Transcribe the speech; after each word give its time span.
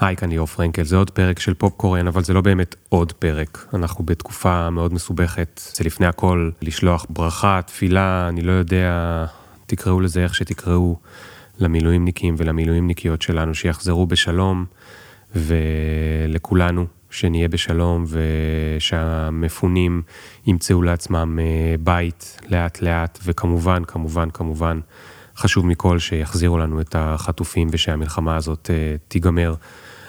היי, 0.00 0.16
כאן 0.16 0.30
ליאור 0.30 0.46
פרנקל, 0.46 0.84
זה 0.84 0.96
עוד 0.96 1.10
פרק 1.10 1.38
של 1.38 1.54
פופקורן, 1.54 2.06
אבל 2.06 2.24
זה 2.24 2.32
לא 2.32 2.40
באמת 2.40 2.76
עוד 2.88 3.12
פרק. 3.12 3.66
אנחנו 3.74 4.04
בתקופה 4.04 4.70
מאוד 4.70 4.94
מסובכת. 4.94 5.60
זה 5.74 5.84
לפני 5.84 6.06
הכל 6.06 6.50
לשלוח 6.62 7.06
ברכה, 7.10 7.60
תפילה, 7.66 8.28
אני 8.28 8.42
לא 8.42 8.52
יודע, 8.52 9.24
תקראו 9.66 10.00
לזה 10.00 10.22
איך 10.22 10.34
שתקראו, 10.34 10.96
למילואימניקים 11.58 12.34
ולמילואימניקיות 12.38 13.22
שלנו, 13.22 13.54
שיחזרו 13.54 14.06
בשלום, 14.06 14.64
ולכולנו, 15.34 16.86
שנהיה 17.10 17.48
בשלום, 17.48 18.04
ושהמפונים 18.78 20.02
ימצאו 20.46 20.82
לעצמם 20.82 21.38
אה, 21.42 21.74
בית 21.80 22.38
לאט 22.48 22.82
לאט, 22.82 23.18
וכמובן, 23.24 23.84
כמובן, 23.84 24.30
כמובן, 24.30 24.80
חשוב 25.36 25.66
מכל 25.66 25.98
שיחזירו 25.98 26.58
לנו 26.58 26.80
את 26.80 26.94
החטופים 26.98 27.68
ושהמלחמה 27.70 28.36
הזאת 28.36 28.70
אה, 28.70 28.96
תיגמר 29.08 29.54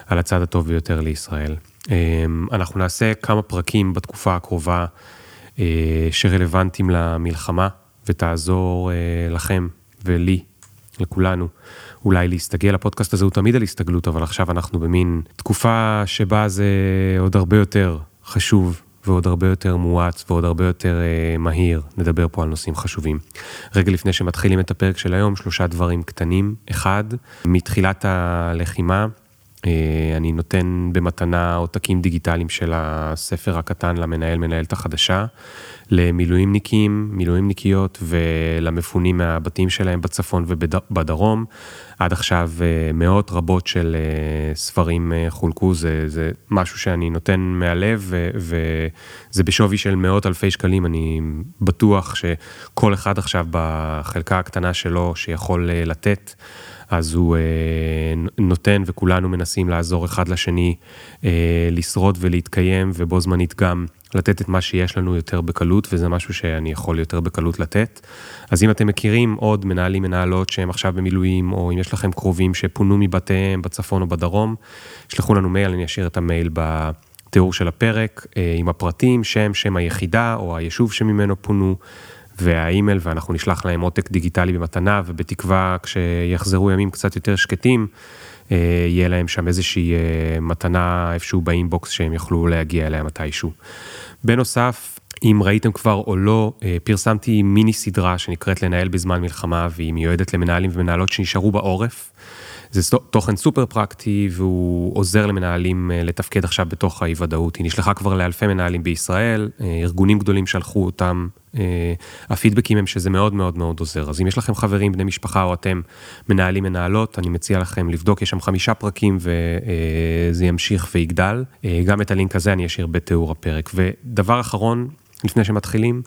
על 0.08 0.20
הצד 0.20 0.42
הטוב 0.42 0.68
ביותר 0.68 1.02
לישראל. 1.02 1.56
אה, 1.92 2.26
אנחנו 2.52 2.80
נעשה 2.80 3.14
כמה 3.14 3.42
פרקים 3.42 3.94
בתקופה 3.94 4.36
הקרובה 4.36 4.86
אה, 5.60 6.08
שרלוונטיים 6.12 6.90
למלחמה 6.90 7.68
ותעזור 8.08 8.92
לכם 9.30 9.68
ולי, 10.06 10.44
לכולנו, 11.00 11.48
אולי 12.06 12.28
להסתגל. 12.28 12.76
הפודקאסט 12.76 13.14
הזה 13.14 13.26
הוא 13.26 13.32
תמיד 13.32 13.56
על 13.56 13.64
הסתגלות, 13.64 14.08
אבל 14.08 14.24
עכשיו 14.24 14.52
אנחנו 14.52 14.80
במין 14.80 15.22
תקופה 15.36 16.04
שבה 16.06 16.48
זה 16.48 16.66
עוד 17.20 17.36
הרבה 17.36 17.58
יותר 17.58 17.98
חשוב 18.26 18.82
ועוד 19.08 19.28
הרבה 19.28 19.48
יותר 19.48 19.78
מואץ 19.78 20.26
ועוד 20.30 20.46
הרבה 20.46 20.66
יותר 20.66 21.00
אה, 21.02 21.38
מהיר, 21.38 21.82
נדבר 21.98 22.28
פה 22.32 22.44
על 22.44 22.50
נושאים 22.50 22.76
חשובים. 22.76 23.20
רגע 23.76 23.92
לפני 23.92 24.14
שמתחילים 24.14 24.60
את 24.60 24.72
הפרק 24.72 24.98
של 24.98 25.14
היום, 25.14 25.36
שלושה 25.36 25.68
דברים 25.68 26.04
קטנים. 26.04 26.56
אחד, 26.72 27.04
מתחילת 27.46 28.06
הלחימה, 28.06 29.02
אה, 29.04 29.08
אני 30.18 30.32
נותן 30.32 30.90
במתנה 30.94 31.56
עותקים 31.56 32.02
דיגיטליים 32.02 32.50
של 32.50 32.72
הספר 32.76 33.58
הקטן 33.58 33.98
למנהל 33.98 34.38
מנהלת 34.38 34.74
החדשה, 34.74 35.26
למילואימניקים, 35.92 37.10
מילואימניקיות 37.12 38.00
ולמפונים 38.02 39.18
מהבתים 39.18 39.70
שלהם 39.70 40.02
בצפון 40.02 40.46
ובדרום. 40.48 41.46
עד 42.00 42.14
עכשיו 42.14 42.52
אה, 42.62 42.92
מאות 42.94 43.32
רבות 43.32 43.68
של 43.68 43.96
אה, 43.96 44.56
ספרים 44.56 45.14
חולקו, 45.30 45.74
זה, 45.74 46.10
זה 46.10 46.32
משהו 46.52 46.80
שאני 46.80 47.10
נותן 47.10 47.40
מהלב 47.40 48.14
וזה 48.36 49.44
בשווי 49.44 49.78
של 49.78 49.96
מאות 49.96 50.26
אלפי 50.26 50.52
שקלים, 50.52 50.86
אני 50.86 51.22
בטוח 51.62 52.16
שכל 52.16 52.94
אחד 52.94 53.18
עכשיו 53.18 53.48
בחלקה 53.52 54.40
הקטנה 54.40 54.74
שלו 54.74 55.16
שיכול 55.16 55.70
לתת. 55.72 56.34
אז 56.90 57.14
הוא 57.14 57.36
אה, 57.36 57.42
נותן 58.38 58.84
וכולנו 58.86 59.30
מנסים 59.30 59.70
לעזור 59.70 60.06
אחד 60.06 60.28
לשני 60.28 60.76
אה, 61.24 61.70
לשרוד 61.72 62.18
ולהתקיים 62.22 62.92
ובו 62.96 63.22
זמנית 63.22 63.56
גם 63.58 63.86
לתת 64.16 64.42
את 64.42 64.50
מה 64.50 64.62
שיש 64.62 64.98
לנו 64.98 65.16
יותר 65.16 65.42
בקלות 65.42 65.88
וזה 65.92 66.10
משהו 66.10 66.34
שאני 66.34 66.72
יכול 66.72 67.00
יותר 67.00 67.20
בקלות 67.20 67.60
לתת. 67.60 68.08
אז 68.52 68.64
אם 68.64 68.72
אתם 68.72 68.88
מכירים 68.88 69.36
עוד 69.40 69.66
מנהלים 69.66 70.04
מנהלות 70.04 70.50
שהם 70.50 70.70
עכשיו 70.70 70.94
במילואים 70.94 71.54
או 71.54 71.72
אם 71.72 71.78
יש 71.78 71.94
לכם 71.94 72.12
קרובים 72.12 72.54
שפונו 72.54 72.98
מבתיהם 72.98 73.62
בצפון 73.62 74.02
או 74.02 74.08
בדרום, 74.08 74.56
שלחו 75.10 75.34
לנו 75.34 75.50
מייל, 75.50 75.72
אני 75.72 75.86
אשאיר 75.86 76.08
את 76.08 76.18
המייל 76.18 76.50
בתיאור 76.54 77.54
של 77.54 77.68
הפרק 77.68 78.26
אה, 78.38 78.56
עם 78.58 78.70
הפרטים, 78.70 79.24
שם, 79.24 79.54
שם 79.54 79.76
היחידה 79.76 80.36
או 80.36 80.58
היישוב 80.58 80.94
שממנו 80.94 81.42
פונו. 81.42 81.76
והאימייל, 82.42 83.00
ואנחנו 83.02 83.34
נשלח 83.34 83.66
להם 83.66 83.82
עותק 83.82 84.12
דיגיטלי 84.12 84.54
במתנה, 84.54 85.02
ובתקווה 85.06 85.78
כשיחזרו 85.84 86.72
ימים 86.72 86.92
קצת 86.92 87.16
יותר 87.16 87.36
שקטים, 87.36 87.88
אה, 88.52 88.86
יהיה 88.90 89.08
להם 89.08 89.28
שם 89.28 89.48
איזושהי 89.48 89.94
אה, 89.94 90.40
מתנה 90.42 91.14
איפשהו 91.14 91.42
באינבוקס 91.42 91.90
שהם 91.90 92.14
יוכלו 92.14 92.48
להגיע 92.48 92.88
אליה 92.88 93.04
מתישהו. 93.04 93.52
בנוסף, 94.24 95.00
אם 95.24 95.40
ראיתם 95.44 95.72
כבר 95.72 96.04
או 96.08 96.16
לא, 96.18 96.54
אה, 96.64 96.78
פרסמתי 96.84 97.44
מיני 97.44 97.74
סדרה 97.74 98.18
שנקראת 98.18 98.64
לנהל 98.64 98.88
בזמן 98.88 99.22
מלחמה, 99.22 99.68
והיא 99.72 99.94
מיועדת 99.94 100.34
למנהלים 100.34 100.70
ומנהלות 100.74 101.12
שנשארו 101.12 101.52
בעורף. 101.52 102.12
זה 102.72 102.98
תוכן 103.10 103.36
סופר 103.36 103.66
פרקטי 103.66 104.30
והוא 104.32 104.98
עוזר 104.98 105.26
למנהלים 105.26 105.92
לתפקד 105.94 106.44
עכשיו 106.44 106.66
בתוך 106.70 107.04
האי 107.04 107.14
ודאות. 107.18 107.56
היא 107.56 107.66
נשלחה 107.66 107.94
כבר 107.94 108.14
לאלפי 108.14 108.48
מנהלים 108.48 108.84
בישראל, 108.84 109.50
ארגונים 109.84 110.20
גדולים 110.20 110.48
שלחו 110.48 110.86
אותם, 110.86 111.28
הפידבקים 112.30 112.78
הם 112.78 112.88
שזה 112.88 113.10
מאוד 113.10 113.34
מאוד 113.34 113.58
מאוד 113.58 113.80
עוזר. 113.80 114.10
אז 114.10 114.22
אם 114.22 114.28
יש 114.28 114.38
לכם 114.38 114.56
חברים, 114.56 114.92
בני 114.92 115.04
משפחה 115.04 115.44
או 115.44 115.54
אתם 115.54 115.82
מנהלים 116.30 116.64
מנהלות, 116.64 117.20
אני 117.20 117.30
מציע 117.30 117.60
לכם 117.60 117.90
לבדוק, 117.90 118.22
יש 118.22 118.30
שם 118.30 118.42
חמישה 118.42 118.74
פרקים 118.74 119.18
וזה 119.20 120.46
ימשיך 120.46 120.90
ויגדל. 120.96 121.44
גם 121.86 122.02
את 122.02 122.12
הלינק 122.12 122.36
הזה 122.36 122.54
אני 122.54 122.66
אשאיר 122.66 122.88
בתיאור 122.88 123.32
הפרק. 123.32 123.72
ודבר 123.76 124.40
אחרון, 124.40 124.88
לפני 125.24 125.44
שמתחילים, 125.44 126.02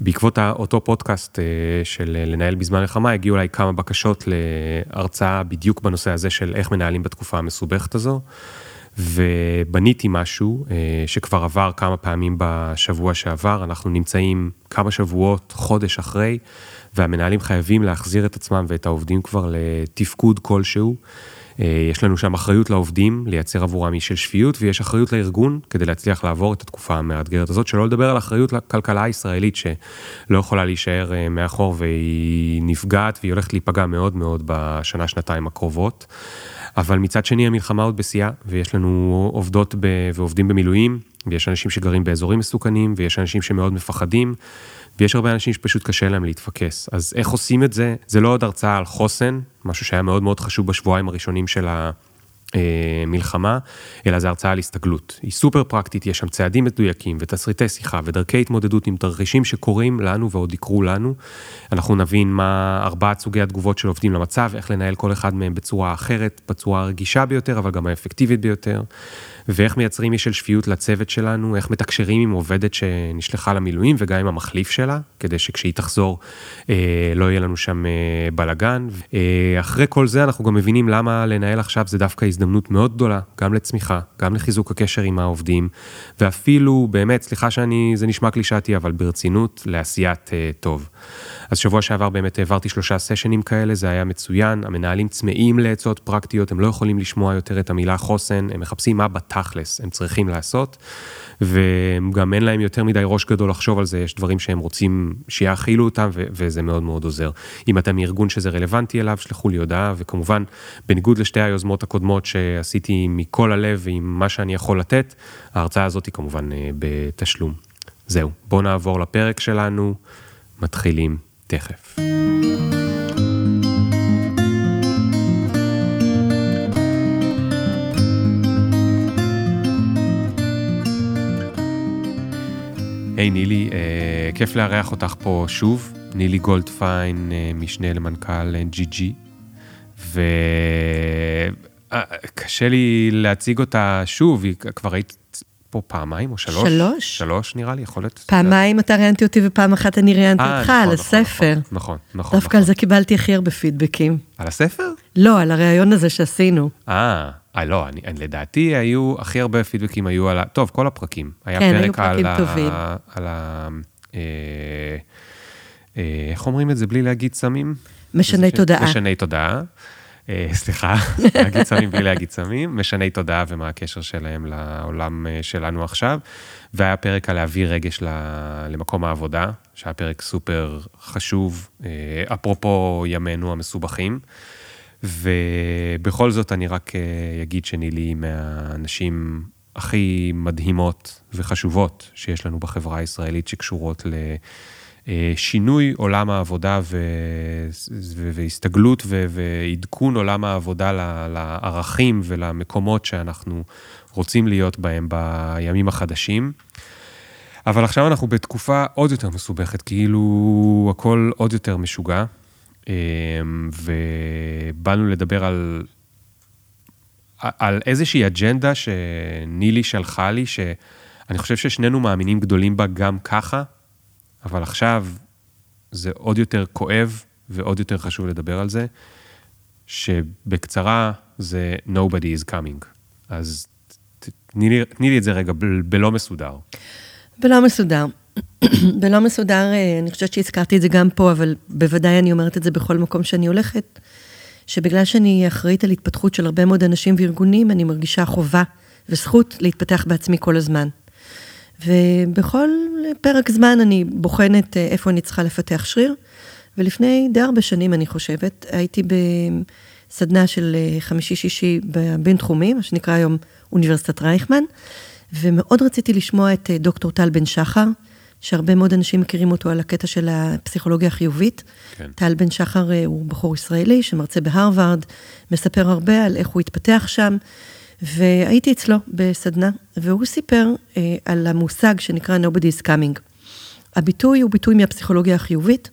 בעקבות 0.00 0.38
אותו 0.38 0.84
פודקאסט 0.84 1.38
אה, 1.38 1.44
של 1.84 2.16
לנהל 2.26 2.54
בזמן 2.54 2.80
מלחמה, 2.80 3.10
הגיעו 3.10 3.36
אליי 3.36 3.48
כמה 3.48 3.72
בקשות 3.72 4.24
להרצאה 4.26 5.42
בדיוק 5.42 5.80
בנושא 5.80 6.10
הזה 6.10 6.30
של 6.30 6.52
איך 6.54 6.70
מנהלים 6.70 7.02
בתקופה 7.02 7.38
המסובכת 7.38 7.94
הזו. 7.94 8.20
ובניתי 8.98 10.08
משהו 10.10 10.64
אה, 10.70 10.76
שכבר 11.06 11.44
עבר 11.44 11.70
כמה 11.76 11.96
פעמים 11.96 12.36
בשבוע 12.38 13.14
שעבר, 13.14 13.64
אנחנו 13.64 13.90
נמצאים 13.90 14.50
כמה 14.70 14.90
שבועות, 14.90 15.52
חודש 15.56 15.98
אחרי, 15.98 16.38
והמנהלים 16.94 17.40
חייבים 17.40 17.82
להחזיר 17.82 18.26
את 18.26 18.36
עצמם 18.36 18.64
ואת 18.68 18.86
העובדים 18.86 19.22
כבר 19.22 19.52
לתפקוד 19.52 20.38
כלשהו. 20.38 20.96
אה, 21.60 21.88
יש 21.90 22.04
לנו 22.04 22.16
שם 22.16 22.34
אחריות 22.34 22.70
לעובדים, 22.70 23.24
לייצר 23.26 23.62
עבורם 23.62 23.94
איש 23.94 24.06
של 24.06 24.16
שפיות, 24.16 24.56
ויש 24.60 24.80
אחריות 24.80 25.12
לארגון 25.12 25.60
כדי 25.70 25.84
להצליח 25.84 26.24
לעבור 26.24 26.52
את 26.52 26.62
התקופה 26.62 26.94
המאתגרת 26.94 27.50
הזאת, 27.50 27.66
שלא 27.66 27.86
לדבר 27.86 28.10
על 28.10 28.18
אחריות 28.18 28.52
לכלכלה 28.52 29.02
הישראלית 29.02 29.56
שלא 29.56 30.38
יכולה 30.38 30.64
להישאר 30.64 31.14
אה, 31.14 31.28
מאחור 31.28 31.74
והיא 31.78 32.62
נפגעת 32.62 33.18
והיא 33.22 33.32
הולכת 33.32 33.52
להיפגע 33.52 33.86
מאוד 33.86 34.16
מאוד 34.16 34.42
בשנה, 34.46 35.08
שנתיים 35.08 35.46
הקרובות. 35.46 36.06
אבל 36.76 36.98
מצד 36.98 37.24
שני 37.24 37.46
המלחמה 37.46 37.82
עוד 37.82 37.96
בשיאה, 37.96 38.30
ויש 38.46 38.74
לנו 38.74 39.30
עובדות 39.34 39.74
ב... 39.80 39.86
ועובדים 40.14 40.48
במילואים, 40.48 40.98
ויש 41.26 41.48
אנשים 41.48 41.70
שגרים 41.70 42.04
באזורים 42.04 42.38
מסוכנים, 42.38 42.94
ויש 42.96 43.18
אנשים 43.18 43.42
שמאוד 43.42 43.72
מפחדים, 43.72 44.34
ויש 45.00 45.14
הרבה 45.14 45.32
אנשים 45.32 45.52
שפשוט 45.52 45.82
קשה 45.82 46.08
להם 46.08 46.24
להתפקס. 46.24 46.88
אז 46.92 47.12
איך 47.16 47.28
עושים 47.28 47.64
את 47.64 47.72
זה? 47.72 47.96
זה 48.06 48.20
לא 48.20 48.28
עוד 48.28 48.44
הרצאה 48.44 48.76
על 48.76 48.84
חוסן, 48.84 49.40
משהו 49.64 49.86
שהיה 49.86 50.02
מאוד 50.02 50.22
מאוד 50.22 50.40
חשוב 50.40 50.66
בשבועיים 50.66 51.08
הראשונים 51.08 51.46
של 51.46 51.66
המלחמה, 52.54 53.58
אלא 54.06 54.18
זה 54.18 54.28
הרצאה 54.28 54.52
על 54.52 54.58
הסתגלות. 54.58 55.20
היא 55.22 55.30
סופר 55.30 55.64
פרקטית, 55.64 56.06
יש 56.06 56.18
שם 56.18 56.28
צעדים 56.28 56.64
מדויקים 56.64 57.16
ותסריטי 57.20 57.68
שיחה 57.68 58.00
ודרכי 58.04 58.40
התמודדות 58.40 58.86
עם 58.86 58.96
תרחישים 58.96 59.44
שקורים 59.44 60.00
לנו 60.00 60.30
ועוד 60.30 60.54
יקרו 60.54 60.82
לנו. 60.82 61.14
אנחנו 61.72 61.96
נבין 61.96 62.32
מה 62.32 62.80
ארבעת 62.84 63.18
סוגי 63.18 63.40
התגובות 63.40 63.78
של 63.78 63.88
עובדים 63.88 64.12
למצב, 64.12 64.50
איך 64.54 64.70
לנהל 64.70 64.94
כל 64.94 65.12
אחד 65.12 65.34
מהם 65.34 65.54
בצורה 65.54 65.92
אחרת, 65.92 66.40
בצורה 66.48 66.80
הרגישה 66.80 67.26
ביותר, 67.26 67.58
אבל 67.58 67.70
גם 67.70 67.86
האפקטיבית 67.86 68.40
ביותר. 68.40 68.82
ואיך 69.48 69.76
מייצרים 69.76 70.12
איש 70.12 70.24
של 70.24 70.32
שפיות 70.32 70.68
לצוות 70.68 71.10
שלנו, 71.10 71.56
איך 71.56 71.70
מתקשרים 71.70 72.20
עם 72.20 72.30
עובדת 72.30 72.74
שנשלחה 72.74 73.52
למילואים 73.52 73.96
וגם 73.98 74.20
עם 74.20 74.26
המחליף 74.26 74.70
שלה, 74.70 74.98
כדי 75.20 75.38
שכשהיא 75.38 75.72
תחזור 75.72 76.18
אה, 76.70 77.12
לא 77.14 77.30
יהיה 77.30 77.40
לנו 77.40 77.56
שם 77.56 77.86
אה, 77.86 77.90
בלאגן. 78.34 78.88
אה, 79.14 79.56
אחרי 79.60 79.86
כל 79.88 80.06
זה 80.06 80.24
אנחנו 80.24 80.44
גם 80.44 80.54
מבינים 80.54 80.88
למה 80.88 81.26
לנהל 81.26 81.60
עכשיו 81.60 81.84
זה 81.88 81.98
דווקא 81.98 82.24
הזדמנות 82.24 82.43
מאוד 82.46 82.94
גדולה, 82.94 83.20
גם 83.40 83.54
לצמיחה, 83.54 84.00
גם 84.20 84.34
לחיזוק 84.34 84.70
הקשר 84.70 85.02
עם 85.02 85.18
העובדים, 85.18 85.68
ואפילו 86.20 86.88
באמת, 86.90 87.22
סליחה 87.22 87.50
שאני, 87.50 87.92
זה 87.96 88.06
נשמע 88.06 88.30
קלישאתי, 88.30 88.76
אבל 88.76 88.92
ברצינות, 88.92 89.62
לעשיית 89.66 90.30
אה, 90.32 90.50
טוב. 90.60 90.88
אז 91.50 91.58
שבוע 91.58 91.82
שעבר 91.82 92.08
באמת 92.08 92.38
העברתי 92.38 92.68
שלושה 92.68 92.98
סשנים 92.98 93.42
כאלה, 93.42 93.74
זה 93.74 93.88
היה 93.88 94.04
מצוין, 94.04 94.64
המנהלים 94.64 95.08
צמאים 95.08 95.58
לעצות 95.58 95.98
פרקטיות, 95.98 96.52
הם 96.52 96.60
לא 96.60 96.66
יכולים 96.66 96.98
לשמוע 96.98 97.34
יותר 97.34 97.60
את 97.60 97.70
המילה 97.70 97.96
חוסן, 97.96 98.46
הם 98.54 98.60
מחפשים 98.60 98.96
מה 98.96 99.08
בתכלס 99.08 99.80
הם 99.80 99.90
צריכים 99.90 100.28
לעשות, 100.28 100.76
וגם 101.40 102.34
אין 102.34 102.42
להם 102.42 102.60
יותר 102.60 102.84
מדי 102.84 103.00
ראש 103.04 103.24
גדול 103.24 103.50
לחשוב 103.50 103.78
על 103.78 103.84
זה, 103.84 103.98
יש 103.98 104.14
דברים 104.14 104.38
שהם 104.38 104.58
רוצים 104.58 105.14
שיאכילו 105.28 105.84
אותם, 105.84 106.10
וזה 106.14 106.62
מאוד 106.62 106.82
מאוד 106.82 107.04
עוזר. 107.04 107.30
אם 107.68 107.78
אתם 107.78 107.96
מארגון 107.96 108.28
שזה 108.28 108.50
רלוונטי 108.50 109.00
אליו, 109.00 109.16
שלחו 109.16 109.48
לי 109.48 109.56
הודעה, 109.56 109.94
וכמובן, 109.96 110.44
בניגוד 110.88 111.18
לשתי 111.18 111.40
היוזמות 111.40 111.82
הקודמות 111.82 112.26
שעשיתי 112.26 113.08
מכל 113.08 113.52
הלב 113.52 113.80
ועם 113.84 114.18
מה 114.18 114.28
שאני 114.28 114.54
יכול 114.54 114.80
לתת, 114.80 115.14
ההרצאה 115.54 115.84
הזאת 115.84 116.06
היא 116.06 116.12
כמובן 116.12 116.52
אה, 116.52 116.70
בתשלום. 116.78 117.52
זהו, 118.06 118.30
בואו 118.48 118.62
נעבור 118.62 119.00
לפרק 119.00 119.40
שלנו, 119.40 119.94
מתחילים 120.62 121.16
תכף. 121.58 121.98
היי 133.16 133.28
hey, 133.28 133.32
נילי, 133.32 133.70
אה, 133.72 134.30
כיף 134.34 134.56
לארח 134.56 134.90
אותך 134.90 135.14
פה 135.22 135.44
שוב. 135.48 135.92
נילי 136.14 136.38
גולדפיין, 136.38 137.32
אה, 137.32 137.50
משנה 137.54 137.92
למנכ"ל 137.92 138.54
GG. 138.72 139.02
אה, 140.16 141.48
קשה 142.34 142.68
לי 142.68 143.10
להציג 143.12 143.58
אותה 143.58 144.02
שוב, 144.06 144.44
היא 144.44 144.54
כבר 144.54 144.94
היית 144.94 145.16
פה 145.74 145.82
פעמיים 145.86 146.32
או 146.32 146.38
שלוש? 146.38 146.68
שלוש. 146.68 147.18
שלוש 147.18 147.56
נראה 147.56 147.74
לי, 147.74 147.82
יכול 147.82 148.02
להיות. 148.02 148.18
פעמיים 148.26 148.80
אתה 148.80 148.96
ראיינתי 148.96 149.24
אותי 149.24 149.40
ופעם 149.44 149.72
אחת 149.72 149.98
אני 149.98 150.14
ראיינתי 150.14 150.42
אה, 150.42 150.58
אותך 150.58 150.70
נכון, 150.70 150.82
על 150.82 150.82
נכון, 150.82 150.94
הספר. 150.94 151.58
נכון, 151.72 151.98
נכון. 152.14 152.40
דווקא 152.40 152.56
על 152.56 152.62
זה 152.62 152.74
קיבלתי 152.74 153.14
הכי 153.14 153.34
הרבה 153.34 153.50
פידבקים. 153.50 154.18
על 154.38 154.46
הספר? 154.46 154.88
לא, 155.16 155.40
על 155.40 155.50
הראיון 155.50 155.92
הזה 155.92 156.10
שעשינו. 156.10 156.70
אה, 156.88 157.30
אה, 157.56 157.64
לא, 157.64 157.88
אני, 157.88 158.00
אני, 158.06 158.20
לדעתי 158.20 158.76
היו, 158.76 159.14
הכי 159.18 159.40
הרבה 159.40 159.64
פידבקים 159.64 160.06
היו 160.06 160.28
על 160.28 160.38
ה... 160.38 160.44
טוב, 160.44 160.70
כל 160.74 160.86
הפרקים. 160.86 161.30
היה 161.44 161.58
כן, 161.58 161.72
פרק 161.72 161.84
היו 161.84 161.92
פרקים 161.92 162.26
על 162.26 162.36
טובים. 162.38 162.70
ה... 162.72 162.96
על 163.14 163.26
ה... 163.26 163.68
אה, 164.14 164.20
אה, 165.96 166.02
איך 166.30 166.46
אומרים 166.46 166.70
את 166.70 166.76
זה 166.76 166.86
בלי 166.86 167.02
להגיד 167.02 167.34
סמים? 167.34 167.74
משני 168.14 168.50
תודעה. 168.50 168.84
משני 168.84 169.14
תודעה. 169.14 169.62
אה, 170.28 170.48
סליחה, 170.52 170.94
להגיד 171.34 171.62
סמים 171.62 171.90
בלי 171.90 172.02
להגיד 172.02 172.30
סמים, 172.30 172.76
משני 172.76 173.10
תודעה 173.10 173.44
ומה 173.48 173.68
הקשר 173.68 174.00
שלהם 174.00 174.46
לעולם 174.46 175.26
אה, 175.26 175.38
שלנו 175.42 175.84
עכשיו. 175.84 176.18
והיה 176.74 176.96
פרק 176.96 177.28
על 177.28 177.36
להביא 177.36 177.66
רגש 177.66 178.02
ל- 178.02 178.66
למקום 178.68 179.04
העבודה, 179.04 179.50
שהיה 179.74 179.94
פרק 179.94 180.22
סופר 180.22 180.80
חשוב, 181.00 181.68
אה, 181.84 181.90
אפרופו 182.34 183.04
ימינו 183.06 183.52
המסובכים. 183.52 184.20
ובכל 185.02 186.30
זאת 186.30 186.52
אני 186.52 186.66
רק 186.66 186.92
אגיד 187.42 187.64
שנילי 187.64 188.00
היא 188.00 188.14
מהנשים 188.14 189.44
הכי 189.76 190.32
מדהימות 190.34 191.20
וחשובות 191.34 192.10
שיש 192.14 192.46
לנו 192.46 192.58
בחברה 192.58 192.98
הישראלית 192.98 193.48
שקשורות 193.48 194.06
לשינוי 195.06 195.94
עולם 195.96 196.30
העבודה 196.30 196.80
ו... 196.82 196.98
ו... 197.92 198.30
והסתגלות 198.32 199.02
ו... 199.06 199.26
ועדכון 199.28 200.16
עולם 200.16 200.44
העבודה 200.44 200.92
ל... 200.92 201.28
לערכים 201.32 202.20
ולמקומות 202.24 203.04
שאנחנו 203.04 203.64
רוצים 204.12 204.48
להיות 204.48 204.78
בהם 204.78 205.08
בימים 205.08 205.88
החדשים. 205.88 206.52
אבל 207.66 207.84
עכשיו 207.84 208.06
אנחנו 208.06 208.26
בתקופה 208.26 208.84
עוד 208.94 209.10
יותר 209.10 209.30
מסובכת, 209.30 209.82
כאילו 209.82 210.92
הכל 210.96 211.30
עוד 211.36 211.52
יותר 211.52 211.76
משוגע. 211.76 212.24
אמ, 212.88 213.70
ובאנו 213.82 215.06
לדבר 215.06 215.44
על, 215.44 215.82
על 217.38 217.80
איזושהי 217.86 218.26
אג'נדה 218.26 218.72
שנילי 218.74 219.82
שלחה 219.82 220.30
לי, 220.30 220.46
שאני 220.46 221.38
חושב 221.38 221.56
ששנינו 221.56 222.00
מאמינים 222.00 222.40
גדולים 222.40 222.76
בה 222.76 222.86
גם 222.86 223.18
ככה, 223.18 223.62
אבל 224.44 224.62
עכשיו 224.62 225.06
זה 225.90 226.10
עוד 226.14 226.38
יותר 226.38 226.64
כואב 226.72 227.22
ועוד 227.48 227.78
יותר 227.78 227.98
חשוב 227.98 228.26
לדבר 228.26 228.58
על 228.58 228.68
זה, 228.68 228.86
שבקצרה 229.86 231.12
זה 231.38 231.76
nobody 231.86 232.40
is 232.40 232.50
coming. 232.50 232.84
אז 233.28 233.66
תני 234.46 234.68
לי, 234.68 234.84
תני 234.84 235.10
לי 235.10 235.18
את 235.18 235.22
זה 235.22 235.32
רגע 235.32 235.52
ב- 235.52 235.64
בלא 235.84 236.12
מסודר. 236.12 236.56
ולא 237.42 237.64
מסודר. 237.64 238.06
ולא 239.02 239.20
מסודר, 239.20 239.72
אה, 239.72 239.98
אני 239.98 240.10
חושבת 240.10 240.32
שהזכרתי 240.32 240.76
את 240.76 240.82
זה 240.82 240.88
גם 240.88 241.10
פה, 241.10 241.32
אבל 241.32 241.54
בוודאי 241.68 242.18
אני 242.18 242.32
אומרת 242.32 242.56
את 242.56 242.62
זה 242.62 242.70
בכל 242.70 242.98
מקום 242.98 243.22
שאני 243.22 243.46
הולכת, 243.46 244.00
שבגלל 244.66 245.04
שאני 245.04 245.48
אחראית 245.48 245.84
על 245.84 245.90
התפתחות 245.90 246.34
של 246.34 246.46
הרבה 246.46 246.64
מאוד 246.64 246.84
אנשים 246.84 247.14
וארגונים, 247.18 247.70
אני 247.70 247.84
מרגישה 247.84 248.24
חובה 248.24 248.62
וזכות 249.08 249.56
להתפתח 249.60 250.04
בעצמי 250.08 250.36
כל 250.40 250.56
הזמן. 250.56 250.88
ובכל 251.86 252.68
פרק 253.20 253.50
זמן 253.50 253.78
אני 253.80 254.04
בוחנת 254.04 254.76
אה, 254.76 254.86
איפה 254.86 255.10
אני 255.10 255.20
צריכה 255.20 255.42
לפתח 255.42 255.84
שריר, 255.84 256.14
ולפני 256.78 257.28
די 257.32 257.40
הרבה 257.40 257.62
שנים, 257.62 257.94
אני 257.94 258.06
חושבת, 258.06 258.66
הייתי 258.70 259.02
בסדנה 260.10 260.46
של 260.46 260.76
אה, 260.78 261.00
חמישי-שישי 261.00 261.80
בבינתחומי, 261.84 262.74
מה 262.74 262.82
שנקרא 262.82 263.14
היום 263.14 263.36
אוניברסיטת 263.72 264.22
רייכמן, 264.22 264.62
ומאוד 265.32 265.82
רציתי 265.82 266.12
לשמוע 266.12 266.52
את 266.52 266.70
אה, 266.70 266.78
דוקטור 266.78 267.10
טל 267.10 267.30
בן 267.30 267.46
שחר, 267.46 267.86
שהרבה 268.40 268.74
מאוד 268.74 268.92
אנשים 268.92 269.20
מכירים 269.20 269.52
אותו 269.52 269.70
על 269.70 269.80
הקטע 269.80 270.06
של 270.06 270.28
הפסיכולוגיה 270.30 271.08
החיובית. 271.08 271.64
כן. 271.96 272.10
טל 272.14 272.34
בן 272.34 272.50
שחר 272.50 272.90
הוא 273.06 273.26
בחור 273.26 273.54
ישראלי 273.54 274.02
שמרצה 274.02 274.40
בהרווארד, 274.40 275.04
מספר 275.50 275.90
הרבה 275.90 276.24
על 276.24 276.36
איך 276.36 276.48
הוא 276.48 276.60
התפתח 276.60 277.04
שם, 277.06 277.36
והייתי 278.02 278.72
אצלו 278.72 278.96
בסדנה, 279.08 279.70
והוא 279.96 280.24
סיפר 280.24 280.68
אה, 280.96 281.16
על 281.24 281.46
המושג 281.46 282.00
שנקרא 282.00 282.38
Nobody 282.38 282.78
is 282.78 282.82
coming. 282.86 283.20
הביטוי 283.96 284.40
הוא 284.40 284.50
ביטוי 284.50 284.74
מהפסיכולוגיה 284.74 285.34
החיובית, 285.34 285.90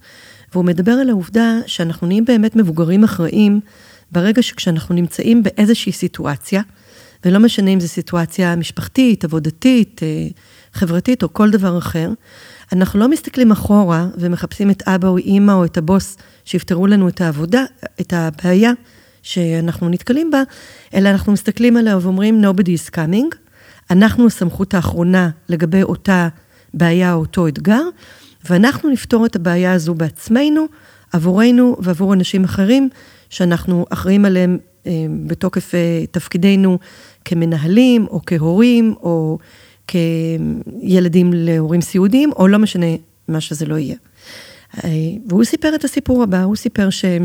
והוא 0.54 0.66
מדבר 0.66 0.92
על 0.92 1.10
העובדה 1.10 1.58
שאנחנו 1.66 2.08
נהיים 2.08 2.26
באמת 2.26 2.56
מבוגרים 2.56 3.04
אחראים 3.04 3.60
ברגע 4.12 4.42
שכשאנחנו 4.42 4.96
נמצאים 4.96 5.44
באיזושהי 5.44 5.92
סיטואציה, 5.92 6.62
ולא 7.26 7.40
משנה 7.40 7.72
אם 7.72 7.80
זו 7.80 7.88
סיטואציה 7.88 8.56
משפחתית, 8.56 9.24
עבודתית, 9.24 10.02
אה, 10.04 10.28
חברתית 10.74 11.24
או 11.24 11.34
כל 11.34 11.52
דבר 11.52 11.78
אחר, 11.78 12.10
אנחנו 12.74 13.00
לא 13.00 13.08
מסתכלים 13.08 13.52
אחורה 13.52 14.08
ומחפשים 14.18 14.70
את 14.72 14.88
אבא 14.88 15.08
או 15.08 15.18
אימא 15.18 15.52
או 15.52 15.66
את 15.66 15.78
הבוס 15.78 16.18
שיפתרו 16.46 16.88
לנו 16.88 17.08
את 17.08 17.22
העבודה, 17.22 17.64
את 18.02 18.14
הבעיה 18.14 18.72
שאנחנו 19.24 19.90
נתקלים 19.90 20.32
בה, 20.32 20.44
אלא 20.94 21.10
אנחנו 21.10 21.34
מסתכלים 21.34 21.78
עליה 21.78 21.98
ואומרים 22.02 22.44
nobody 22.46 22.68
is 22.68 22.96
coming, 22.96 23.36
אנחנו 23.92 24.28
הסמכות 24.28 24.74
האחרונה 24.74 25.30
לגבי 25.50 25.84
אותה 25.84 26.28
בעיה 26.74 27.14
או 27.14 27.20
אותו 27.20 27.48
אתגר, 27.48 27.82
ואנחנו 28.50 28.90
נפתור 28.90 29.26
את 29.26 29.36
הבעיה 29.36 29.74
הזו 29.74 29.94
בעצמנו, 29.94 30.66
עבורנו 31.14 31.78
ועבור 31.80 32.14
אנשים 32.14 32.44
אחרים, 32.44 32.90
שאנחנו 33.30 33.86
אחראים 33.90 34.26
עליהם 34.26 34.58
אה, 34.88 34.92
בתוקף 35.28 35.76
אה, 35.76 36.04
תפקידנו 36.12 36.80
כמנהלים, 37.26 38.08
או 38.08 38.20
כהורים, 38.26 38.96
או 39.02 39.38
כילדים 39.88 41.34
להורים 41.34 41.82
סיעודיים, 41.82 42.32
או 42.32 42.48
לא 42.48 42.60
משנה 42.60 42.86
מה 43.28 43.42
שזה 43.42 43.66
לא 43.66 43.78
יהיה. 43.78 43.96
אה, 44.84 44.90
והוא 45.28 45.44
סיפר 45.44 45.76
את 45.76 45.84
הסיפור 45.84 46.24
הבא, 46.24 46.44
הוא 46.44 46.56
סיפר 46.56 46.90
שהיה 46.90 47.20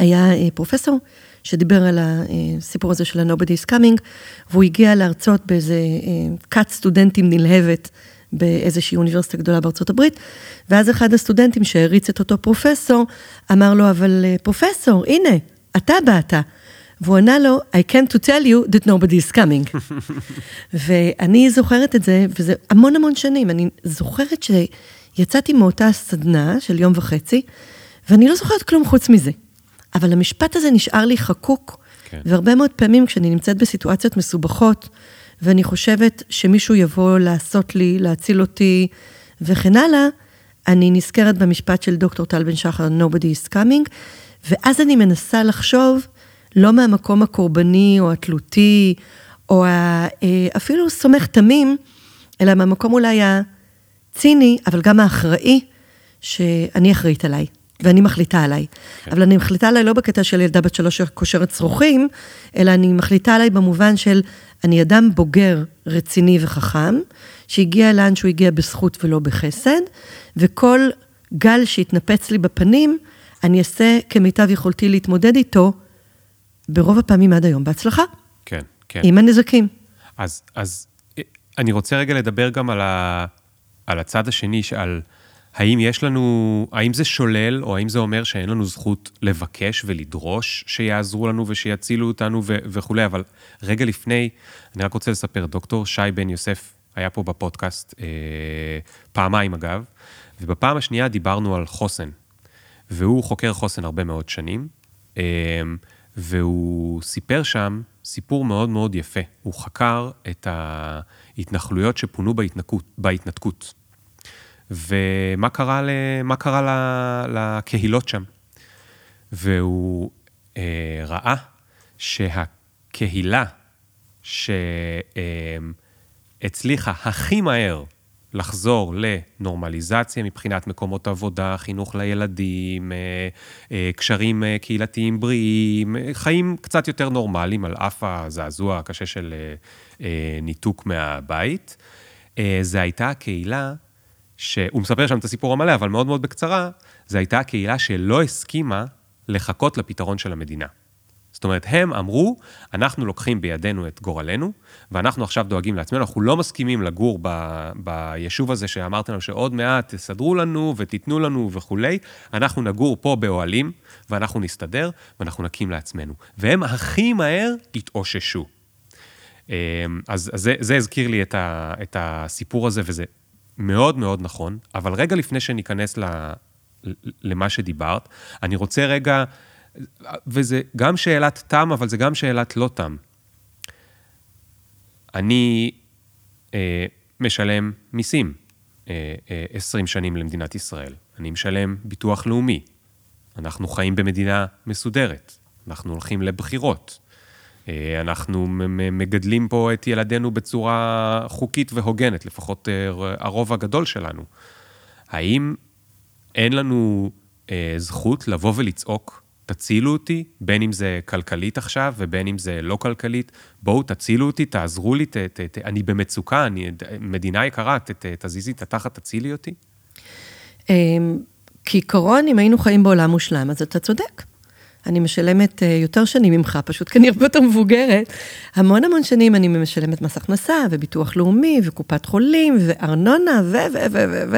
אה, 0.00 0.48
פרופסור 0.54 0.98
שדיבר 1.42 1.82
על 1.82 1.98
הסיפור 2.00 2.90
הזה 2.90 3.04
של 3.04 3.20
ה-Nobody 3.20 3.62
is 3.62 3.72
coming, 3.72 4.02
והוא 4.50 4.62
הגיע 4.62 4.94
להרצות 4.94 5.46
באיזה 5.46 5.74
אה, 5.74 6.36
כת 6.50 6.68
סטודנטים 6.68 7.30
נלהבת 7.30 7.90
באיזושהי 8.32 8.96
אוניברסיטה 8.96 9.36
גדולה 9.36 9.60
בארצות 9.60 9.90
הברית, 9.90 10.20
ואז 10.70 10.90
אחד 10.90 11.14
הסטודנטים 11.14 11.64
שהריץ 11.64 12.08
את 12.08 12.18
אותו 12.18 12.38
פרופסור, 12.38 13.06
אמר 13.52 13.74
לו, 13.74 13.90
אבל 13.90 14.24
אה, 14.24 14.36
פרופסור, 14.42 15.04
הנה, 15.06 15.36
אתה 15.76 15.94
באת. 16.06 16.34
והוא 17.00 17.16
ענה 17.16 17.38
לו, 17.38 17.58
I 17.72 17.92
can't 17.92 18.12
to 18.14 18.18
tell 18.26 18.44
you 18.44 18.72
that 18.72 18.86
nobody 18.86 19.26
is 19.26 19.32
coming. 19.32 19.78
ואני 20.86 21.50
זוכרת 21.50 21.96
את 21.96 22.02
זה, 22.02 22.26
וזה 22.38 22.54
המון 22.70 22.96
המון 22.96 23.14
שנים, 23.14 23.50
אני 23.50 23.68
זוכרת 23.84 24.42
שיצאתי 24.42 25.52
מאותה 25.52 25.92
סדנה 25.92 26.60
של 26.60 26.80
יום 26.80 26.92
וחצי, 26.96 27.42
ואני 28.10 28.28
לא 28.28 28.34
זוכרת 28.34 28.62
כלום 28.62 28.84
חוץ 28.84 29.08
מזה. 29.08 29.30
אבל 29.94 30.12
המשפט 30.12 30.56
הזה 30.56 30.70
נשאר 30.70 31.04
לי 31.04 31.18
חקוק, 31.18 31.78
כן. 32.10 32.20
והרבה 32.24 32.54
מאוד 32.54 32.70
פעמים 32.70 33.06
כשאני 33.06 33.30
נמצאת 33.30 33.56
בסיטואציות 33.58 34.16
מסובכות, 34.16 34.88
ואני 35.42 35.64
חושבת 35.64 36.22
שמישהו 36.28 36.74
יבוא 36.74 37.18
לעשות 37.18 37.74
לי, 37.74 37.98
להציל 37.98 38.40
אותי 38.40 38.86
וכן 39.40 39.76
הלאה, 39.76 40.08
אני 40.68 40.90
נזכרת 40.90 41.38
במשפט 41.38 41.82
של 41.82 41.96
דוקטור 41.96 42.26
טל 42.26 42.44
בן 42.44 42.56
שחר, 42.56 42.88
nobody 42.88 43.46
is 43.46 43.48
coming, 43.54 43.90
ואז 44.50 44.80
אני 44.80 44.96
מנסה 44.96 45.42
לחשוב, 45.42 46.06
לא 46.56 46.72
מהמקום 46.72 47.22
הקורבני 47.22 47.96
או 48.00 48.12
התלותי, 48.12 48.94
או 49.48 49.64
אה, 49.64 50.08
אפילו 50.56 50.90
סומך 50.90 51.26
תמים, 51.26 51.76
אלא 52.40 52.54
מהמקום 52.54 52.92
אולי 52.92 53.20
הציני, 53.22 54.58
אבל 54.66 54.80
גם 54.80 55.00
האחראי, 55.00 55.60
שאני 56.20 56.92
אחראית 56.92 57.24
עליי, 57.24 57.46
ואני 57.82 58.00
מחליטה 58.00 58.44
עליי. 58.44 58.66
אבל 59.10 59.22
אני 59.22 59.36
מחליטה 59.36 59.68
עליי 59.68 59.84
לא 59.84 59.92
בקטע 59.92 60.24
של 60.24 60.40
ילדה 60.40 60.60
בת 60.60 60.74
שלוש 60.74 60.96
שקושרת 60.96 61.48
צרכים, 61.48 62.08
אלא 62.56 62.74
אני 62.74 62.92
מחליטה 62.92 63.34
עליי 63.34 63.50
במובן 63.50 63.96
של 63.96 64.22
אני 64.64 64.82
אדם 64.82 65.10
בוגר, 65.14 65.64
רציני 65.86 66.38
וחכם, 66.42 66.94
שהגיע 67.48 67.92
לאן 67.92 68.16
שהוא 68.16 68.28
הגיע 68.28 68.50
בזכות 68.50 69.04
ולא 69.04 69.18
בחסד, 69.18 69.80
וכל 70.36 70.80
גל 71.34 71.64
שהתנפץ 71.64 72.30
לי 72.30 72.38
בפנים, 72.38 72.98
אני 73.44 73.58
אעשה 73.58 73.98
כמיטב 74.10 74.50
יכולתי 74.50 74.88
להתמודד 74.88 75.36
איתו, 75.36 75.72
ברוב 76.68 76.98
הפעמים 76.98 77.32
עד 77.32 77.44
היום 77.44 77.64
בהצלחה, 77.64 78.02
כן, 78.46 78.60
כן. 78.88 79.00
עם 79.04 79.18
הנזקים. 79.18 79.68
אז, 80.18 80.42
אז 80.54 80.86
אה, 81.18 81.22
אני 81.58 81.72
רוצה 81.72 81.96
רגע 81.96 82.14
לדבר 82.14 82.50
גם 82.50 82.70
על, 82.70 82.80
ה, 82.80 83.26
על 83.86 83.98
הצד 83.98 84.28
השני, 84.28 84.62
על 84.76 85.00
האם 85.58 85.80
יש 85.80 86.04
לנו, 86.04 86.66
האם 86.72 86.92
זה 86.92 87.04
שולל, 87.04 87.64
או 87.64 87.76
האם 87.76 87.88
זה 87.88 87.98
אומר 87.98 88.24
שאין 88.24 88.48
לנו 88.48 88.64
זכות 88.64 89.10
לבקש 89.22 89.82
ולדרוש 89.86 90.64
שיעזרו 90.66 91.28
לנו 91.28 91.46
ושיצילו 91.48 92.06
אותנו 92.06 92.42
ו, 92.44 92.56
וכולי, 92.64 93.04
אבל 93.04 93.24
רגע 93.62 93.84
לפני, 93.84 94.28
אני 94.76 94.84
רק 94.84 94.94
רוצה 94.94 95.10
לספר, 95.10 95.46
דוקטור 95.46 95.86
שי 95.86 96.02
בן 96.14 96.30
יוסף 96.30 96.74
היה 96.96 97.10
פה 97.10 97.22
בפודקאסט, 97.22 97.94
אה, 98.00 98.06
פעמיים 99.12 99.54
אגב, 99.54 99.84
ובפעם 100.40 100.76
השנייה 100.76 101.08
דיברנו 101.08 101.56
על 101.56 101.66
חוסן, 101.66 102.10
והוא 102.90 103.24
חוקר 103.24 103.52
חוסן 103.52 103.84
הרבה 103.84 104.04
מאוד 104.04 104.28
שנים. 104.28 104.68
אה, 105.18 105.62
והוא 106.16 107.02
סיפר 107.02 107.42
שם 107.42 107.82
סיפור 108.04 108.44
מאוד 108.44 108.68
מאוד 108.68 108.94
יפה. 108.94 109.20
הוא 109.42 109.54
חקר 109.54 110.10
את 110.28 110.46
ההתנחלויות 110.50 111.96
שפונו 111.96 112.34
בהתנקות, 112.34 112.84
בהתנתקות. 112.98 113.74
ומה 114.70 115.48
קרה, 115.48 115.82
ל, 115.82 115.90
קרה 116.38 116.62
ל, 116.62 116.68
לקהילות 117.38 118.08
שם. 118.08 118.22
והוא 119.32 120.10
אה, 120.56 121.02
ראה 121.06 121.34
שהקהילה 121.98 123.44
שהצליחה 126.42 126.92
הכי 127.04 127.40
מהר 127.40 127.84
לחזור 128.34 128.94
לנורמליזציה 128.96 130.22
מבחינת 130.22 130.66
מקומות 130.66 131.08
עבודה, 131.08 131.56
חינוך 131.58 131.94
לילדים, 131.94 132.92
אה, 132.92 133.28
אה, 133.72 133.90
קשרים 133.96 134.44
אה, 134.44 134.56
קהילתיים 134.60 135.20
בריאים, 135.20 135.96
חיים 136.12 136.56
קצת 136.60 136.88
יותר 136.88 137.08
נורמליים 137.08 137.64
על 137.64 137.74
אף 137.74 138.02
הזעזוע 138.02 138.78
הקשה 138.78 139.06
של 139.06 139.34
ניתוק 140.42 140.86
מהבית. 140.86 141.76
זו 142.62 142.78
הייתה 142.78 143.10
הקהילה, 143.10 143.74
שהוא 144.38 144.80
מספר 144.80 145.06
שם 145.06 145.18
את 145.18 145.24
הסיפור 145.24 145.52
המלא, 145.52 145.74
אבל 145.74 145.88
מאוד 145.88 146.06
מאוד 146.06 146.22
בקצרה, 146.22 146.70
זו 147.06 147.18
הייתה 147.18 147.38
הקהילה 147.38 147.78
שלא 147.78 148.22
הסכימה 148.22 148.84
לחכות 149.28 149.78
לפתרון 149.78 150.18
של 150.18 150.32
המדינה. 150.32 150.66
זאת 151.32 151.44
אומרת, 151.44 151.66
הם 151.68 151.94
אמרו, 151.94 152.36
אנחנו 152.74 153.06
לוקחים 153.06 153.40
בידינו 153.40 153.88
את 153.88 154.02
גורלנו, 154.02 154.52
ואנחנו 154.92 155.24
עכשיו 155.24 155.46
דואגים 155.48 155.76
לעצמנו, 155.76 156.00
אנחנו 156.00 156.20
לא 156.20 156.36
מסכימים 156.36 156.82
לגור 156.82 157.18
ב, 157.22 157.28
ביישוב 157.76 158.50
הזה 158.50 158.68
שאמרתם 158.68 159.12
לנו 159.12 159.20
שעוד 159.20 159.54
מעט 159.54 159.94
תסדרו 159.94 160.34
לנו 160.34 160.74
ותיתנו 160.76 161.18
לנו 161.18 161.50
וכולי, 161.52 161.98
אנחנו 162.32 162.62
נגור 162.62 162.96
פה 163.00 163.16
באוהלים, 163.16 163.72
ואנחנו 164.10 164.40
נסתדר, 164.40 164.90
ואנחנו 165.20 165.44
נקים 165.44 165.70
לעצמנו. 165.70 166.14
והם 166.38 166.62
הכי 166.62 167.12
מהר 167.12 167.54
התאוששו. 167.74 168.46
אמ, 169.48 169.54
אז, 170.08 170.30
אז 170.34 170.40
זה, 170.40 170.54
זה 170.60 170.76
הזכיר 170.76 171.08
לי 171.08 171.22
את, 171.22 171.34
ה, 171.34 171.74
את 171.82 171.96
הסיפור 171.98 172.66
הזה, 172.66 172.82
וזה 172.84 173.04
מאוד 173.58 173.98
מאוד 173.98 174.22
נכון, 174.22 174.58
אבל 174.74 174.94
רגע 174.94 175.16
לפני 175.16 175.40
שניכנס 175.40 175.98
ל, 175.98 176.04
למה 177.22 177.48
שדיברת, 177.48 178.08
אני 178.42 178.56
רוצה 178.56 178.86
רגע... 178.86 179.24
וזה 180.26 180.60
גם 180.76 180.96
שאלת 180.96 181.44
תם, 181.46 181.72
אבל 181.72 181.88
זה 181.88 181.96
גם 181.96 182.14
שאלת 182.14 182.56
לא 182.56 182.70
תם. 182.74 182.96
אני 185.14 185.70
אה, 186.54 186.86
משלם 187.20 187.72
מיסים 187.92 188.34
אה, 188.88 189.14
אה, 189.30 189.44
20 189.52 189.86
שנים 189.86 190.16
למדינת 190.16 190.54
ישראל. 190.54 190.94
אני 191.18 191.30
משלם 191.30 191.76
ביטוח 191.84 192.26
לאומי. 192.26 192.64
אנחנו 193.38 193.68
חיים 193.68 193.96
במדינה 193.96 194.46
מסודרת. 194.66 195.32
אנחנו 195.68 195.92
הולכים 195.92 196.22
לבחירות. 196.22 196.98
אה, 197.68 198.00
אנחנו 198.00 198.46
מגדלים 198.92 199.48
פה 199.48 199.72
את 199.72 199.86
ילדינו 199.86 200.30
בצורה 200.30 201.26
חוקית 201.28 201.72
והוגנת, 201.72 202.26
לפחות 202.26 202.68
אה, 202.68 203.14
הרוב 203.18 203.52
הגדול 203.52 203.84
שלנו. 203.84 204.22
האם 205.08 205.54
אין 206.34 206.52
לנו 206.52 207.10
אה, 207.50 207.74
זכות 207.76 208.28
לבוא 208.28 208.52
ולצעוק 208.56 209.22
תצילו 209.46 209.92
אותי, 209.92 210.24
בין 210.40 210.62
אם 210.62 210.72
זה 210.72 211.00
כלכלית 211.04 211.58
עכשיו 211.58 211.94
ובין 211.96 212.26
אם 212.26 212.38
זה 212.38 212.62
לא 212.62 212.76
כלכלית, 212.76 213.32
בואו 213.62 213.82
תצילו 213.82 214.26
אותי, 214.26 214.46
תעזרו 214.46 214.94
לי, 214.94 215.06
ת, 215.06 215.16
ת, 215.16 215.40
ת, 215.40 215.58
אני 215.58 215.82
במצוקה, 215.82 216.46
אני, 216.46 216.70
מדינה 217.00 217.46
יקרה, 217.46 217.78
ת, 217.78 217.90
ת, 217.90 218.06
תזיזי 218.06 218.50
את 218.50 218.62
התחת, 218.62 218.94
תצילי 218.94 219.32
אותי. 219.32 219.54
אמ, 220.70 221.18
כעיקרון, 221.64 222.28
אם 222.28 222.38
היינו 222.38 222.58
חיים 222.58 222.82
בעולם 222.82 223.10
מושלם, 223.10 223.50
אז 223.50 223.62
אתה 223.62 223.78
צודק. 223.78 224.22
אני 224.88 225.00
משלמת 225.00 225.62
אה, 225.62 225.68
יותר 225.68 226.04
שנים 226.04 226.32
ממך, 226.32 226.58
פשוט 226.64 226.88
כי 226.88 226.98
אני 226.98 227.08
הרבה 227.08 227.24
יותר 227.24 227.40
מבוגרת. 227.40 228.12
המון 228.54 228.84
המון 228.84 229.02
שנים 229.02 229.34
אני 229.34 229.48
משלמת 229.48 230.02
מס 230.02 230.16
הכנסה, 230.16 230.54
וביטוח 230.70 231.16
לאומי, 231.16 231.60
וקופת 231.64 232.06
חולים, 232.06 232.56
וארנונה, 232.60 233.42
ו... 233.44 233.56
ו... 233.72 233.78
ו... 233.92 234.04
ו... 234.10 234.22
ו... 234.32 234.36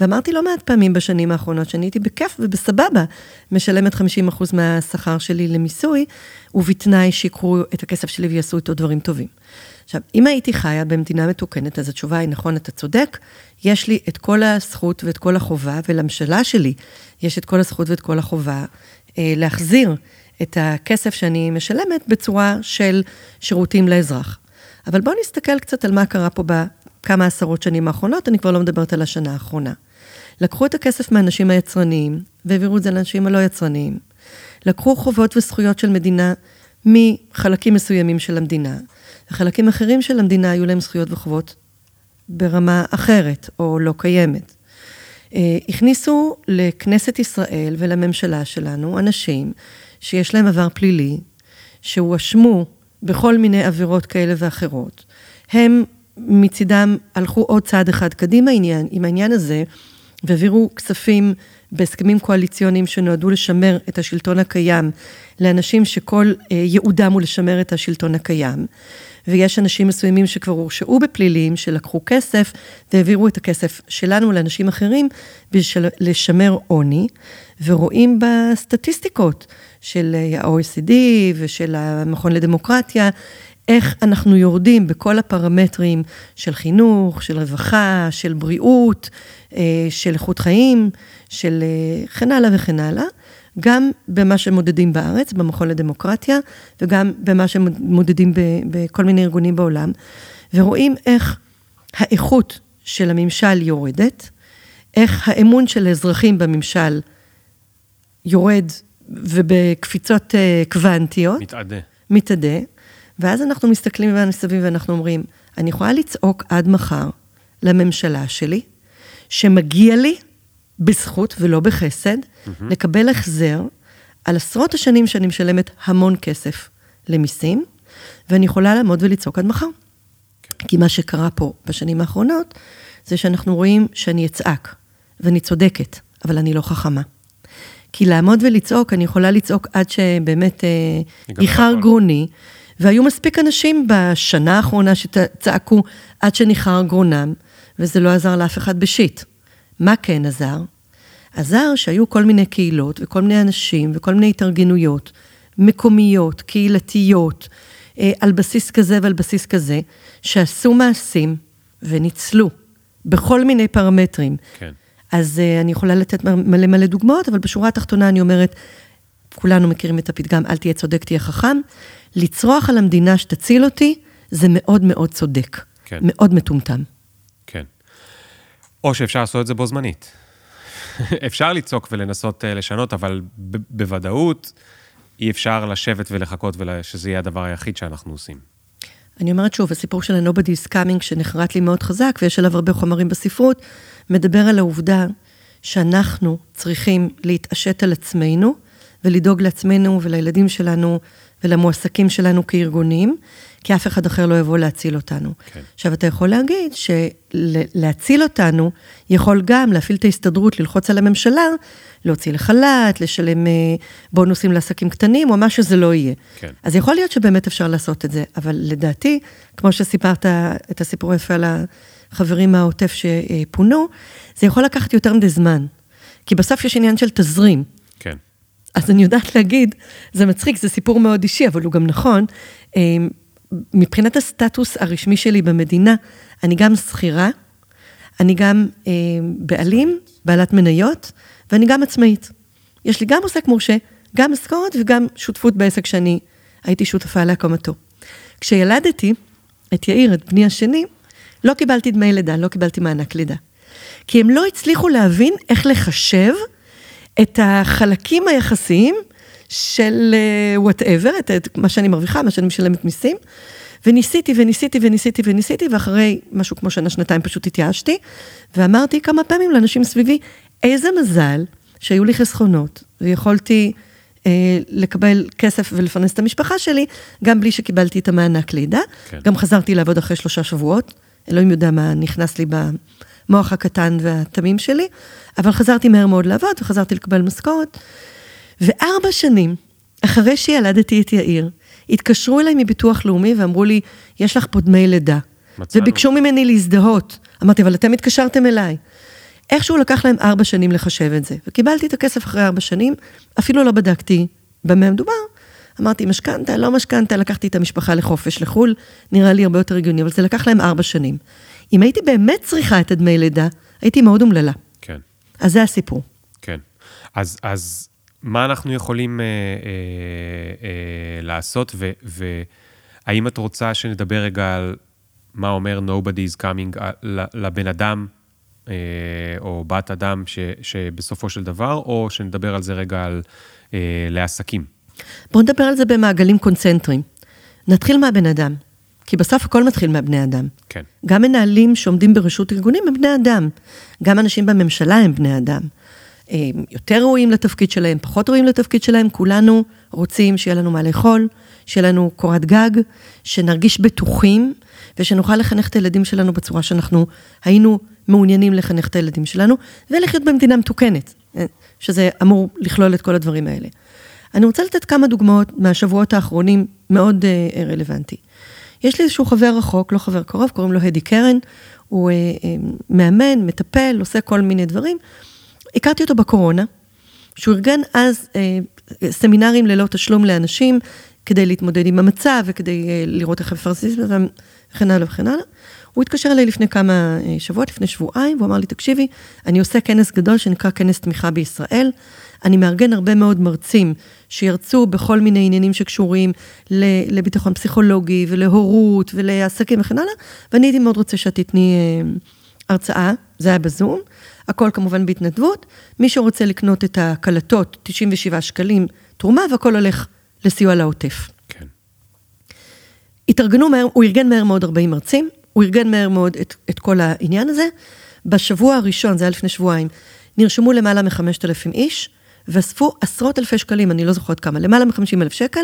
ואמרתי 0.00 0.32
לא 0.32 0.44
מעט 0.44 0.62
פעמים 0.62 0.92
בשנים 0.92 1.32
האחרונות 1.32 1.68
שאני 1.68 1.86
הייתי 1.86 1.98
בכיף 1.98 2.36
ובסבבה, 2.38 3.04
משלמת 3.52 3.94
50% 3.94 3.98
מהשכר 4.52 5.18
שלי 5.18 5.48
למיסוי, 5.48 6.04
ובתנאי 6.54 7.12
שיקחו 7.12 7.60
את 7.74 7.82
הכסף 7.82 8.10
שלי 8.10 8.28
ויעשו 8.28 8.56
איתו 8.56 8.74
דברים 8.74 9.00
טובים. 9.00 9.26
עכשיו, 9.84 10.00
אם 10.14 10.26
הייתי 10.26 10.52
חיה 10.52 10.84
במדינה 10.84 11.26
מתוקנת, 11.26 11.78
אז 11.78 11.88
התשובה 11.88 12.18
היא, 12.18 12.28
נכון, 12.28 12.56
אתה 12.56 12.70
צודק, 12.70 13.18
יש 13.64 13.88
לי 13.88 13.98
את 14.08 14.18
כל 14.18 14.42
הזכות 14.42 15.04
ואת 15.04 15.18
כל 15.18 15.36
החובה, 15.36 15.80
ולממשלה 15.88 16.44
שלי 16.44 16.74
יש 17.22 17.38
את 17.38 17.44
כל 17.44 17.60
הזכות 17.60 17.90
ואת 17.90 18.00
כל 18.00 18.18
החובה 18.18 18.64
להחזיר 19.18 19.96
את 20.42 20.56
הכסף 20.60 21.14
שאני 21.14 21.50
משלמת 21.50 22.04
בצורה 22.08 22.56
של 22.62 23.02
שירותים 23.40 23.88
לאזרח. 23.88 24.38
אבל 24.86 25.00
בואו 25.00 25.16
נסתכל 25.20 25.58
קצת 25.58 25.84
על 25.84 25.92
מה 25.92 26.06
קרה 26.06 26.30
פה 26.30 26.44
בכמה 26.46 27.26
עשרות 27.26 27.62
שנים 27.62 27.88
האחרונות, 27.88 28.28
אני 28.28 28.38
כבר 28.38 28.50
לא 28.50 28.60
מדברת 28.60 28.92
על 28.92 29.02
השנה 29.02 29.32
האחרונה. 29.32 29.72
לקחו 30.40 30.66
את 30.66 30.74
הכסף 30.74 31.12
מהאנשים 31.12 31.50
היצרניים 31.50 32.20
והעבירו 32.44 32.76
את 32.76 32.82
זה 32.82 32.90
לאנשים 32.90 33.26
הלא 33.26 33.38
יצרניים. 33.38 33.98
לקחו 34.66 34.96
חובות 34.96 35.36
וזכויות 35.36 35.78
של 35.78 35.90
מדינה 35.90 36.34
מחלקים 36.86 37.74
מסוימים 37.74 38.18
של 38.18 38.36
המדינה, 38.36 38.78
וחלקים 39.30 39.68
אחרים 39.68 40.02
של 40.02 40.18
המדינה 40.18 40.50
היו 40.50 40.66
להם 40.66 40.80
זכויות 40.80 41.10
וחובות 41.10 41.54
ברמה 42.28 42.84
אחרת 42.90 43.50
או 43.58 43.78
לא 43.78 43.94
קיימת. 43.96 44.54
אה, 45.34 45.58
הכניסו 45.68 46.36
לכנסת 46.48 47.18
ישראל 47.18 47.74
ולממשלה 47.78 48.44
שלנו 48.44 48.98
אנשים 48.98 49.52
שיש 50.00 50.34
להם 50.34 50.46
עבר 50.46 50.68
פלילי, 50.74 51.18
שהואשמו 51.82 52.66
בכל 53.02 53.38
מיני 53.38 53.64
עבירות 53.64 54.06
כאלה 54.06 54.34
ואחרות. 54.36 55.04
הם 55.52 55.84
מצידם 56.16 56.96
הלכו 57.14 57.40
עוד 57.40 57.62
צעד 57.62 57.88
אחד 57.88 58.14
קדימה 58.14 58.50
עניין, 58.50 58.88
עם 58.90 59.04
העניין 59.04 59.32
הזה, 59.32 59.64
והעבירו 60.24 60.70
כספים 60.76 61.34
בהסכמים 61.72 62.18
קואליציוניים 62.18 62.86
שנועדו 62.86 63.30
לשמר 63.30 63.78
את 63.88 63.98
השלטון 63.98 64.38
הקיים 64.38 64.90
לאנשים 65.40 65.84
שכל 65.84 66.32
אה, 66.52 66.56
ייעודם 66.56 67.12
הוא 67.12 67.20
לשמר 67.20 67.60
את 67.60 67.72
השלטון 67.72 68.14
הקיים. 68.14 68.66
ויש 69.28 69.58
אנשים 69.58 69.88
מסוימים 69.88 70.26
שכבר 70.26 70.52
הורשעו 70.52 70.98
בפלילים, 70.98 71.56
שלקחו 71.56 72.00
כסף 72.06 72.52
והעבירו 72.92 73.28
את 73.28 73.36
הכסף 73.36 73.80
שלנו 73.88 74.32
לאנשים 74.32 74.68
אחרים 74.68 75.08
בשביל 75.52 75.86
לשמר 76.00 76.58
עוני, 76.66 77.06
ורואים 77.64 78.18
בסטטיסטיקות 78.18 79.46
של 79.80 80.16
ה-OECD 80.38 80.92
ושל 81.34 81.74
המכון 81.74 82.32
לדמוקרטיה, 82.32 83.10
איך 83.68 83.96
אנחנו 84.02 84.36
יורדים 84.36 84.86
בכל 84.86 85.18
הפרמטרים 85.18 86.02
של 86.36 86.52
חינוך, 86.52 87.22
של 87.22 87.38
רווחה, 87.38 88.08
של 88.10 88.32
בריאות, 88.32 89.10
אה, 89.56 89.86
של 89.90 90.12
איכות 90.12 90.38
חיים, 90.38 90.90
של 91.28 91.64
כן 92.18 92.32
הלאה 92.32 92.50
וכן 92.54 92.80
הלאה. 92.80 93.04
גם 93.60 93.90
במה 94.08 94.38
שמודדים 94.38 94.92
בארץ, 94.92 95.32
במכון 95.32 95.68
לדמוקרטיה, 95.68 96.38
וגם 96.82 97.12
במה 97.18 97.48
שמודדים 97.48 98.32
בכל 98.70 99.04
מיני 99.04 99.22
ארגונים 99.22 99.56
בעולם, 99.56 99.92
ורואים 100.54 100.94
איך 101.06 101.38
האיכות 101.94 102.60
של 102.84 103.10
הממשל 103.10 103.62
יורדת, 103.62 104.30
איך 104.96 105.28
האמון 105.28 105.66
של 105.66 105.86
האזרחים 105.86 106.38
בממשל 106.38 107.00
יורד 108.24 108.64
ובקפיצות 109.08 110.34
אה, 110.34 110.62
קוונטיות. 110.68 111.40
מתאדה. 111.40 111.78
מתאדה, 112.10 112.58
ואז 113.22 113.42
אנחנו 113.42 113.68
מסתכלים 113.68 114.28
מסביב 114.28 114.60
ואנחנו 114.64 114.94
אומרים, 114.94 115.24
אני 115.58 115.70
יכולה 115.70 115.92
לצעוק 115.92 116.44
עד 116.48 116.68
מחר 116.68 117.10
לממשלה 117.62 118.28
שלי, 118.28 118.60
שמגיע 119.28 119.96
לי 119.96 120.16
בזכות 120.78 121.34
ולא 121.40 121.60
בחסד, 121.60 122.16
mm-hmm. 122.18 122.50
לקבל 122.70 123.08
החזר 123.08 123.62
על 124.24 124.36
עשרות 124.36 124.74
השנים 124.74 125.06
שאני 125.06 125.26
משלמת 125.26 125.70
המון 125.84 126.14
כסף 126.22 126.68
למיסים, 127.08 127.64
ואני 128.30 128.46
יכולה 128.46 128.74
לעמוד 128.74 129.02
ולצעוק 129.02 129.38
עד 129.38 129.46
מחר. 129.46 129.66
כן. 130.42 130.68
כי 130.68 130.76
מה 130.76 130.88
שקרה 130.88 131.30
פה 131.30 131.52
בשנים 131.66 132.00
האחרונות, 132.00 132.54
זה 133.06 133.16
שאנחנו 133.16 133.54
רואים 133.54 133.88
שאני 133.92 134.26
אצעק, 134.26 134.74
ואני 135.20 135.40
צודקת, 135.40 135.98
אבל 136.24 136.38
אני 136.38 136.54
לא 136.54 136.60
חכמה. 136.60 137.02
כי 137.92 138.06
לעמוד 138.06 138.42
ולצעוק, 138.42 138.92
אני 138.92 139.04
יכולה 139.04 139.30
לצעוק 139.30 139.66
עד 139.72 139.90
שבאמת 139.90 140.64
ניחר 141.38 141.72
אה, 141.74 141.80
גרוני, 141.80 142.26
והיו 142.80 143.02
מספיק 143.02 143.38
אנשים 143.38 143.86
בשנה 143.88 144.56
האחרונה 144.56 144.94
שצעקו 144.94 145.82
עד 146.20 146.34
שניחר 146.34 146.82
גרונם, 146.82 147.32
וזה 147.78 148.00
לא 148.00 148.08
עזר 148.08 148.36
לאף 148.36 148.58
אחד 148.58 148.80
בשיט. 148.80 149.22
מה 149.80 149.94
כן 150.02 150.26
עזר? 150.26 150.62
עזר 151.34 151.74
שהיו 151.76 152.10
כל 152.10 152.24
מיני 152.24 152.46
קהילות 152.46 153.00
וכל 153.02 153.22
מיני 153.22 153.40
אנשים 153.40 153.92
וכל 153.94 154.14
מיני 154.14 154.30
התארגנויות 154.30 155.12
מקומיות, 155.58 156.42
קהילתיות, 156.42 157.48
אה, 157.98 158.12
על 158.20 158.32
בסיס 158.32 158.70
כזה 158.70 158.98
ועל 159.02 159.12
בסיס 159.12 159.46
כזה, 159.46 159.80
שעשו 160.22 160.74
מעשים 160.74 161.36
וניצלו 161.82 162.50
בכל 163.04 163.44
מיני 163.44 163.68
פרמטרים. 163.68 164.36
כן. 164.58 164.72
אז 165.12 165.40
uh, 165.40 165.60
אני 165.60 165.72
יכולה 165.72 165.94
לתת 165.94 166.24
מלא 166.24 166.66
מלא 166.66 166.86
דוגמאות, 166.86 167.28
אבל 167.28 167.38
בשורה 167.38 167.68
התחתונה 167.68 168.08
אני 168.08 168.20
אומרת, 168.20 168.56
כולנו 169.34 169.68
מכירים 169.68 169.98
את 169.98 170.08
הפתגם, 170.08 170.46
אל 170.46 170.56
תהיה 170.56 170.74
צודק, 170.74 171.04
תהיה 171.04 171.18
חכם. 171.18 171.56
לצרוח 172.16 172.70
על 172.70 172.78
המדינה 172.78 173.18
שתציל 173.18 173.64
אותי, 173.64 174.00
זה 174.30 174.46
מאוד 174.50 174.84
מאוד 174.84 175.14
צודק. 175.14 175.64
כן. 175.84 175.98
מאוד 176.02 176.34
מטומטם. 176.34 176.82
כן. 177.46 177.64
או 178.84 178.94
שאפשר 178.94 179.20
לעשות 179.20 179.40
את 179.40 179.46
זה 179.46 179.54
בו 179.54 179.66
זמנית. 179.66 180.12
אפשר 181.26 181.52
לצעוק 181.52 181.88
ולנסות 181.92 182.44
אה, 182.44 182.54
לשנות, 182.54 182.92
אבל 182.92 183.20
ב- 183.50 183.56
בוודאות 183.70 184.52
אי 185.20 185.30
אפשר 185.30 185.66
לשבת 185.66 186.08
ולחכות 186.10 186.56
ושזה 186.58 187.10
יהיה 187.10 187.18
הדבר 187.18 187.44
היחיד 187.44 187.76
שאנחנו 187.76 188.12
עושים. 188.12 188.38
אני 189.20 189.32
אומרת 189.32 189.54
שוב, 189.54 189.72
הסיפור 189.72 190.02
של 190.02 190.14
ה-Nobody 190.14 190.48
is 190.48 190.68
coming, 190.74 191.00
שנחרט 191.00 191.54
לי 191.54 191.60
מאוד 191.60 191.82
חזק, 191.82 192.18
ויש 192.22 192.38
עליו 192.38 192.54
הרבה 192.54 192.72
חומרים 192.72 193.08
בספרות, 193.08 193.62
מדבר 194.10 194.38
על 194.38 194.58
העובדה 194.58 195.06
שאנחנו 195.62 196.38
צריכים 196.54 197.08
להתעשת 197.24 197.82
על 197.82 197.92
עצמנו, 197.92 198.54
ולדאוג 199.04 199.42
לעצמנו 199.42 200.02
ולילדים 200.02 200.48
שלנו 200.48 201.00
ולמועסקים 201.44 202.08
שלנו 202.08 202.46
כארגונים, 202.46 203.16
כי 203.64 203.74
אף 203.74 203.86
אחד 203.86 204.06
אחר 204.06 204.26
לא 204.26 204.38
יבוא 204.38 204.58
להציל 204.58 204.96
אותנו. 204.96 205.32
כן. 205.52 205.60
עכשיו, 205.74 205.92
אתה 205.92 206.06
יכול 206.06 206.28
להגיד 206.28 206.72
שלהציל 207.34 208.22
אותנו, 208.22 208.70
יכול 209.10 209.42
גם 209.44 209.72
להפעיל 209.72 209.98
את 209.98 210.04
ההסתדרות, 210.04 210.60
ללחוץ 210.60 210.90
על 210.90 210.98
הממשלה, 210.98 211.46
להוציא 212.04 212.32
לחל"ת, 212.32 213.00
לשלם 213.00 213.46
אה, 213.46 213.52
בונוסים 214.12 214.52
לעסקים 214.52 214.90
קטנים, 214.90 215.30
או 215.30 215.36
מה 215.36 215.50
שזה 215.50 215.76
לא 215.76 215.94
יהיה. 215.94 216.14
כן. 216.40 216.50
אז 216.62 216.76
יכול 216.76 216.94
להיות 216.94 217.12
שבאמת 217.12 217.46
אפשר 217.46 217.68
לעשות 217.68 218.04
את 218.04 218.10
זה, 218.10 218.24
אבל 218.36 218.56
לדעתי, 218.58 219.20
כמו 219.56 219.72
שסיפרת 219.72 220.26
את 220.70 220.80
הסיפור 220.80 221.12
היפה 221.12 221.34
על 221.34 221.44
החברים 222.12 222.52
מהעוטף 222.52 222.92
שפונו, 222.92 223.88
זה 224.36 224.46
יכול 224.46 224.64
לקחת 224.64 224.92
יותר 224.92 225.12
מדי 225.12 225.28
זמן. 225.28 225.66
כי 226.26 226.34
בסוף 226.34 226.64
יש 226.64 226.76
עניין 226.76 226.96
של 226.96 227.10
תזרים. 227.10 227.64
כן. 228.00 228.16
אז 228.74 228.90
אני 228.90 229.02
יודעת 229.02 229.34
להגיד, 229.34 229.74
זה 230.12 230.26
מצחיק, 230.26 230.56
זה 230.56 230.68
סיפור 230.68 231.00
מאוד 231.00 231.22
אישי, 231.22 231.48
אבל 231.48 231.62
הוא 231.62 231.72
גם 231.72 231.86
נכון. 231.86 232.24
אה, 232.76 232.82
מבחינת 233.74 234.16
הסטטוס 234.16 234.76
הרשמי 234.80 235.16
שלי 235.16 235.42
במדינה, 235.42 235.94
אני 236.42 236.54
גם 236.54 236.76
שכירה, 236.76 237.30
אני 238.20 238.34
גם 238.34 238.66
אה, 238.86 238.92
בעלים, 239.38 239.98
בעלת 240.24 240.52
מניות, 240.52 241.12
ואני 241.52 241.66
גם 241.66 241.82
עצמאית. 241.82 242.30
יש 242.84 243.00
לי 243.00 243.06
גם 243.06 243.22
עוסק 243.22 243.48
מורשה, 243.48 243.76
גם 244.16 244.32
משכורת 244.32 244.76
וגם 244.80 245.06
שותפות 245.16 245.56
בעסק 245.56 245.86
שאני 245.86 246.18
הייתי 246.64 246.84
שותפה 246.84 247.24
להקמתו. 247.24 247.74
כשילדתי 248.40 249.14
את 249.74 249.88
יאיר, 249.88 250.14
את 250.14 250.32
בני 250.32 250.44
השני, 250.44 250.84
לא 251.44 251.54
קיבלתי 251.54 251.90
דמי 251.90 252.12
לידה, 252.12 252.36
לא 252.36 252.48
קיבלתי 252.48 252.80
מענק 252.80 253.14
לידה. 253.14 253.34
כי 254.06 254.20
הם 254.20 254.30
לא 254.30 254.46
הצליחו 254.46 254.88
להבין 254.88 255.34
איך 255.48 255.66
לחשב 255.66 256.32
את 257.20 257.38
החלקים 257.42 258.28
היחסיים 258.28 258.94
של 259.48 260.14
וואטאבר, 260.56 261.10
uh, 261.10 261.18
את, 261.18 261.30
את 261.30 261.58
מה 261.58 261.68
שאני 261.68 261.88
מרוויחה, 261.88 262.22
מה 262.22 262.30
שאני 262.30 262.46
משלמת 262.46 262.84
מיסים, 262.84 263.16
וניסיתי 263.86 264.34
וניסיתי 264.36 264.78
וניסיתי 264.82 265.22
וניסיתי, 265.24 265.68
ואחרי 265.72 266.20
משהו 266.32 266.56
כמו 266.56 266.70
שנה, 266.70 266.90
שנתיים 266.90 267.22
פשוט 267.22 267.46
התייאשתי, 267.46 267.98
ואמרתי 268.56 269.00
כמה 269.00 269.24
פעמים 269.24 269.50
לאנשים 269.50 269.84
סביבי, 269.84 270.18
איזה 270.62 270.88
מזל 271.00 271.44
שהיו 271.80 272.04
לי 272.04 272.14
חסכונות, 272.14 272.84
ויכולתי 273.00 273.72
אה, 274.26 274.58
לקבל 274.68 275.26
כסף 275.38 275.70
ולפרנס 275.72 276.12
את 276.12 276.18
המשפחה 276.18 276.58
שלי, 276.58 276.86
גם 277.24 277.40
בלי 277.40 277.50
שקיבלתי 277.50 277.98
את 277.98 278.08
המענק 278.08 278.52
לידה. 278.52 278.80
כן. 279.10 279.18
גם 279.24 279.36
חזרתי 279.36 279.74
לעבוד 279.74 279.98
אחרי 279.98 280.16
שלושה 280.16 280.42
שבועות, 280.42 280.94
אלוהים 281.30 281.50
יודע 281.50 281.70
מה 281.70 281.94
נכנס 281.94 282.38
לי 282.38 282.46
במוח 283.32 283.52
הקטן 283.52 283.96
והתמים 284.00 284.58
שלי, 284.58 284.88
אבל 285.38 285.52
חזרתי 285.52 285.88
מהר 285.88 286.06
מאוד 286.06 286.26
לעבוד, 286.26 286.50
וחזרתי 286.60 286.94
לקבל 286.94 287.22
משכורת. 287.22 287.78
וארבע 288.60 289.12
שנים 289.12 289.54
אחרי 290.04 290.36
שילדתי 290.36 291.00
את 291.00 291.12
יאיר, 291.12 291.50
התקשרו 291.90 292.40
אליי 292.40 292.54
מביטוח 292.56 293.04
לאומי 293.04 293.34
ואמרו 293.34 293.64
לי, 293.64 293.80
יש 294.20 294.36
לך 294.36 294.46
פה 294.50 294.60
דמי 294.60 294.86
לידה. 294.86 295.18
מצאנו. 295.58 295.82
וביקשו 295.82 296.12
ממני 296.12 296.44
להזדהות. 296.44 297.18
אמרתי, 297.42 297.62
אבל 297.62 297.74
אתם 297.74 297.92
התקשרתם 297.92 298.46
אליי. 298.46 298.76
איכשהו 299.50 299.76
לקח 299.76 300.04
להם 300.04 300.16
ארבע 300.20 300.44
שנים 300.44 300.72
לחשב 300.72 301.12
את 301.16 301.24
זה, 301.24 301.36
וקיבלתי 301.46 301.86
את 301.86 301.92
הכסף 301.92 302.24
אחרי 302.24 302.46
ארבע 302.46 302.60
שנים, 302.60 302.94
אפילו 303.38 303.64
לא 303.64 303.72
בדקתי 303.72 304.26
במה 304.64 304.90
מדובר. 304.90 305.12
אמרתי, 305.80 306.06
משכנתה, 306.06 306.56
לא 306.56 306.70
משכנתה, 306.70 307.16
לקחתי 307.16 307.46
את 307.46 307.54
המשפחה 307.54 307.94
לחופש 307.94 308.42
לחו"ל, 308.42 308.74
נראה 309.12 309.32
לי 309.32 309.44
הרבה 309.44 309.58
יותר 309.58 309.76
הגיוני, 309.76 310.02
אבל 310.02 310.10
זה 310.10 310.22
לקח 310.22 310.46
להם 310.46 310.60
ארבע 310.60 310.82
שנים. 310.82 311.18
אם 311.72 311.82
הייתי 311.82 312.00
באמת 312.06 312.40
צריכה 312.42 312.80
את 312.80 312.90
הדמי 312.90 313.18
לידה, 313.18 313.48
הייתי 313.80 314.02
מאוד 314.02 314.22
אומללה. 314.22 314.52
כן. 314.80 314.98
אז 315.40 315.52
זה 315.52 315.62
הסיפור. 315.62 316.02
כן. 316.42 316.60
אז, 317.14 317.38
אז 317.42 317.88
מה 318.22 318.44
אנחנו 318.44 318.72
יכולים 318.72 319.20
אה, 319.20 319.24
אה, 319.24 319.28
אה, 320.68 321.22
לעשות, 321.22 321.74
והאם 322.02 323.26
את 323.26 323.38
רוצה 323.38 323.74
שנדבר 323.74 324.16
רגע 324.16 324.56
על 324.56 324.76
מה 325.34 325.50
אומר 325.50 325.80
nobody 325.86 326.32
is 326.32 326.42
coming 326.42 326.80
אה, 326.80 326.90
לבן 327.34 327.66
אדם, 327.66 328.06
אה, 328.68 328.74
או 329.40 329.64
בת 329.66 329.90
אדם, 329.90 330.22
ש, 330.26 330.38
שבסופו 330.62 331.30
של 331.30 331.44
דבר, 331.44 331.74
או 331.74 332.06
שנדבר 332.10 332.54
על 332.54 332.62
זה 332.62 332.72
רגע 332.72 333.04
על, 333.04 333.22
אה, 333.74 334.06
לעסקים? 334.10 334.64
בואו 335.32 335.42
נדבר 335.42 335.64
על 335.64 335.76
זה 335.76 335.84
במעגלים 335.84 336.38
קונצנטריים. 336.38 337.02
נתחיל 337.68 337.96
מהבן 337.98 338.26
אדם, 338.26 338.54
כי 339.06 339.16
בסוף 339.16 339.44
הכל 339.44 339.64
מתחיל 339.64 339.90
מהבני 339.90 340.24
אדם. 340.24 340.48
כן. 340.68 340.82
גם 341.06 341.22
מנהלים 341.22 341.76
שעומדים 341.76 342.14
ברשות 342.14 342.52
ארגונים 342.52 342.84
הם 342.88 342.94
בני 342.94 343.14
אדם. 343.14 343.48
גם 344.02 344.18
אנשים 344.18 344.46
בממשלה 344.46 344.96
הם 344.96 345.14
בני 345.14 345.38
אדם. 345.38 345.60
יותר 346.70 347.00
ראויים 347.00 347.30
לתפקיד 347.30 347.70
שלהם, 347.70 347.98
פחות 347.98 348.28
ראויים 348.28 348.44
לתפקיד 348.44 348.82
שלהם, 348.82 349.10
כולנו 349.10 349.64
רוצים 349.90 350.38
שיהיה 350.38 350.54
לנו 350.54 350.70
מה 350.70 350.82
לאכול, 350.82 351.28
שיהיה 351.66 351.88
לנו 351.88 352.10
קורת 352.16 352.44
גג, 352.44 352.70
שנרגיש 353.24 353.80
בטוחים, 353.80 354.54
ושנוכל 354.98 355.36
לחנך 355.36 355.68
את 355.68 355.74
הילדים 355.74 356.04
שלנו 356.04 356.32
בצורה 356.32 356.62
שאנחנו 356.62 357.06
היינו 357.44 357.78
מעוניינים 358.08 358.52
לחנך 358.52 358.88
את 358.88 358.96
הילדים 358.96 359.26
שלנו, 359.26 359.56
ולחיות 359.90 360.24
במדינה 360.24 360.56
מתוקנת, 360.56 361.14
שזה 361.80 362.10
אמור 362.22 362.50
לכלול 362.56 362.94
את 362.94 363.02
כל 363.02 363.14
הדברים 363.14 363.46
האלה. 363.46 363.68
אני 364.34 364.46
רוצה 364.46 364.64
לתת 364.64 364.84
כמה 364.84 365.06
דוגמאות 365.06 365.52
מהשבועות 365.58 366.12
האחרונים, 366.12 366.66
מאוד 366.90 367.24
uh, 367.24 367.58
רלוונטי. 367.58 368.16
יש 368.84 368.98
לי 368.98 369.04
איזשהו 369.04 369.24
חבר 369.24 369.54
רחוק, 369.56 369.92
לא 369.92 369.98
חבר 369.98 370.22
קרוב, 370.22 370.50
קוראים 370.50 370.72
לו 370.72 370.80
הדי 370.80 371.00
קרן, 371.00 371.38
הוא 371.88 372.10
uh, 372.10 372.40
uh, 372.40 372.46
מאמן, 372.90 373.46
מטפל, 373.46 373.96
עושה 374.00 374.20
כל 374.20 374.40
מיני 374.40 374.66
דברים. 374.66 374.98
הכרתי 375.76 376.02
אותו 376.02 376.14
בקורונה, 376.14 376.64
שהוא 377.36 377.54
ארגן 377.54 377.80
אז 377.94 378.28
אה, 378.36 378.58
סמינרים 379.10 379.66
ללא 379.66 379.86
תשלום 379.86 380.24
לאנשים, 380.24 380.78
כדי 381.26 381.46
להתמודד 381.46 381.86
עם 381.86 381.98
המצב 381.98 382.42
וכדי 382.46 382.88
אה, 382.88 383.04
לראות 383.06 383.40
איך 383.40 383.52
מפרסמים 383.52 383.94
וכן 384.74 384.90
הלאה 384.90 385.06
וכן 385.06 385.26
הלאה. 385.26 385.44
הוא 385.94 386.02
התקשר 386.02 386.32
אליי 386.32 386.46
לפני 386.46 386.68
כמה 386.68 386.92
אה, 386.92 387.36
שבועות, 387.38 387.70
לפני 387.70 387.86
שבועיים, 387.86 388.36
והוא 388.36 388.46
אמר 388.46 388.58
לי, 388.58 388.66
תקשיבי, 388.66 389.06
אני 389.46 389.58
עושה 389.58 389.80
כנס 389.80 390.12
גדול 390.12 390.38
שנקרא 390.38 390.70
כנס 390.70 391.00
תמיכה 391.00 391.30
בישראל. 391.30 391.90
אני 392.44 392.56
מארגן 392.56 392.92
הרבה 392.92 393.14
מאוד 393.14 393.40
מרצים 393.40 393.94
שירצו 394.28 394.86
בכל 394.86 395.20
מיני 395.20 395.46
עניינים 395.46 395.72
שקשורים 395.72 396.32
לביטחון 397.08 397.54
פסיכולוגי 397.54 398.26
ולהורות 398.28 399.10
ולעסקים 399.14 399.80
וכן 399.80 399.98
הלאה, 399.98 400.12
ואני 400.52 400.66
הייתי 400.66 400.78
מאוד 400.78 400.96
רוצה 400.96 401.16
שאת 401.16 401.34
תתני 401.34 401.74
אה, 401.76 402.10
הרצאה, 402.68 403.12
זה 403.38 403.48
היה 403.48 403.58
בזום. 403.58 404.00
הכל 404.48 404.70
כמובן 404.72 405.06
בהתנדבות. 405.06 405.66
מי 406.00 406.08
שרוצה 406.08 406.44
לקנות 406.44 406.84
את 406.84 406.98
הקלטות, 407.00 407.76
97 407.82 408.40
שקלים 408.40 408.86
תרומה, 409.16 409.42
והכל 409.50 409.74
הולך 409.74 410.06
לסיוע 410.44 410.74
לעוטף. 410.74 411.28
כן. 411.48 411.66
התארגנו 413.28 413.68
מהר, 413.68 413.86
הוא 413.92 414.04
ארגן 414.04 414.28
מהר 414.28 414.44
מאוד 414.44 414.64
40 414.64 414.90
מרצים, 414.90 415.28
הוא 415.52 415.64
ארגן 415.64 415.90
מהר 415.90 416.08
מאוד 416.08 416.36
את, 416.36 416.54
את 416.70 416.78
כל 416.78 417.00
העניין 417.00 417.48
הזה. 417.48 417.68
בשבוע 418.26 418.74
הראשון, 418.76 419.18
זה 419.18 419.24
היה 419.24 419.30
לפני 419.30 419.48
שבועיים, 419.48 419.88
נרשמו 420.38 420.72
למעלה 420.72 421.02
מ-5,000 421.02 421.72
איש, 421.74 422.10
ואספו 422.48 422.92
עשרות 423.00 423.38
אלפי 423.38 423.58
שקלים, 423.58 423.90
אני 423.90 424.04
לא 424.04 424.12
זוכרת 424.12 424.40
כמה, 424.40 424.58
למעלה 424.58 424.84
מ-50 424.84 425.22
אלף 425.22 425.32
שקל, 425.32 425.60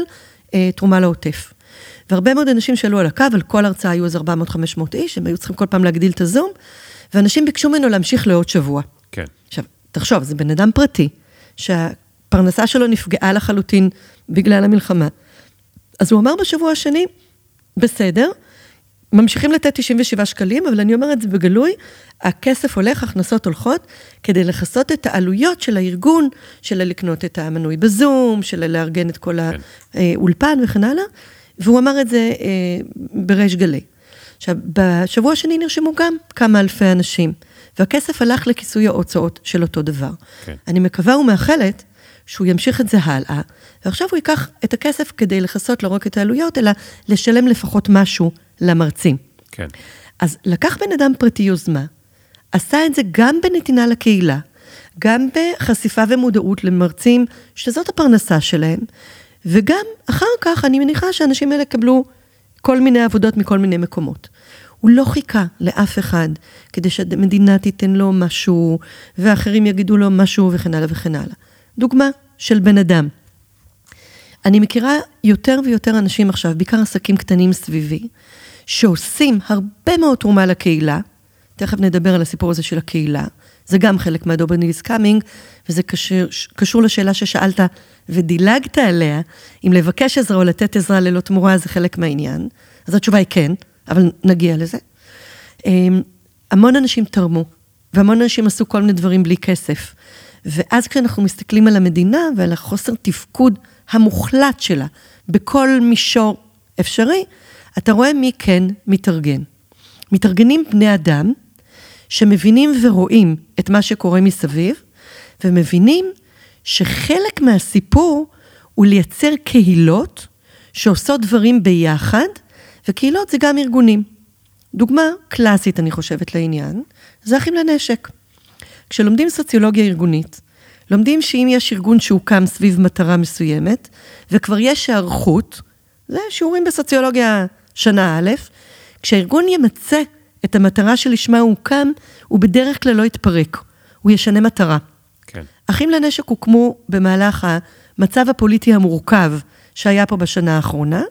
אה, 0.54 0.70
תרומה 0.76 1.00
לעוטף. 1.00 1.52
והרבה 2.10 2.34
מאוד 2.34 2.48
אנשים 2.48 2.76
שעלו 2.76 2.98
על 2.98 3.06
הקו, 3.06 3.24
על 3.32 3.42
כל 3.42 3.64
הרצאה 3.64 3.90
היו 3.90 4.04
איזה 4.04 4.18
400-500 4.18 4.22
איש, 4.94 5.18
הם 5.18 5.26
היו 5.26 5.38
צריכים 5.38 5.56
כל 5.56 5.66
פעם 5.66 5.84
להגדיל 5.84 6.12
את 6.12 6.20
הזום, 6.20 6.50
ואנשים 7.14 7.44
ביקשו 7.44 7.68
ממנו 7.68 7.88
להמשיך 7.88 8.26
לעוד 8.26 8.48
שבוע. 8.48 8.82
כן. 9.12 9.24
עכשיו, 9.48 9.64
תחשוב, 9.92 10.22
זה 10.22 10.34
בן 10.34 10.50
אדם 10.50 10.70
פרטי, 10.74 11.08
שהפרנסה 11.56 12.66
שלו 12.66 12.86
נפגעה 12.86 13.32
לחלוטין 13.32 13.90
בגלל 14.28 14.64
המלחמה. 14.64 15.08
אז 16.00 16.12
הוא 16.12 16.20
אמר 16.20 16.34
בשבוע 16.40 16.70
השני, 16.70 17.06
בסדר, 17.76 18.30
ממשיכים 19.12 19.52
לתת 19.52 19.74
97 19.74 20.24
שקלים, 20.24 20.66
אבל 20.66 20.80
אני 20.80 20.94
אומרת 20.94 21.22
זה 21.22 21.28
בגלוי, 21.28 21.72
הכסף 22.20 22.76
הולך, 22.76 23.02
הכנסות 23.02 23.44
הולכות, 23.44 23.86
כדי 24.22 24.44
לכסות 24.44 24.92
את 24.92 25.06
העלויות 25.06 25.60
של 25.60 25.76
הארגון, 25.76 26.28
של 26.62 26.78
לקנות 26.78 27.24
את 27.24 27.38
המנוי 27.38 27.76
בזום, 27.76 28.42
של 28.42 28.66
לארגן 28.66 29.08
את 29.08 29.16
כל 29.16 29.36
כן. 29.36 29.58
האולפן 29.94 30.58
וכן 30.64 30.84
הלאה, 30.84 31.04
והוא 31.58 31.78
אמר 31.78 32.00
את 32.00 32.08
זה 32.08 32.32
אה, 32.40 32.46
בריש 33.12 33.56
גלי. 33.56 33.80
עכשיו, 34.36 34.56
בשבוע 34.64 35.32
השני 35.32 35.58
נרשמו 35.58 35.92
גם 35.96 36.16
כמה 36.36 36.60
אלפי 36.60 36.92
אנשים, 36.92 37.32
והכסף 37.78 38.22
הלך 38.22 38.46
לכיסוי 38.46 38.86
ההוצאות 38.86 39.40
של 39.42 39.62
אותו 39.62 39.82
דבר. 39.82 40.10
כן. 40.44 40.54
אני 40.68 40.80
מקווה 40.80 41.18
ומאחלת 41.18 41.84
שהוא 42.26 42.46
ימשיך 42.46 42.80
את 42.80 42.88
זה 42.88 42.98
הלאה, 43.02 43.40
ועכשיו 43.84 44.08
הוא 44.10 44.16
ייקח 44.16 44.48
את 44.64 44.72
הכסף 44.72 45.12
כדי 45.16 45.40
לכסות 45.40 45.82
לא 45.82 45.88
רק 45.88 46.06
את 46.06 46.16
העלויות, 46.16 46.58
אלא 46.58 46.70
לשלם 47.08 47.46
לפחות 47.46 47.88
משהו 47.88 48.30
למרצים. 48.60 49.16
כן. 49.52 49.66
אז 50.18 50.38
לקח 50.44 50.76
בן 50.76 50.92
אדם 50.92 51.12
פרטי 51.18 51.42
יוזמה, 51.42 51.84
עשה 52.52 52.86
את 52.86 52.94
זה 52.94 53.02
גם 53.10 53.36
בנתינה 53.42 53.86
לקהילה, 53.86 54.38
גם 54.98 55.28
בחשיפה 55.34 56.02
ומודעות 56.08 56.64
למרצים 56.64 57.26
שזאת 57.54 57.88
הפרנסה 57.88 58.40
שלהם, 58.40 58.78
וגם 59.46 59.84
אחר 60.10 60.26
כך 60.40 60.64
אני 60.64 60.78
מניחה 60.78 61.12
שהאנשים 61.12 61.52
האלה 61.52 61.62
יקבלו 61.62 62.04
כל 62.60 62.80
מיני 62.80 63.00
עבודות 63.00 63.36
מכל 63.36 63.58
מיני 63.58 63.76
מקומות. 63.76 64.28
הוא 64.80 64.90
לא 64.90 65.04
חיכה 65.04 65.44
לאף 65.60 65.98
אחד 65.98 66.28
כדי 66.72 66.90
שהמדינה 66.90 67.58
תיתן 67.58 67.90
לו 67.90 68.12
משהו, 68.12 68.78
ואחרים 69.18 69.66
יגידו 69.66 69.96
לו 69.96 70.10
משהו 70.10 70.52
וכן 70.52 70.74
הלאה 70.74 70.86
וכן 70.90 71.14
הלאה. 71.14 71.34
דוגמה 71.78 72.08
של 72.38 72.58
בן 72.58 72.78
אדם. 72.78 73.08
אני 74.44 74.60
מכירה 74.60 74.94
יותר 75.24 75.60
ויותר 75.64 75.98
אנשים 75.98 76.30
עכשיו, 76.30 76.52
בעיקר 76.56 76.80
עסקים 76.80 77.16
קטנים 77.16 77.52
סביבי, 77.52 78.08
שעושים 78.68 79.38
הרבה 79.46 79.96
מאוד 80.00 80.18
תרומה 80.18 80.46
לקהילה, 80.46 81.00
תכף 81.56 81.80
נדבר 81.80 82.14
על 82.14 82.22
הסיפור 82.22 82.50
הזה 82.50 82.62
של 82.62 82.78
הקהילה, 82.78 83.24
זה 83.66 83.78
גם 83.78 83.98
חלק 83.98 84.26
מהדובניס 84.26 84.82
קאמינג, 84.82 85.24
וזה 85.68 85.82
קשור, 85.82 86.18
קשור 86.56 86.82
לשאלה 86.82 87.14
ששאלת 87.14 87.60
ודילגת 88.08 88.78
עליה, 88.78 89.20
אם 89.66 89.72
לבקש 89.72 90.18
עזרה 90.18 90.36
או 90.36 90.44
לתת 90.44 90.76
עזרה 90.76 91.00
ללא 91.00 91.20
תמורה 91.20 91.58
זה 91.58 91.68
חלק 91.68 91.98
מהעניין. 91.98 92.48
אז 92.86 92.94
התשובה 92.94 93.18
היא 93.18 93.26
כן, 93.30 93.52
אבל 93.88 94.10
נגיע 94.24 94.56
לזה. 94.56 94.78
אמ, 95.66 96.02
המון 96.50 96.76
אנשים 96.76 97.04
תרמו, 97.04 97.44
והמון 97.94 98.22
אנשים 98.22 98.46
עשו 98.46 98.68
כל 98.68 98.80
מיני 98.80 98.92
דברים 98.92 99.22
בלי 99.22 99.36
כסף. 99.36 99.94
ואז 100.44 100.88
כשאנחנו 100.88 101.22
מסתכלים 101.22 101.66
על 101.66 101.76
המדינה 101.76 102.20
ועל 102.36 102.52
החוסר 102.52 102.92
תפקוד 103.02 103.58
המוחלט 103.90 104.60
שלה 104.60 104.86
בכל 105.28 105.80
מישור 105.80 106.36
אפשרי, 106.80 107.24
אתה 107.78 107.92
רואה 107.92 108.12
מי 108.12 108.32
כן 108.38 108.64
מתארגן. 108.86 109.42
מתארגנים 110.12 110.64
בני 110.70 110.94
אדם 110.94 111.32
שמבינים 112.08 112.72
ורואים 112.82 113.36
את 113.60 113.70
מה 113.70 113.82
שקורה 113.82 114.20
מסביב, 114.20 114.76
ומבינים 115.44 116.06
שחלק 116.64 117.40
מהסיפור 117.40 118.26
הוא 118.74 118.86
לייצר 118.86 119.30
קהילות 119.44 120.26
שעושות 120.72 121.20
דברים 121.20 121.62
ביחד, 121.62 122.28
וקהילות 122.88 123.28
זה 123.28 123.36
גם 123.40 123.58
ארגונים. 123.58 124.02
דוגמה 124.74 125.02
קלאסית, 125.28 125.80
אני 125.80 125.90
חושבת, 125.90 126.34
לעניין, 126.34 126.82
זה 127.22 127.36
אחים 127.36 127.54
לנשק. 127.54 128.08
כשלומדים 128.90 129.28
סוציולוגיה 129.28 129.84
ארגונית, 129.84 130.40
לומדים 130.90 131.22
שאם 131.22 131.46
יש 131.50 131.72
ארגון 131.72 132.00
שהוקם 132.00 132.46
סביב 132.46 132.80
מטרה 132.80 133.16
מסוימת, 133.16 133.88
וכבר 134.30 134.58
יש 134.58 134.90
היערכות, 134.90 135.60
זה 136.08 136.18
שיעורים 136.30 136.64
בסוציולוגיה 136.64 137.46
שנה 137.78 138.18
א', 138.18 138.30
כשהארגון 139.02 139.48
ימצה 139.48 140.02
את 140.44 140.56
המטרה 140.56 140.96
שלשמה 140.96 141.38
הוא 141.38 141.50
הוקם, 141.50 141.88
הוא 142.28 142.40
בדרך 142.40 142.82
כלל 142.82 142.92
לא 142.92 143.02
יתפרק, 143.02 143.58
הוא 144.02 144.12
ישנה 144.12 144.40
מטרה. 144.40 144.78
כן. 145.26 145.42
אחים 145.66 145.90
לנשק 145.90 146.28
הוקמו 146.28 146.76
במהלך 146.88 147.46
המצב 147.98 148.28
הפוליטי 148.28 148.74
המורכב 148.74 149.32
שהיה 149.74 150.06
פה 150.06 150.16
בשנה 150.16 150.56
האחרונה, 150.56 151.02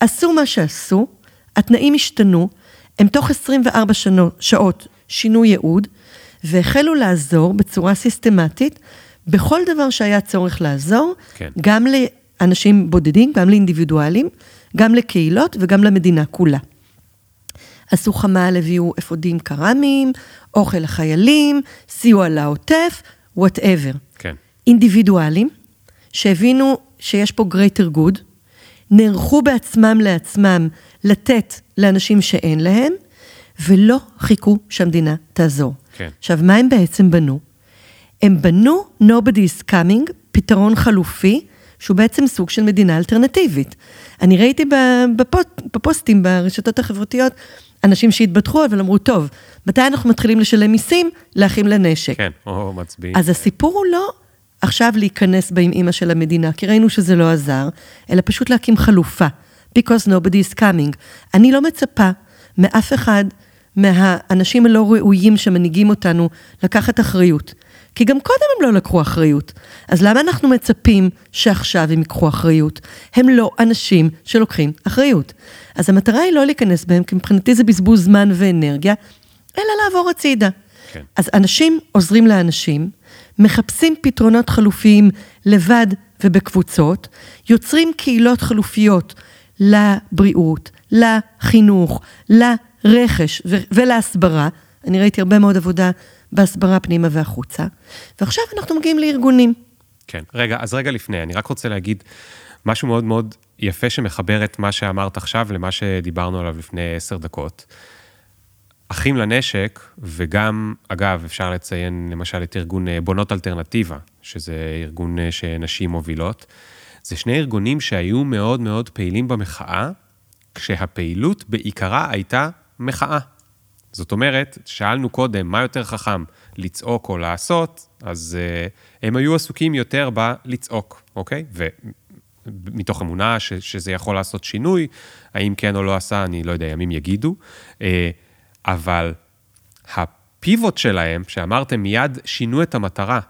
עשו 0.00 0.32
מה 0.32 0.46
שעשו, 0.46 1.06
התנאים 1.56 1.94
השתנו, 1.94 2.48
הם 2.98 3.08
תוך 3.08 3.30
24 3.30 3.94
שנו, 3.94 4.30
שעות 4.40 4.86
שינו 5.08 5.44
ייעוד, 5.44 5.88
והחלו 6.44 6.94
לעזור 6.94 7.54
בצורה 7.54 7.94
סיסטמטית 7.94 8.78
בכל 9.26 9.60
דבר 9.74 9.90
שהיה 9.90 10.20
צורך 10.20 10.60
לעזור, 10.60 11.14
כן. 11.34 11.50
גם 11.60 11.86
לאנשים 11.86 12.90
בודדים, 12.90 13.32
גם 13.34 13.48
לאינדיבידואלים, 13.48 14.28
גם 14.76 14.94
לקהילות 14.94 15.56
וגם 15.60 15.84
למדינה 15.84 16.24
כולה. 16.24 16.58
עשו 17.90 18.12
חמ"ל, 18.12 18.54
הביאו 18.58 18.92
אפודים 18.98 19.38
קרמיים, 19.38 20.12
אוכל 20.54 20.78
לחיילים, 20.78 21.60
סיוע 21.88 22.28
לעוטף, 22.28 23.02
whatever. 23.36 23.92
כן. 24.18 24.34
אינדיבידואלים, 24.66 25.48
שהבינו 26.12 26.78
שיש 26.98 27.32
פה 27.32 27.44
greater 27.54 27.96
good, 27.96 28.18
נערכו 28.90 29.42
בעצמם 29.42 29.98
לעצמם 30.00 30.68
לתת 31.04 31.54
לאנשים 31.78 32.20
שאין 32.20 32.60
להם, 32.60 32.92
ולא 33.68 33.96
חיכו 34.18 34.58
שהמדינה 34.68 35.14
תעזור. 35.32 35.74
כן. 35.96 36.08
עכשיו, 36.18 36.38
מה 36.42 36.56
הם 36.56 36.68
בעצם 36.68 37.10
בנו? 37.10 37.40
הם 38.22 38.42
בנו 38.42 38.84
nobody 39.02 39.38
is 39.38 39.70
coming, 39.70 40.12
פתרון 40.32 40.74
חלופי, 40.74 41.46
שהוא 41.78 41.96
בעצם 41.96 42.26
סוג 42.26 42.50
של 42.50 42.62
מדינה 42.62 42.98
אלטרנטיבית. 42.98 43.76
אני 44.22 44.36
ראיתי 44.36 44.64
בפוסט, 45.16 45.48
בפוסטים 45.74 46.22
ברשתות 46.22 46.78
החברתיות, 46.78 47.32
אנשים 47.84 48.10
שהתבטחו, 48.10 48.64
אבל 48.64 48.80
אמרו, 48.80 48.98
טוב, 48.98 49.28
מתי 49.66 49.86
אנחנו 49.86 50.10
מתחילים 50.10 50.40
לשלם 50.40 50.72
מיסים? 50.72 51.10
לאחים 51.36 51.66
לנשק. 51.66 52.16
כן, 52.16 52.30
או 52.46 52.72
מצביעים. 52.72 53.16
אז 53.16 53.28
הסיפור 53.28 53.72
הוא 53.74 53.86
לא 53.92 54.12
עכשיו 54.60 54.92
להיכנס 54.96 55.50
בה 55.50 55.62
עם 55.62 55.72
אימא 55.72 55.92
של 55.92 56.10
המדינה, 56.10 56.52
כי 56.52 56.66
ראינו 56.66 56.88
שזה 56.88 57.16
לא 57.16 57.30
עזר, 57.30 57.68
אלא 58.10 58.22
פשוט 58.24 58.50
להקים 58.50 58.76
חלופה. 58.76 59.26
Because 59.78 60.08
nobody 60.08 60.50
is 60.50 60.58
coming. 60.60 60.96
אני 61.34 61.52
לא 61.52 61.62
מצפה 61.62 62.10
מאף 62.58 62.92
אחד 62.92 63.24
מהאנשים 63.76 64.66
הלא 64.66 64.92
ראויים 64.92 65.36
שמנהיגים 65.36 65.90
אותנו 65.90 66.28
לקחת 66.62 67.00
אחריות. 67.00 67.54
כי 67.94 68.04
גם 68.04 68.20
קודם 68.20 68.46
הם 68.56 68.66
לא 68.66 68.72
לקחו 68.72 69.00
אחריות. 69.00 69.52
אז 69.88 70.02
למה 70.02 70.20
אנחנו 70.20 70.48
מצפים 70.48 71.10
שעכשיו 71.32 71.88
הם 71.92 71.98
ייקחו 71.98 72.28
אחריות? 72.28 72.80
הם 73.14 73.28
לא 73.28 73.50
אנשים 73.58 74.10
שלוקחים 74.24 74.72
אחריות. 74.86 75.32
אז 75.74 75.88
המטרה 75.88 76.20
היא 76.20 76.32
לא 76.32 76.44
להיכנס 76.44 76.84
בהם, 76.84 77.02
כי 77.02 77.14
מבחינתי 77.14 77.54
זה 77.54 77.64
בזבוז 77.64 78.04
זמן 78.04 78.28
ואנרגיה, 78.34 78.94
אלא 79.58 79.66
לעבור 79.84 80.10
הצידה. 80.10 80.48
כן. 80.92 81.00
אז 81.16 81.30
אנשים 81.34 81.78
עוזרים 81.92 82.26
לאנשים, 82.26 82.90
מחפשים 83.38 83.94
פתרונות 84.00 84.50
חלופיים 84.50 85.10
לבד 85.46 85.86
ובקבוצות, 86.24 87.08
יוצרים 87.50 87.92
קהילות 87.96 88.40
חלופיות 88.40 89.14
לבריאות, 89.60 90.70
לחינוך, 90.90 92.00
לרכש 92.28 93.42
ולהסברה. 93.44 94.48
אני 94.86 95.00
ראיתי 95.00 95.20
הרבה 95.20 95.38
מאוד 95.38 95.56
עבודה 95.56 95.90
בהסברה 96.32 96.80
פנימה 96.80 97.08
והחוצה, 97.10 97.66
ועכשיו 98.20 98.44
אנחנו 98.58 98.74
מגיעים 98.74 98.98
לארגונים. 98.98 99.54
כן. 100.06 100.22
רגע, 100.34 100.56
אז 100.60 100.74
רגע 100.74 100.90
לפני, 100.90 101.22
אני 101.22 101.32
רק 101.32 101.46
רוצה 101.46 101.68
להגיד 101.68 102.04
משהו 102.66 102.88
מאוד 102.88 103.04
מאוד 103.04 103.34
יפה 103.58 103.90
שמחבר 103.90 104.44
את 104.44 104.58
מה 104.58 104.72
שאמרת 104.72 105.16
עכשיו 105.16 105.46
למה 105.50 105.70
שדיברנו 105.70 106.40
עליו 106.40 106.58
לפני 106.58 106.94
עשר 106.94 107.16
דקות. 107.16 107.66
אחים 108.88 109.16
לנשק, 109.16 109.80
וגם, 109.98 110.74
אגב, 110.88 111.22
אפשר 111.24 111.50
לציין 111.50 112.08
למשל 112.10 112.42
את 112.42 112.56
ארגון 112.56 112.88
אה, 112.88 113.00
בונות 113.00 113.32
אלטרנטיבה, 113.32 113.98
שזה 114.22 114.54
ארגון 114.82 115.18
אה, 115.18 115.32
שנשים 115.32 115.90
מובילות. 115.90 116.46
זה 117.02 117.16
שני 117.16 117.38
ארגונים 117.38 117.80
שהיו 117.80 118.24
מאוד 118.24 118.60
מאוד 118.60 118.88
פעילים 118.88 119.28
במחאה, 119.28 119.90
כשהפעילות 120.54 121.44
בעיקרה 121.48 122.10
הייתה 122.10 122.48
מחאה. 122.78 123.18
זאת 123.92 124.12
אומרת, 124.12 124.58
שאלנו 124.64 125.08
קודם, 125.08 125.46
מה 125.46 125.62
יותר 125.62 125.84
חכם, 125.84 126.24
לצעוק 126.56 127.08
או 127.08 127.18
לעשות, 127.18 127.88
אז 128.02 128.38
uh, 128.38 128.70
הם 129.02 129.16
היו 129.16 129.34
עסוקים 129.34 129.74
יותר 129.74 130.10
בלצעוק, 130.10 131.02
אוקיי? 131.16 131.44
ומתוך 132.46 133.02
אמונה 133.02 133.40
ש, 133.40 133.52
שזה 133.52 133.92
יכול 133.92 134.14
לעשות 134.14 134.44
שינוי, 134.44 134.86
האם 135.34 135.54
כן 135.54 135.76
או 135.76 135.82
לא 135.82 135.96
עשה, 135.96 136.24
אני 136.24 136.42
לא 136.42 136.52
יודע, 136.52 136.66
ימים 136.66 136.90
יגידו. 136.90 137.36
Uh, 137.78 137.82
אבל 138.66 139.14
הפיבוט 139.94 140.78
שלהם, 140.78 141.22
שאמרתם, 141.28 141.80
מיד 141.80 142.18
שינו 142.24 142.62
את 142.62 142.74
המטרה, 142.74 143.20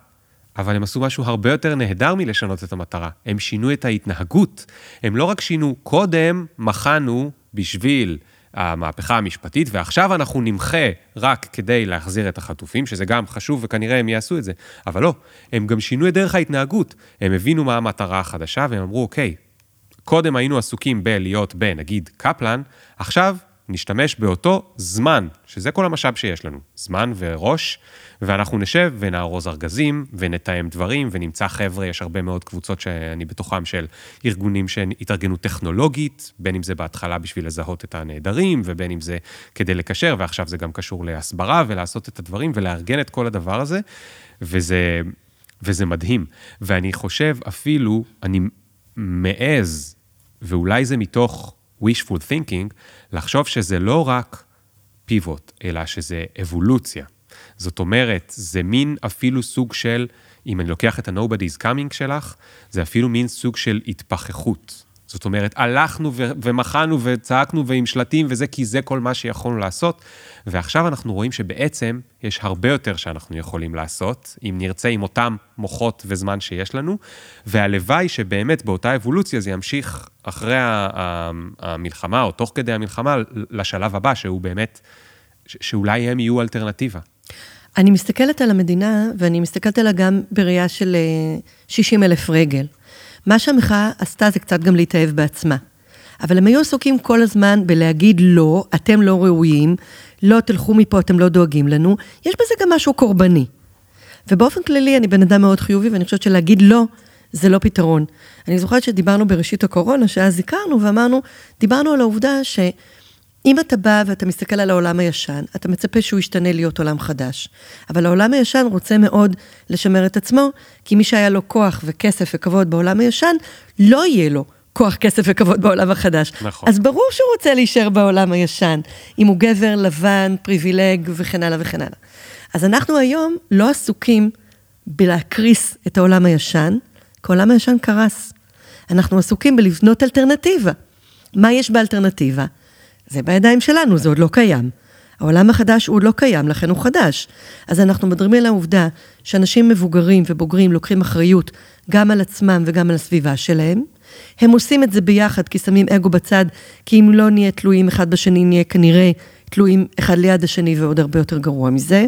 אבל 0.56 0.76
הם 0.76 0.82
עשו 0.82 1.00
משהו 1.00 1.24
הרבה 1.24 1.50
יותר 1.50 1.74
נהדר 1.74 2.14
מלשנות 2.14 2.64
את 2.64 2.72
המטרה. 2.72 3.10
הם 3.26 3.38
שינו 3.38 3.72
את 3.72 3.84
ההתנהגות. 3.84 4.66
הם 5.02 5.16
לא 5.16 5.24
רק 5.24 5.40
שינו, 5.40 5.76
קודם 5.82 6.46
מחנו 6.58 7.30
בשביל 7.54 8.18
המהפכה 8.54 9.18
המשפטית, 9.18 9.68
ועכשיו 9.72 10.14
אנחנו 10.14 10.40
נמחה 10.40 10.90
רק 11.16 11.46
כדי 11.52 11.86
להחזיר 11.86 12.28
את 12.28 12.38
החטופים, 12.38 12.86
שזה 12.86 13.04
גם 13.04 13.26
חשוב 13.26 13.60
וכנראה 13.64 13.98
הם 13.98 14.08
יעשו 14.08 14.38
את 14.38 14.44
זה. 14.44 14.52
אבל 14.86 15.02
לא, 15.02 15.14
הם 15.52 15.66
גם 15.66 15.80
שינו 15.80 16.08
את 16.08 16.14
דרך 16.14 16.34
ההתנהגות. 16.34 16.94
הם 17.20 17.32
הבינו 17.32 17.64
מה 17.64 17.76
המטרה 17.76 18.20
החדשה, 18.20 18.66
והם 18.70 18.82
אמרו, 18.82 19.02
אוקיי, 19.02 19.34
קודם 20.04 20.36
היינו 20.36 20.58
עסוקים 20.58 21.04
בלהיות 21.04 21.54
בנגיד 21.54 22.10
קפלן, 22.16 22.62
עכשיו 22.96 23.36
נשתמש 23.72 24.16
באותו 24.16 24.72
זמן, 24.76 25.28
שזה 25.46 25.70
כל 25.70 25.84
המשאב 25.84 26.14
שיש 26.14 26.44
לנו, 26.44 26.60
זמן 26.76 27.12
וראש, 27.16 27.78
ואנחנו 28.22 28.58
נשב 28.58 28.92
ונארוז 28.98 29.48
ארגזים 29.48 30.06
ונתאם 30.12 30.68
דברים 30.68 31.08
ונמצא 31.12 31.48
חבר'ה, 31.48 31.86
יש 31.86 32.02
הרבה 32.02 32.22
מאוד 32.22 32.44
קבוצות 32.44 32.80
שאני 32.80 33.24
בתוכם 33.24 33.64
של 33.64 33.86
ארגונים 34.24 34.68
שהתארגנו 34.68 35.36
טכנולוגית, 35.36 36.32
בין 36.38 36.54
אם 36.54 36.62
זה 36.62 36.74
בהתחלה 36.74 37.18
בשביל 37.18 37.46
לזהות 37.46 37.84
את 37.84 37.94
הנעדרים, 37.94 38.62
ובין 38.64 38.90
אם 38.90 39.00
זה 39.00 39.18
כדי 39.54 39.74
לקשר, 39.74 40.16
ועכשיו 40.18 40.48
זה 40.48 40.56
גם 40.56 40.72
קשור 40.72 41.04
להסברה 41.04 41.64
ולעשות 41.66 42.08
את 42.08 42.18
הדברים 42.18 42.52
ולארגן 42.54 43.00
את 43.00 43.10
כל 43.10 43.26
הדבר 43.26 43.60
הזה, 43.60 43.80
וזה... 44.42 45.00
וזה 45.62 45.86
מדהים. 45.86 46.26
ואני 46.60 46.92
חושב 46.92 47.36
אפילו, 47.48 48.04
אני 48.22 48.40
מעז, 48.96 49.96
ואולי 50.42 50.84
זה 50.84 50.96
מתוך 50.96 51.54
wishful 51.84 52.18
thinking, 52.28 52.74
לחשוב 53.12 53.46
שזה 53.46 53.78
לא 53.78 54.08
רק 54.08 54.44
פיבוט, 55.04 55.52
אלא 55.64 55.86
שזה 55.86 56.24
אבולוציה. 56.42 57.06
זאת 57.56 57.78
אומרת, 57.78 58.32
זה 58.36 58.62
מין 58.62 58.96
אפילו 59.00 59.42
סוג 59.42 59.72
של, 59.72 60.06
אם 60.46 60.60
אני 60.60 60.68
לוקח 60.68 60.98
את 60.98 61.08
ה-Nobody's 61.08 61.62
Coming 61.62 61.94
שלך, 61.94 62.34
זה 62.70 62.82
אפילו 62.82 63.08
מין 63.08 63.28
סוג 63.28 63.56
של 63.56 63.80
התפכחות. 63.86 64.84
זאת 65.12 65.24
אומרת, 65.24 65.54
הלכנו 65.56 66.12
ומחנו 66.16 66.98
וצעקנו 67.02 67.66
ועם 67.66 67.86
שלטים 67.86 68.26
וזה, 68.30 68.46
כי 68.46 68.64
זה 68.64 68.82
כל 68.82 69.00
מה 69.00 69.14
שיכולנו 69.14 69.58
לעשות. 69.58 70.02
ועכשיו 70.46 70.88
אנחנו 70.88 71.14
רואים 71.14 71.32
שבעצם 71.32 72.00
יש 72.22 72.38
הרבה 72.42 72.68
יותר 72.68 72.96
שאנחנו 72.96 73.36
יכולים 73.36 73.74
לעשות, 73.74 74.36
אם 74.42 74.54
נרצה 74.58 74.88
עם 74.88 75.02
אותם 75.02 75.36
מוחות 75.58 76.02
וזמן 76.06 76.40
שיש 76.40 76.74
לנו, 76.74 76.98
והלוואי 77.46 78.08
שבאמת 78.08 78.64
באותה 78.64 78.94
אבולוציה 78.94 79.40
זה 79.40 79.50
ימשיך 79.50 80.08
אחרי 80.22 80.56
המלחמה, 81.58 82.22
או 82.22 82.32
תוך 82.32 82.52
כדי 82.54 82.72
המלחמה, 82.72 83.16
לשלב 83.50 83.96
הבא, 83.96 84.14
שהוא 84.14 84.40
באמת, 84.40 84.80
שאולי 85.46 86.08
הם 86.08 86.20
יהיו 86.20 86.40
אלטרנטיבה. 86.40 87.00
אני 87.76 87.90
מסתכלת 87.90 88.40
על 88.40 88.50
המדינה, 88.50 89.10
ואני 89.18 89.40
מסתכלת 89.40 89.78
עליה 89.78 89.92
גם 89.92 90.20
בראייה 90.30 90.68
של 90.68 90.96
60 91.68 92.02
אה, 92.02 92.08
אלף 92.08 92.30
רגל. 92.30 92.66
מה 93.26 93.38
שהמחאה 93.38 93.90
עשתה 93.98 94.30
זה 94.30 94.38
קצת 94.38 94.60
גם 94.60 94.76
להתאהב 94.76 95.10
בעצמה. 95.10 95.56
אבל 96.22 96.38
הם 96.38 96.46
היו 96.46 96.60
עסוקים 96.60 96.98
כל 96.98 97.22
הזמן 97.22 97.62
בלהגיד 97.66 98.20
לא, 98.20 98.64
אתם 98.74 99.02
לא 99.02 99.24
ראויים, 99.24 99.76
לא 100.22 100.40
תלכו 100.40 100.74
מפה, 100.74 101.00
אתם 101.00 101.18
לא 101.18 101.28
דואגים 101.28 101.68
לנו. 101.68 101.96
יש 102.26 102.34
בזה 102.34 102.54
גם 102.60 102.72
משהו 102.72 102.94
קורבני. 102.94 103.46
ובאופן 104.30 104.62
כללי, 104.62 104.96
אני 104.96 105.08
בן 105.08 105.22
אדם 105.22 105.40
מאוד 105.40 105.60
חיובי, 105.60 105.88
ואני 105.88 106.04
חושבת 106.04 106.22
שלהגיד 106.22 106.62
לא, 106.62 106.84
זה 107.32 107.48
לא 107.48 107.58
פתרון. 107.58 108.04
אני 108.48 108.58
זוכרת 108.58 108.82
שדיברנו 108.82 109.26
בראשית 109.26 109.64
הקורונה, 109.64 110.08
שאז 110.08 110.38
הכרנו 110.38 110.80
ואמרנו, 110.80 111.22
דיברנו 111.60 111.92
על 111.92 112.00
העובדה 112.00 112.44
ש... 112.44 112.58
אם 113.46 113.60
אתה 113.60 113.76
בא 113.76 114.02
ואתה 114.06 114.26
מסתכל 114.26 114.60
על 114.60 114.70
העולם 114.70 115.00
הישן, 115.00 115.44
אתה 115.56 115.68
מצפה 115.68 116.02
שהוא 116.02 116.20
ישתנה 116.20 116.52
להיות 116.52 116.78
עולם 116.78 116.98
חדש. 116.98 117.48
אבל 117.90 118.06
העולם 118.06 118.32
הישן 118.32 118.66
רוצה 118.70 118.98
מאוד 118.98 119.36
לשמר 119.70 120.06
את 120.06 120.16
עצמו, 120.16 120.50
כי 120.84 120.94
מי 120.94 121.04
שהיה 121.04 121.28
לו 121.28 121.48
כוח 121.48 121.80
וכסף 121.84 122.30
וכבוד 122.34 122.70
בעולם 122.70 123.00
הישן, 123.00 123.36
לא 123.78 124.06
יהיה 124.06 124.30
לו 124.30 124.44
כוח, 124.72 124.96
כסף 124.96 125.22
וכבוד 125.26 125.60
בעולם 125.60 125.90
החדש. 125.90 126.32
נכון. 126.42 126.68
אז 126.68 126.78
ברור 126.78 127.08
שהוא 127.10 127.26
רוצה 127.36 127.54
להישאר 127.54 127.88
בעולם 127.88 128.32
הישן, 128.32 128.80
אם 129.18 129.26
הוא 129.26 129.36
גבר 129.38 129.76
לבן, 129.76 130.34
פריבילג 130.42 131.10
וכן 131.14 131.42
הלאה 131.42 131.58
וכן 131.60 131.80
הלאה. 131.80 131.98
אז 132.54 132.64
אנחנו 132.64 132.96
היום 132.96 133.36
לא 133.50 133.70
עסוקים 133.70 134.30
בלהקריס 134.86 135.76
את 135.86 135.98
העולם 135.98 136.26
הישן, 136.26 136.78
כי 137.22 137.32
העולם 137.32 137.50
הישן 137.50 137.76
קרס. 137.80 138.32
אנחנו 138.90 139.18
עסוקים 139.18 139.56
בלבנות 139.56 140.02
אלטרנטיבה. 140.02 140.72
מה 141.36 141.52
יש 141.52 141.70
באלטרנטיבה? 141.70 142.46
זה 143.06 143.22
בידיים 143.22 143.60
שלנו, 143.60 143.98
זה 143.98 144.08
עוד 144.08 144.18
לא 144.18 144.28
קיים. 144.32 144.70
העולם 145.20 145.50
החדש 145.50 145.86
הוא 145.86 145.96
עוד 145.96 146.02
לא 146.02 146.12
קיים, 146.16 146.48
לכן 146.48 146.70
הוא 146.70 146.78
חדש. 146.78 147.28
אז 147.68 147.80
אנחנו 147.80 148.08
מדברים 148.08 148.34
על 148.34 148.46
העובדה 148.46 148.88
שאנשים 149.24 149.68
מבוגרים 149.68 150.22
ובוגרים 150.26 150.72
לוקחים 150.72 151.00
אחריות 151.00 151.50
גם 151.90 152.10
על 152.10 152.20
עצמם 152.20 152.62
וגם 152.66 152.90
על 152.90 152.94
הסביבה 152.96 153.36
שלהם. 153.36 153.82
הם 154.40 154.50
עושים 154.50 154.82
את 154.82 154.92
זה 154.92 155.00
ביחד 155.00 155.48
כי 155.48 155.58
שמים 155.58 155.86
אגו 155.90 156.08
בצד, 156.08 156.44
כי 156.86 157.00
אם 157.00 157.10
לא 157.12 157.30
נהיה 157.30 157.50
תלויים 157.50 157.88
אחד 157.88 158.10
בשני, 158.10 158.44
נהיה 158.44 158.64
כנראה 158.64 159.10
תלויים 159.50 159.86
אחד 159.98 160.18
ליד 160.18 160.44
השני 160.44 160.80
ועוד 160.80 161.00
הרבה 161.00 161.18
יותר 161.18 161.38
גרוע 161.38 161.70
מזה. 161.70 162.06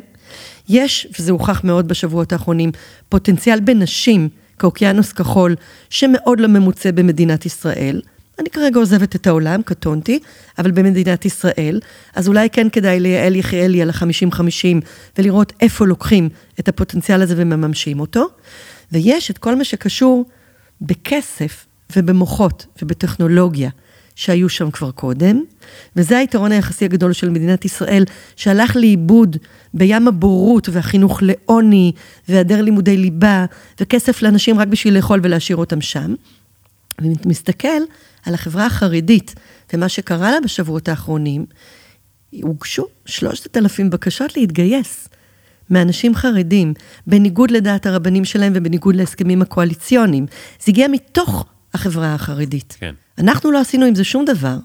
יש, 0.68 1.07
וזה 1.18 1.33
הוכח 1.33 1.64
מאוד 1.64 1.88
בשבועות 1.88 2.33
האחרונים, 2.33 2.70
פוטנציאל 3.09 3.61
בנשים 3.61 4.28
כאוקיינוס 4.59 5.12
כחול, 5.12 5.54
שמאוד 5.90 6.40
לא 6.40 6.48
ממוצא 6.48 6.90
במדינת 6.90 7.46
ישראל. 7.46 8.00
אני 8.38 8.51
כרגע 8.51 8.79
עוזבת 8.79 9.16
את 9.16 9.27
העולם, 9.27 9.62
קטונתי, 9.62 10.18
אבל 10.59 10.70
במדינת 10.70 11.25
ישראל, 11.25 11.81
אז 12.14 12.29
אולי 12.29 12.51
כן 12.51 12.68
כדאי 12.68 13.01
ליעל 13.01 13.37
יחיאלי 13.37 13.83
על 13.83 13.90
ה-50-50 13.90 14.85
ולראות 15.18 15.53
איפה 15.61 15.87
לוקחים 15.87 16.29
את 16.61 16.68
הפוטנציאל 16.68 17.23
הזה 17.23 17.35
ומממשים 17.37 18.01
אותו. 18.01 18.27
ויש 18.92 19.31
את 19.31 19.38
כל 19.38 19.55
מה 19.57 19.64
שקשור 19.64 20.25
בכסף 20.81 21.66
ובמוחות 21.97 22.66
ובטכנולוגיה 22.83 23.70
שהיו 24.14 24.49
שם 24.49 24.70
כבר 24.70 24.90
קודם, 24.90 25.42
וזה 25.97 26.18
היתרון 26.18 26.53
היחסי 26.53 26.85
הגדול 26.85 27.12
של 27.12 27.31
מדינת 27.31 27.64
ישראל, 27.64 28.05
שהלך 28.37 28.77
לאיבוד 28.77 29.37
בים 29.75 30.09
הבורות 30.09 30.68
והחינוך 30.68 31.23
לעוני 31.23 31.92
והיעדר 32.29 32.62
לימודי 32.62 32.97
ליבה, 32.97 33.44
וכסף 33.81 34.23
לאנשים 34.23 34.59
רק 34.59 34.68
בשביל 34.68 34.97
לאכול 34.97 35.20
ולהשאיר 35.23 35.57
אותם 35.57 35.81
שם. 35.81 36.14
ומסתכל 37.01 37.83
על 38.26 38.34
החברה 38.34 38.66
החרדית 38.66 39.34
ומה 39.72 39.88
שקרה 39.88 40.30
לה 40.30 40.40
בשבועות 40.40 40.88
האחרונים, 40.88 41.46
הוגשו 42.42 42.87
שלושת 43.06 43.56
אלפים 43.56 43.90
בקשות 43.90 44.37
להתגייס 44.37 45.08
מאנשים 45.70 46.14
חרדים, 46.14 46.74
בניגוד 47.06 47.50
לדעת 47.50 47.87
הרבנים 47.87 48.24
שלהם 48.24 48.52
ובניגוד 48.56 48.96
להסכמים 48.96 49.42
הקואליציוניים. 49.42 50.26
זה 50.60 50.64
הגיע 50.68 50.88
מתוך 50.88 51.46
החברה 51.74 52.14
החרדית. 52.14 52.76
כן. 52.80 52.94
אנחנו 53.18 53.50
לא 53.50 53.60
עשינו 53.60 53.87
עם 53.87 53.94
זה 53.94 54.04
שום 54.04 54.24
דבר. 54.24 54.56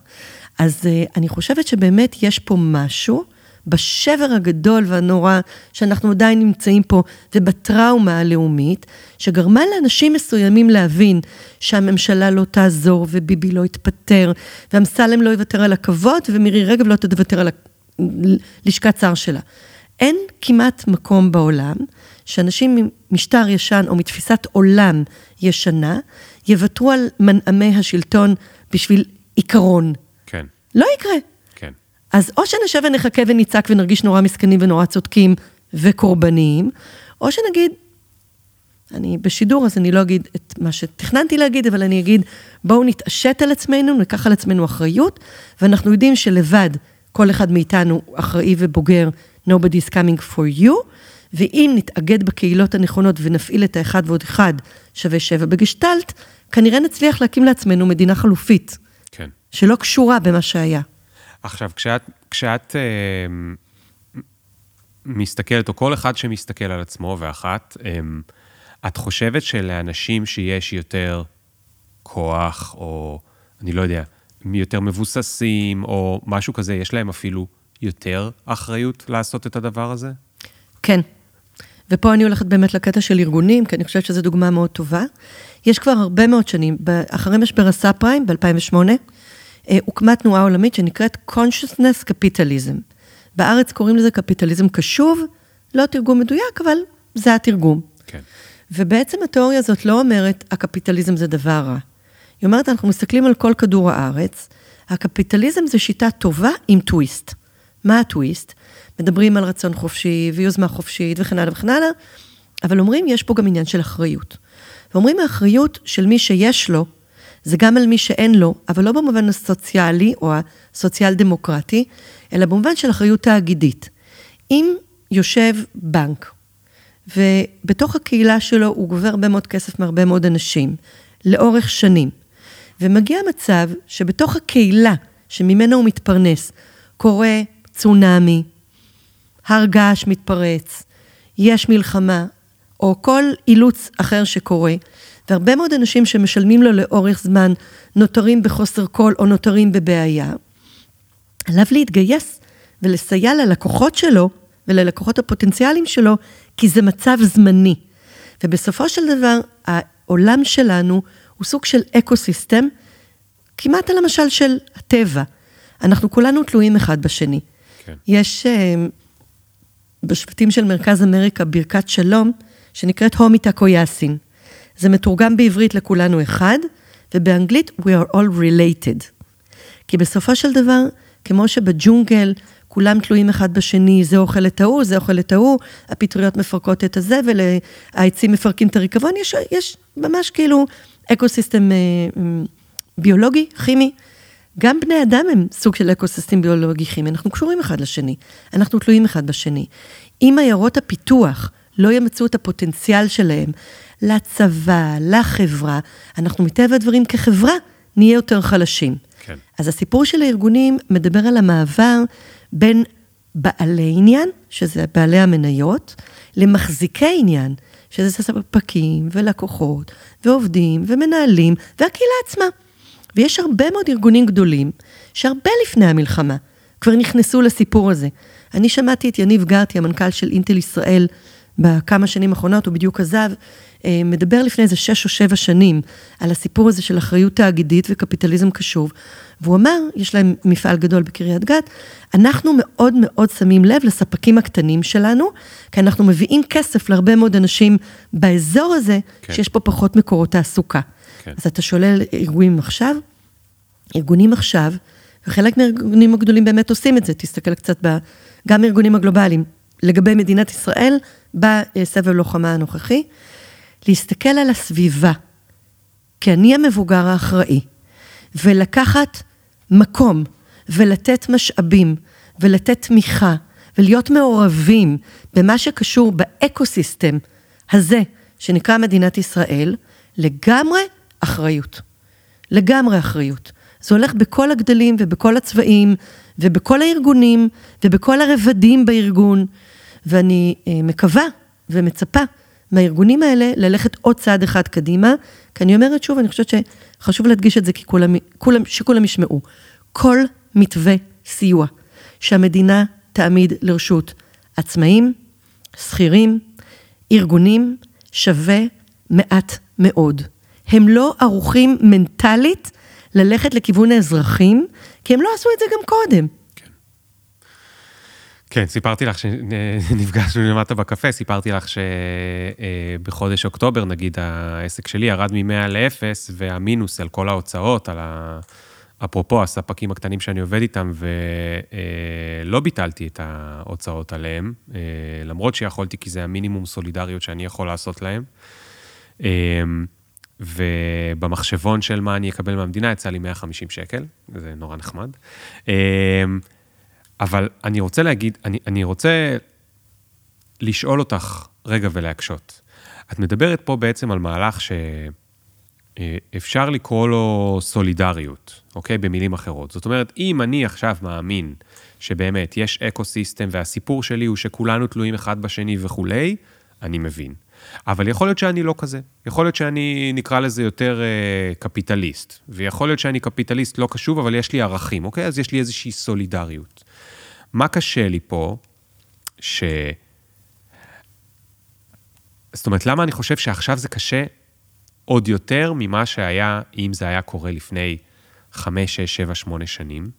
אז 0.60 0.80
uh, 0.82 1.12
אני 1.18 1.30
חושבת 1.30 1.68
שבאמת 1.68 2.24
יש 2.24 2.40
פה 2.40 2.58
משהו 2.60 3.24
בשבר 3.70 4.28
הגדול 4.36 4.84
והנורא 4.88 5.40
שאנחנו 5.74 6.12
עדיין 6.12 6.40
נמצאים 6.40 6.84
פה, 6.84 7.04
ובטראומה 7.36 8.20
הלאומית, 8.20 8.86
שגרמה 9.18 9.62
לאנשים 9.74 10.14
מסוימים 10.14 10.70
להבין 10.70 11.22
שהממשלה 11.60 12.32
לא 12.32 12.44
תעזור, 12.52 13.08
וביבי 13.10 13.52
לא 13.52 13.66
יתפטר, 13.66 14.32
ואמסלם 14.74 15.22
לא 15.22 15.30
יוותר 15.30 15.62
על 15.62 15.74
הכבוד, 15.74 16.22
ומירי 16.30 16.66
רגב 16.66 16.88
לא 16.88 16.96
תוותר 16.96 17.40
על 17.40 17.50
לשכת 18.66 18.98
שר 19.00 19.14
שלה. 19.14 19.40
אין 20.00 20.16
כמעט 20.42 20.88
מקום 20.88 21.32
בעולם 21.32 21.76
שאנשים 22.26 22.92
ממשטר 23.12 23.46
ישן 23.50 23.86
או 23.88 23.96
מתפיסת 23.96 24.48
עולם 24.52 25.04
ישנה, 25.42 26.00
יוותרו 26.48 26.92
על 26.92 27.08
מנעמי 27.20 27.76
השלטון 27.76 28.36
בשביל 28.74 29.04
עיקרון. 29.36 29.94
כן. 30.26 30.46
לא 30.76 30.86
יקרה. 30.96 31.14
אז 32.14 32.32
או 32.38 32.44
שנשב 32.46 32.82
ונחכה 32.84 33.22
ונצעק 33.28 33.68
ונרגיש 33.70 34.04
נורא 34.04 34.22
מסכנים 34.22 34.60
ונורא 34.64 34.86
צודקים 34.86 35.36
וקורבניים, 35.74 36.72
או 37.22 37.32
שנגיד, 37.32 37.72
אני 38.94 39.18
בשידור 39.18 39.66
אז 39.66 39.78
אני 39.78 39.92
לא 39.92 40.02
אגיד 40.02 40.28
את 40.36 40.54
מה 40.58 40.72
שתכננתי 40.72 41.38
להגיד, 41.38 41.68
אבל 41.68 41.84
אני 41.84 42.00
אגיד, 42.00 42.26
בואו 42.64 42.84
נתעשת 42.84 43.42
על 43.42 43.52
עצמנו, 43.52 43.98
ניקח 43.98 44.28
על 44.28 44.34
עצמנו 44.34 44.66
אחריות, 44.66 45.20
ואנחנו 45.62 45.92
יודעים 45.92 46.16
שלבד 46.16 46.70
כל 47.12 47.30
אחד 47.30 47.52
מאיתנו 47.52 48.02
אחראי 48.16 48.56
ובוגר, 48.58 49.10
nobody 49.50 49.86
is 49.86 49.90
coming 49.90 50.36
for 50.36 50.62
you, 50.62 50.72
ואם 51.34 51.72
נתאגד 51.76 52.24
בקהילות 52.24 52.76
הנכונות 52.76 53.16
ונפעיל 53.22 53.64
את 53.64 53.78
האחד 53.78 54.04
ועוד 54.06 54.22
אחד 54.24 54.54
שווה 54.94 55.20
שבע 55.20 55.46
בגשטלט, 55.46 56.14
כנראה 56.52 56.80
נצליח 56.80 57.22
להקים 57.22 57.44
לעצמנו 57.44 57.86
מדינה 57.86 58.16
חלופית. 58.16 58.78
כן. 59.12 59.30
שלא 59.52 59.76
קשורה 59.76 60.20
במה 60.20 60.42
שהיה. 60.42 60.82
עכשיו, 61.44 61.72
כשאת, 61.76 62.10
כשאת 62.32 62.76
אה, 62.76 62.82
מסתכלת, 65.06 65.70
או 65.70 65.76
כל 65.76 65.94
אחד 65.94 66.18
שמסתכל 66.18 66.66
על 66.66 66.82
עצמו 66.82 67.18
ואחת, 67.20 67.78
אה, 67.86 68.00
את 68.88 68.98
חושבת 68.98 69.42
שלאנשים 69.42 70.26
שיש 70.26 70.74
יותר 70.74 71.24
כוח, 72.04 72.76
או 72.76 73.20
אני 73.62 73.72
לא 73.72 73.82
יודע, 73.82 74.04
יותר 74.54 74.80
מבוססים, 74.80 75.84
או 75.84 76.22
משהו 76.26 76.54
כזה, 76.54 76.76
יש 76.76 76.94
להם 76.94 77.10
אפילו 77.10 77.48
יותר 77.82 78.30
אחריות 78.46 79.06
לעשות 79.10 79.48
את 79.48 79.56
הדבר 79.56 79.92
הזה? 79.92 80.12
כן. 80.84 81.00
ופה 81.92 82.14
אני 82.14 82.24
הולכת 82.24 82.46
באמת 82.46 82.74
לקטע 82.74 83.02
של 83.02 83.20
ארגונים, 83.20 83.66
כי 83.66 83.76
אני 83.76 83.84
חושבת 83.84 84.06
שזו 84.06 84.22
דוגמה 84.22 84.50
מאוד 84.50 84.70
טובה. 84.70 85.04
יש 85.66 85.80
כבר 85.80 85.92
הרבה 85.92 86.28
מאוד 86.28 86.48
שנים, 86.48 86.78
אחרי 87.10 87.38
משבר 87.38 87.68
הסאב 87.68 87.92
פריים 87.92 88.26
ב-2008, 88.26 88.76
אה, 88.76 88.96
הוקמה 89.86 90.16
תנועה 90.16 90.42
עולמית 90.42 90.74
שנקראת 90.74 91.18
consciousness 91.32 92.12
capitalism. 92.12 92.94
בארץ 93.36 93.72
קוראים 93.72 93.96
לזה 93.96 94.12
קפיטליזם 94.12 94.70
קשוב, 94.70 95.22
לא 95.76 95.86
תרגום 95.86 96.20
מדויק, 96.20 96.62
אבל 96.64 96.78
זה 97.16 97.36
התרגום. 97.36 97.82
כן. 98.08 98.20
ובעצם 98.72 99.18
התיאוריה 99.24 99.60
הזאת 99.60 99.86
לא 99.86 100.00
אומרת, 100.00 100.44
הקפיטליזם 100.52 101.18
זה 101.18 101.28
דבר 101.28 101.64
רע. 101.66 101.78
היא 102.42 102.48
אומרת, 102.48 102.70
אנחנו 102.70 102.88
מסתכלים 102.88 103.26
על 103.26 103.34
כל 103.34 103.54
כדור 103.58 103.92
הארץ, 103.92 104.50
הקפיטליזם 104.90 105.68
זה 105.68 105.80
שיטה 105.80 106.12
טובה 106.12 106.50
עם 106.68 106.80
טוויסט. 106.80 107.34
מה 107.84 108.00
הטוויסט? 108.00 108.54
מדברים 109.00 109.38
על 109.38 109.44
רצון 109.44 109.74
חופשי 109.74 110.32
ויוזמה 110.36 110.68
חופשית 110.68 111.20
וכן 111.20 111.40
הלאה 111.40 111.54
וכן 111.54 111.70
הלאה, 111.70 111.90
אבל 112.64 112.80
אומרים, 112.80 113.08
יש 113.08 113.24
פה 113.24 113.34
גם 113.34 113.48
עניין 113.48 113.66
של 113.66 113.80
אחריות. 113.80 114.38
ואומרים, 114.94 115.20
האחריות 115.20 115.80
של 115.86 116.06
מי 116.06 116.20
שיש 116.20 116.70
לו, 116.70 116.86
זה 117.44 117.58
גם 117.60 117.78
על 117.78 117.88
מי 117.88 117.98
שאין 117.98 118.36
לו, 118.36 118.56
אבל 118.70 118.84
לא 118.84 118.92
במובן 118.92 119.30
הסוציאלי 119.30 120.14
או 120.22 120.34
הסוציאל 120.74 121.14
דמוקרטי, 121.14 121.86
אלא 122.34 122.46
במובן 122.46 122.76
של 122.76 122.90
אחריות 122.90 123.24
תאגידית. 123.24 123.90
אם 124.52 124.76
יושב 125.12 125.54
בנק 125.76 126.32
ובתוך 127.18 127.96
הקהילה 127.96 128.40
שלו 128.40 128.68
הוא 128.68 128.90
גובר 128.90 129.08
הרבה 129.08 129.28
מאוד 129.28 129.48
כסף 129.48 129.80
מהרבה 129.80 130.06
מאוד 130.06 130.26
אנשים, 130.26 130.76
לאורך 131.26 131.70
שנים. 131.70 132.10
ומגיע 132.82 133.20
מצב 133.30 133.70
שבתוך 133.88 134.36
הקהילה 134.36 134.94
שממנה 135.30 135.76
הוא 135.76 135.86
מתפרנס, 135.86 136.52
קורה 136.98 137.42
צונאמי, 137.72 138.44
הר 139.48 139.66
געש 139.66 140.08
מתפרץ, 140.08 140.84
יש 141.38 141.70
מלחמה, 141.70 142.26
או 142.80 143.02
כל 143.02 143.24
אילוץ 143.48 143.90
אחר 143.98 144.24
שקורה, 144.24 144.76
והרבה 145.30 145.56
מאוד 145.56 145.74
אנשים 145.74 146.06
שמשלמים 146.06 146.64
לו 146.64 146.72
לאורך 146.72 147.22
זמן 147.24 147.54
נותרים 147.96 148.44
בחוסר 148.44 148.86
קול 148.86 149.16
או 149.20 149.26
נותרים 149.26 149.72
בבעיה, 149.72 150.34
עליו 151.48 151.66
להתגייס 151.72 152.40
ולסייע 152.84 153.34
ללקוחות 153.34 153.96
שלו 153.96 154.30
וללקוחות 154.68 155.20
הפוטנציאליים 155.20 155.86
שלו, 155.86 156.18
כי 156.58 156.70
זה 156.70 156.82
מצב 156.82 157.18
זמני. 157.22 157.76
ובסופו 158.44 158.90
של 158.90 159.02
דבר, 159.18 159.40
העולם 159.66 160.44
שלנו 160.44 161.02
הוא 161.38 161.46
סוג 161.46 161.66
של 161.66 161.82
אקו-סיסטם, 161.98 162.66
כמעט 163.58 163.90
על 163.90 163.98
המשל 163.98 164.30
של 164.30 164.58
הטבע. 164.76 165.24
אנחנו 165.82 166.12
כולנו 166.12 166.44
תלויים 166.44 166.76
אחד 166.76 167.02
בשני. 167.02 167.40
כן. 167.86 167.94
יש 168.08 168.46
אה, 168.46 168.48
בשבטים 170.04 170.52
של 170.52 170.64
מרכז 170.64 171.04
אמריקה 171.04 171.46
ברכת 171.46 171.90
שלום, 171.90 172.32
שנקראת 172.74 173.16
Ho 173.16 173.23
Mitakuye 173.23 173.52
Oyasin. 173.52 174.18
זה 174.80 174.90
מתורגם 174.90 175.38
בעברית 175.38 175.76
לכולנו 175.76 176.22
אחד, 176.22 176.58
ובאנגלית 177.16 177.72
We 177.82 177.84
are 177.84 178.16
all 178.16 178.28
related. 178.40 179.04
כי 179.88 179.98
בסופו 179.98 180.36
של 180.36 180.54
דבר, 180.54 180.82
כמו 181.26 181.48
שבג'ונגל 181.48 182.34
כולם 182.68 183.00
תלויים 183.00 183.30
אחד 183.30 183.54
בשני, 183.54 184.04
זה 184.04 184.18
אוכל 184.18 184.48
את 184.48 184.62
ההוא, 184.62 184.84
זה 184.84 184.96
אוכל 184.96 185.20
את 185.20 185.32
ההוא, 185.32 185.60
הפטריות 185.90 186.38
מפרקות 186.38 186.84
את 186.84 186.98
הזה, 186.98 187.20
והעצים 187.94 188.32
מפרקים 188.32 188.68
את 188.68 188.76
הריקבון, 188.76 189.12
יש, 189.22 189.36
יש 189.52 189.78
ממש 189.98 190.30
כאילו 190.30 190.66
אקו-סיסטם 191.14 191.72
אה, 191.72 191.78
ביולוגי, 192.98 193.50
כימי. 193.66 193.92
גם 194.60 194.80
בני 194.80 195.04
אדם 195.04 195.26
הם 195.32 195.48
סוג 195.52 195.76
של 195.76 195.92
אקו-סיסטם 195.92 196.42
ביולוגי 196.42 196.86
כימי, 196.86 197.10
אנחנו 197.10 197.30
קשורים 197.30 197.60
אחד 197.60 197.82
לשני, 197.82 198.16
אנחנו 198.54 198.80
תלויים 198.80 199.06
אחד 199.06 199.28
בשני. 199.28 199.66
אם 200.22 200.36
עיירות 200.40 200.78
הפיתוח 200.78 201.52
לא 201.78 201.92
ימצאו 201.92 202.26
את 202.26 202.36
הפוטנציאל 202.36 203.08
שלהם 203.08 203.52
לצבא, 204.02 204.98
לחברה, 205.02 205.80
אנחנו 206.18 206.44
מטבע 206.44 206.76
הדברים 206.76 207.06
כחברה 207.06 207.54
נהיה 207.96 208.14
יותר 208.14 208.42
חלשים. 208.42 208.96
כן. 209.26 209.36
אז 209.60 209.68
הסיפור 209.68 210.06
של 210.06 210.22
הארגונים 210.22 210.78
מדבר 210.90 211.20
על 211.20 211.38
המעבר 211.38 212.02
בין 212.54 212.84
בעלי 213.36 213.94
עניין, 213.98 214.30
שזה 214.50 214.86
בעלי 214.96 215.20
המניות, 215.20 215.96
למחזיקי 216.38 217.16
עניין, 217.20 217.56
שזה 217.90 218.12
ספקים 218.12 219.10
ולקוחות 219.12 219.92
ועובדים 220.26 220.84
ומנהלים 220.88 221.56
והקהילה 221.80 222.14
עצמה. 222.26 222.46
ויש 223.16 223.40
הרבה 223.40 223.72
מאוד 223.72 223.86
ארגונים 223.90 224.26
גדולים 224.26 224.72
שהרבה 225.14 225.52
לפני 225.64 225.86
המלחמה 225.86 226.36
כבר 226.82 226.96
נכנסו 226.96 227.42
לסיפור 227.42 227.92
הזה. 227.92 228.08
אני 228.54 228.70
שמעתי 228.70 229.10
את 229.10 229.20
יניב 229.20 229.44
גרטי, 229.44 229.78
המנכ"ל 229.78 230.10
של 230.10 230.32
אינטל 230.32 230.58
ישראל, 230.58 231.08
בכמה 231.60 232.08
שנים 232.08 232.30
האחרונות, 232.30 232.66
הוא 232.66 232.74
בדיוק 232.74 233.00
עזב, 233.00 233.32
מדבר 233.88 234.44
לפני 234.44 234.64
איזה 234.64 234.76
שש 234.76 235.06
או 235.06 235.10
שבע 235.10 235.36
שנים 235.36 235.82
על 236.20 236.32
הסיפור 236.32 236.70
הזה 236.70 236.82
של 236.82 236.98
אחריות 236.98 237.36
תאגידית 237.36 237.88
וקפיטליזם 237.90 238.52
קשוב, 238.52 238.94
והוא 239.42 239.56
אמר, 239.56 239.80
יש 239.96 240.16
להם 240.16 240.36
מפעל 240.46 240.78
גדול 240.78 241.04
בקריית 241.04 241.46
גת, 241.46 241.70
אנחנו 242.14 242.52
מאוד 242.58 242.94
מאוד 243.02 243.30
שמים 243.30 243.66
לב 243.66 243.82
לספקים 243.84 244.38
הקטנים 244.38 244.84
שלנו, 244.84 245.30
כי 245.72 245.80
אנחנו 245.80 246.04
מביאים 246.04 246.42
כסף 246.50 246.90
להרבה 246.90 247.16
מאוד 247.16 247.36
אנשים 247.36 247.78
באזור 248.14 248.74
הזה, 248.74 249.00
כן. 249.22 249.34
שיש 249.34 249.50
פה 249.50 249.60
פחות 249.60 249.96
מקורות 249.96 250.32
תעסוקה. 250.32 250.82
כן. 251.24 251.34
אז 251.38 251.48
אתה 251.48 251.62
שולל 251.62 252.02
ארגונים 252.14 252.60
עכשיו, 252.60 252.96
ארגונים 253.96 254.34
עכשיו, 254.34 254.74
וחלק 255.28 255.58
מהארגונים 255.58 256.14
הגדולים 256.14 256.46
באמת 256.46 256.70
עושים 256.70 256.98
את 256.98 257.06
זה, 257.06 257.14
תסתכל 257.14 257.56
קצת 257.56 257.78
ב... 257.86 257.98
גם 258.48 258.64
הארגונים 258.64 258.96
הגלובליים, 258.96 259.44
לגבי 259.84 260.16
מדינת 260.16 260.50
ישראל, 260.52 260.98
בסבב 261.34 262.10
לוחמה 262.10 262.54
הנוכחי, 262.54 263.04
להסתכל 263.88 264.30
על 264.30 264.50
הסביבה, 264.50 265.12
כי 266.22 266.34
אני 266.34 266.56
המבוגר 266.56 267.08
האחראי, 267.08 267.62
ולקחת 268.44 269.24
מקום, 269.72 270.24
ולתת 270.70 271.30
משאבים, 271.30 271.96
ולתת 272.40 272.82
תמיכה, 272.82 273.36
ולהיות 273.78 274.10
מעורבים 274.10 274.98
במה 275.34 275.58
שקשור 275.58 276.12
באקו-סיסטם 276.12 277.18
הזה, 277.72 278.02
שנקרא 278.40 278.78
מדינת 278.78 279.18
ישראל, 279.18 279.76
לגמרי 280.18 280.82
אחריות. 281.20 281.82
לגמרי 282.52 283.00
אחריות. 283.00 283.52
זה 283.82 283.96
הולך 283.96 284.14
בכל 284.14 284.52
הגדלים 284.52 284.96
ובכל 285.00 285.38
הצבעים, 285.38 285.96
ובכל 286.40 286.82
הארגונים, 286.82 287.50
ובכל 287.84 288.22
הרבדים 288.22 288.86
בארגון, 288.86 289.46
ואני 290.06 290.56
אה, 290.68 290.74
מקווה 290.84 291.24
ומצפה 291.70 292.20
מהארגונים 292.72 293.24
האלה 293.24 293.52
ללכת 293.56 293.98
עוד 294.02 294.20
צעד 294.20 294.44
אחד 294.44 294.68
קדימה, 294.68 295.14
כי 295.56 295.64
אני 295.64 295.76
אומרת 295.76 296.04
שוב, 296.04 296.20
אני 296.20 296.28
חושבת 296.28 296.52
שחשוב 297.00 297.28
להדגיש 297.28 297.58
את 297.58 297.66
זה, 297.66 297.74
כי 297.74 297.86
כולם, 297.86 298.16
כולם, 298.38 298.66
שכולם 298.66 299.04
ישמעו. 299.04 299.42
כל 299.94 300.18
מתווה 300.56 300.96
סיוע 301.26 301.66
שהמדינה 302.20 302.84
תעמיד 303.14 303.54
לרשות 303.62 304.14
עצמאים, 304.58 305.14
שכירים, 305.78 306.40
ארגונים, 307.12 307.78
שווה 308.12 308.60
מעט 309.10 309.58
מאוד. 309.80 310.22
הם 310.68 310.88
לא 310.88 311.14
ערוכים 311.20 311.78
מנטלית 311.82 312.72
ללכת 313.16 313.54
לכיוון 313.54 313.92
האזרחים, 313.92 314.68
כי 315.04 315.14
הם 315.14 315.22
לא 315.22 315.30
עשו 315.36 315.50
את 315.56 315.60
זה 315.60 315.66
גם 315.72 315.80
קודם. 315.86 316.39
כן, 318.50 318.66
סיפרתי 318.66 319.06
לך 319.06 319.20
שנפגשנו 319.20 320.44
למטה 320.44 320.76
בקפה, 320.76 321.12
סיפרתי 321.12 321.52
לך 321.52 321.66
שבחודש 321.68 323.46
אוקטובר, 323.46 323.86
נגיד, 323.86 324.20
העסק 324.20 324.88
שלי 324.88 325.06
ירד 325.06 325.32
מ-100 325.34 325.68
ל-0, 325.68 326.04
והמינוס 326.32 327.00
על 327.00 327.10
כל 327.10 327.30
ההוצאות, 327.30 327.90
על 327.90 327.98
ה... 328.00 328.40
אפרופו 329.06 329.44
הספקים 329.44 329.92
הקטנים 329.92 330.20
שאני 330.20 330.40
עובד 330.40 330.62
איתם, 330.62 330.92
ולא 330.94 332.58
אה, 332.58 332.62
ביטלתי 332.62 333.08
את 333.08 333.20
ההוצאות 333.24 334.14
עליהם, 334.14 334.54
אה, 334.76 334.80
למרות 335.26 335.56
שיכולתי, 335.56 335.98
כי 335.98 336.10
זה 336.10 336.24
המינימום 336.24 336.66
סולידריות 336.66 337.22
שאני 337.22 337.46
יכול 337.46 337.68
לעשות 337.68 338.02
להם. 338.02 338.24
אה, 339.24 339.64
ובמחשבון 340.40 341.82
של 341.82 342.00
מה 342.00 342.16
אני 342.16 342.30
אקבל 342.30 342.56
מהמדינה 342.56 342.92
יצא 342.92 343.10
לי 343.10 343.20
150 343.20 343.70
שקל, 343.70 344.06
זה 344.36 344.54
נורא 344.56 344.76
נחמד. 344.76 345.10
אבל 347.20 347.50
אני 347.64 347.80
רוצה 347.80 348.04
להגיד, 348.04 348.38
אני, 348.46 348.60
אני 348.68 348.84
רוצה 348.84 349.38
לשאול 350.62 351.00
אותך 351.00 351.48
רגע 351.66 351.90
ולהקשות. 351.92 352.62
את 353.14 353.20
מדברת 353.20 353.62
פה 353.62 353.76
בעצם 353.76 354.12
על 354.12 354.20
מהלך 354.20 354.58
שאפשר 356.00 356.70
לקרוא 356.70 357.10
לו 357.10 357.58
סולידריות, 357.62 358.62
אוקיי? 358.76 358.98
במילים 358.98 359.34
אחרות. 359.34 359.72
זאת 359.72 359.86
אומרת, 359.86 360.14
אם 360.18 360.42
אני 360.42 360.66
עכשיו 360.66 360.98
מאמין 361.02 361.54
שבאמת 362.00 362.58
יש 362.58 362.80
אקו-סיסטם 362.82 363.48
והסיפור 363.52 364.04
שלי 364.04 364.26
הוא 364.26 364.36
שכולנו 364.36 364.88
תלויים 364.88 365.14
אחד 365.14 365.42
בשני 365.42 365.78
וכולי, 365.80 366.36
אני 366.82 366.98
מבין. 366.98 367.34
אבל 367.88 368.08
יכול 368.08 368.28
להיות 368.28 368.38
שאני 368.38 368.64
לא 368.64 368.76
כזה. 368.78 369.00
יכול 369.26 369.46
להיות 369.46 369.56
שאני, 369.56 370.12
נקרא 370.14 370.40
לזה 370.40 370.64
יותר 370.64 371.02
אה, 371.02 371.56
קפיטליסט. 371.60 372.40
ויכול 372.50 372.90
להיות 372.90 373.00
שאני 373.00 373.20
קפיטליסט 373.20 373.78
לא 373.78 373.88
קשוב, 373.92 374.20
אבל 374.20 374.36
יש 374.36 374.52
לי 374.52 374.62
ערכים, 374.62 375.06
אוקיי? 375.06 375.26
אז 375.26 375.40
יש 375.40 375.52
לי 375.52 375.60
איזושהי 375.60 375.92
סולידריות. 375.92 376.79
מה 377.54 377.68
קשה 377.68 378.08
לי 378.08 378.20
פה, 378.28 378.58
ש... 379.40 379.64
זאת 382.54 382.66
אומרת, 382.66 382.86
למה 382.86 383.04
אני 383.04 383.12
חושב 383.12 383.38
שעכשיו 383.38 383.78
זה 383.78 383.88
קשה 383.88 384.24
עוד 385.06 385.28
יותר 385.28 385.74
ממה 385.76 386.06
שהיה, 386.06 386.62
אם 386.78 386.94
זה 386.94 387.08
היה 387.08 387.22
קורה 387.22 387.52
לפני 387.52 387.98
5, 388.52 388.96
6, 388.96 389.16
7, 389.16 389.36
8 389.36 389.68
שנים? 389.68 390.12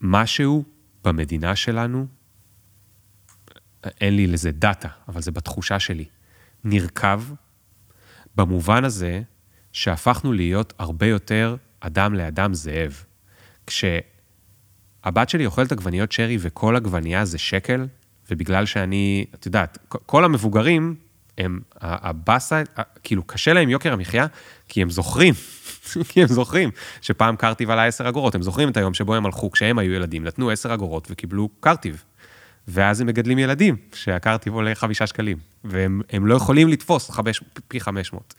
משהו 0.00 0.64
במדינה 1.04 1.56
שלנו, 1.56 2.06
אין 3.84 4.16
לי 4.16 4.26
לזה 4.26 4.50
דאטה, 4.52 4.88
אבל 5.08 5.22
זה 5.22 5.30
בתחושה 5.30 5.80
שלי, 5.80 6.04
נרקב 6.64 7.22
במובן 8.36 8.84
הזה 8.84 9.22
שהפכנו 9.72 10.32
להיות 10.32 10.72
הרבה 10.78 11.06
יותר 11.06 11.56
אדם 11.80 12.14
לאדם 12.14 12.54
זאב. 12.54 13.04
כש... 13.66 13.84
הבת 15.04 15.28
שלי 15.28 15.46
אוכלת 15.46 15.72
עגבניות 15.72 16.12
שרי 16.12 16.38
וכל 16.40 16.76
עגבנייה 16.76 17.24
זה 17.24 17.38
שקל, 17.38 17.86
ובגלל 18.30 18.66
שאני, 18.66 19.24
את 19.34 19.46
יודעת, 19.46 19.78
כל 19.88 20.24
המבוגרים, 20.24 20.94
הם, 21.38 21.60
הבאסה, 21.80 22.62
כאילו, 23.02 23.22
קשה 23.22 23.52
להם 23.52 23.68
יוקר 23.68 23.92
המחיה, 23.92 24.26
כי 24.68 24.82
הם 24.82 24.90
זוכרים, 24.90 25.34
כי 26.08 26.22
הם 26.22 26.28
זוכרים 26.28 26.70
שפעם 27.00 27.36
קרטיב 27.36 27.70
עלה 27.70 27.86
10 27.86 28.08
אגורות, 28.08 28.34
הם 28.34 28.42
זוכרים 28.42 28.68
את 28.68 28.76
היום 28.76 28.94
שבו 28.94 29.14
הם 29.14 29.26
הלכו, 29.26 29.50
כשהם 29.50 29.78
היו 29.78 29.92
ילדים, 29.92 30.24
נתנו 30.24 30.50
10 30.50 30.74
אגורות 30.74 31.08
וקיבלו 31.10 31.48
קרטיב. 31.60 32.02
ואז 32.68 33.00
הם 33.00 33.06
מגדלים 33.06 33.38
ילדים, 33.38 33.76
שהקרטיב 33.94 34.54
עולה 34.54 34.74
חמישה 34.74 35.06
שקלים, 35.06 35.38
והם 35.64 36.26
לא 36.26 36.34
יכולים 36.34 36.68
לתפוס 36.68 37.10
חמש, 37.10 37.40
פי 37.68 37.80
500. 37.80 38.34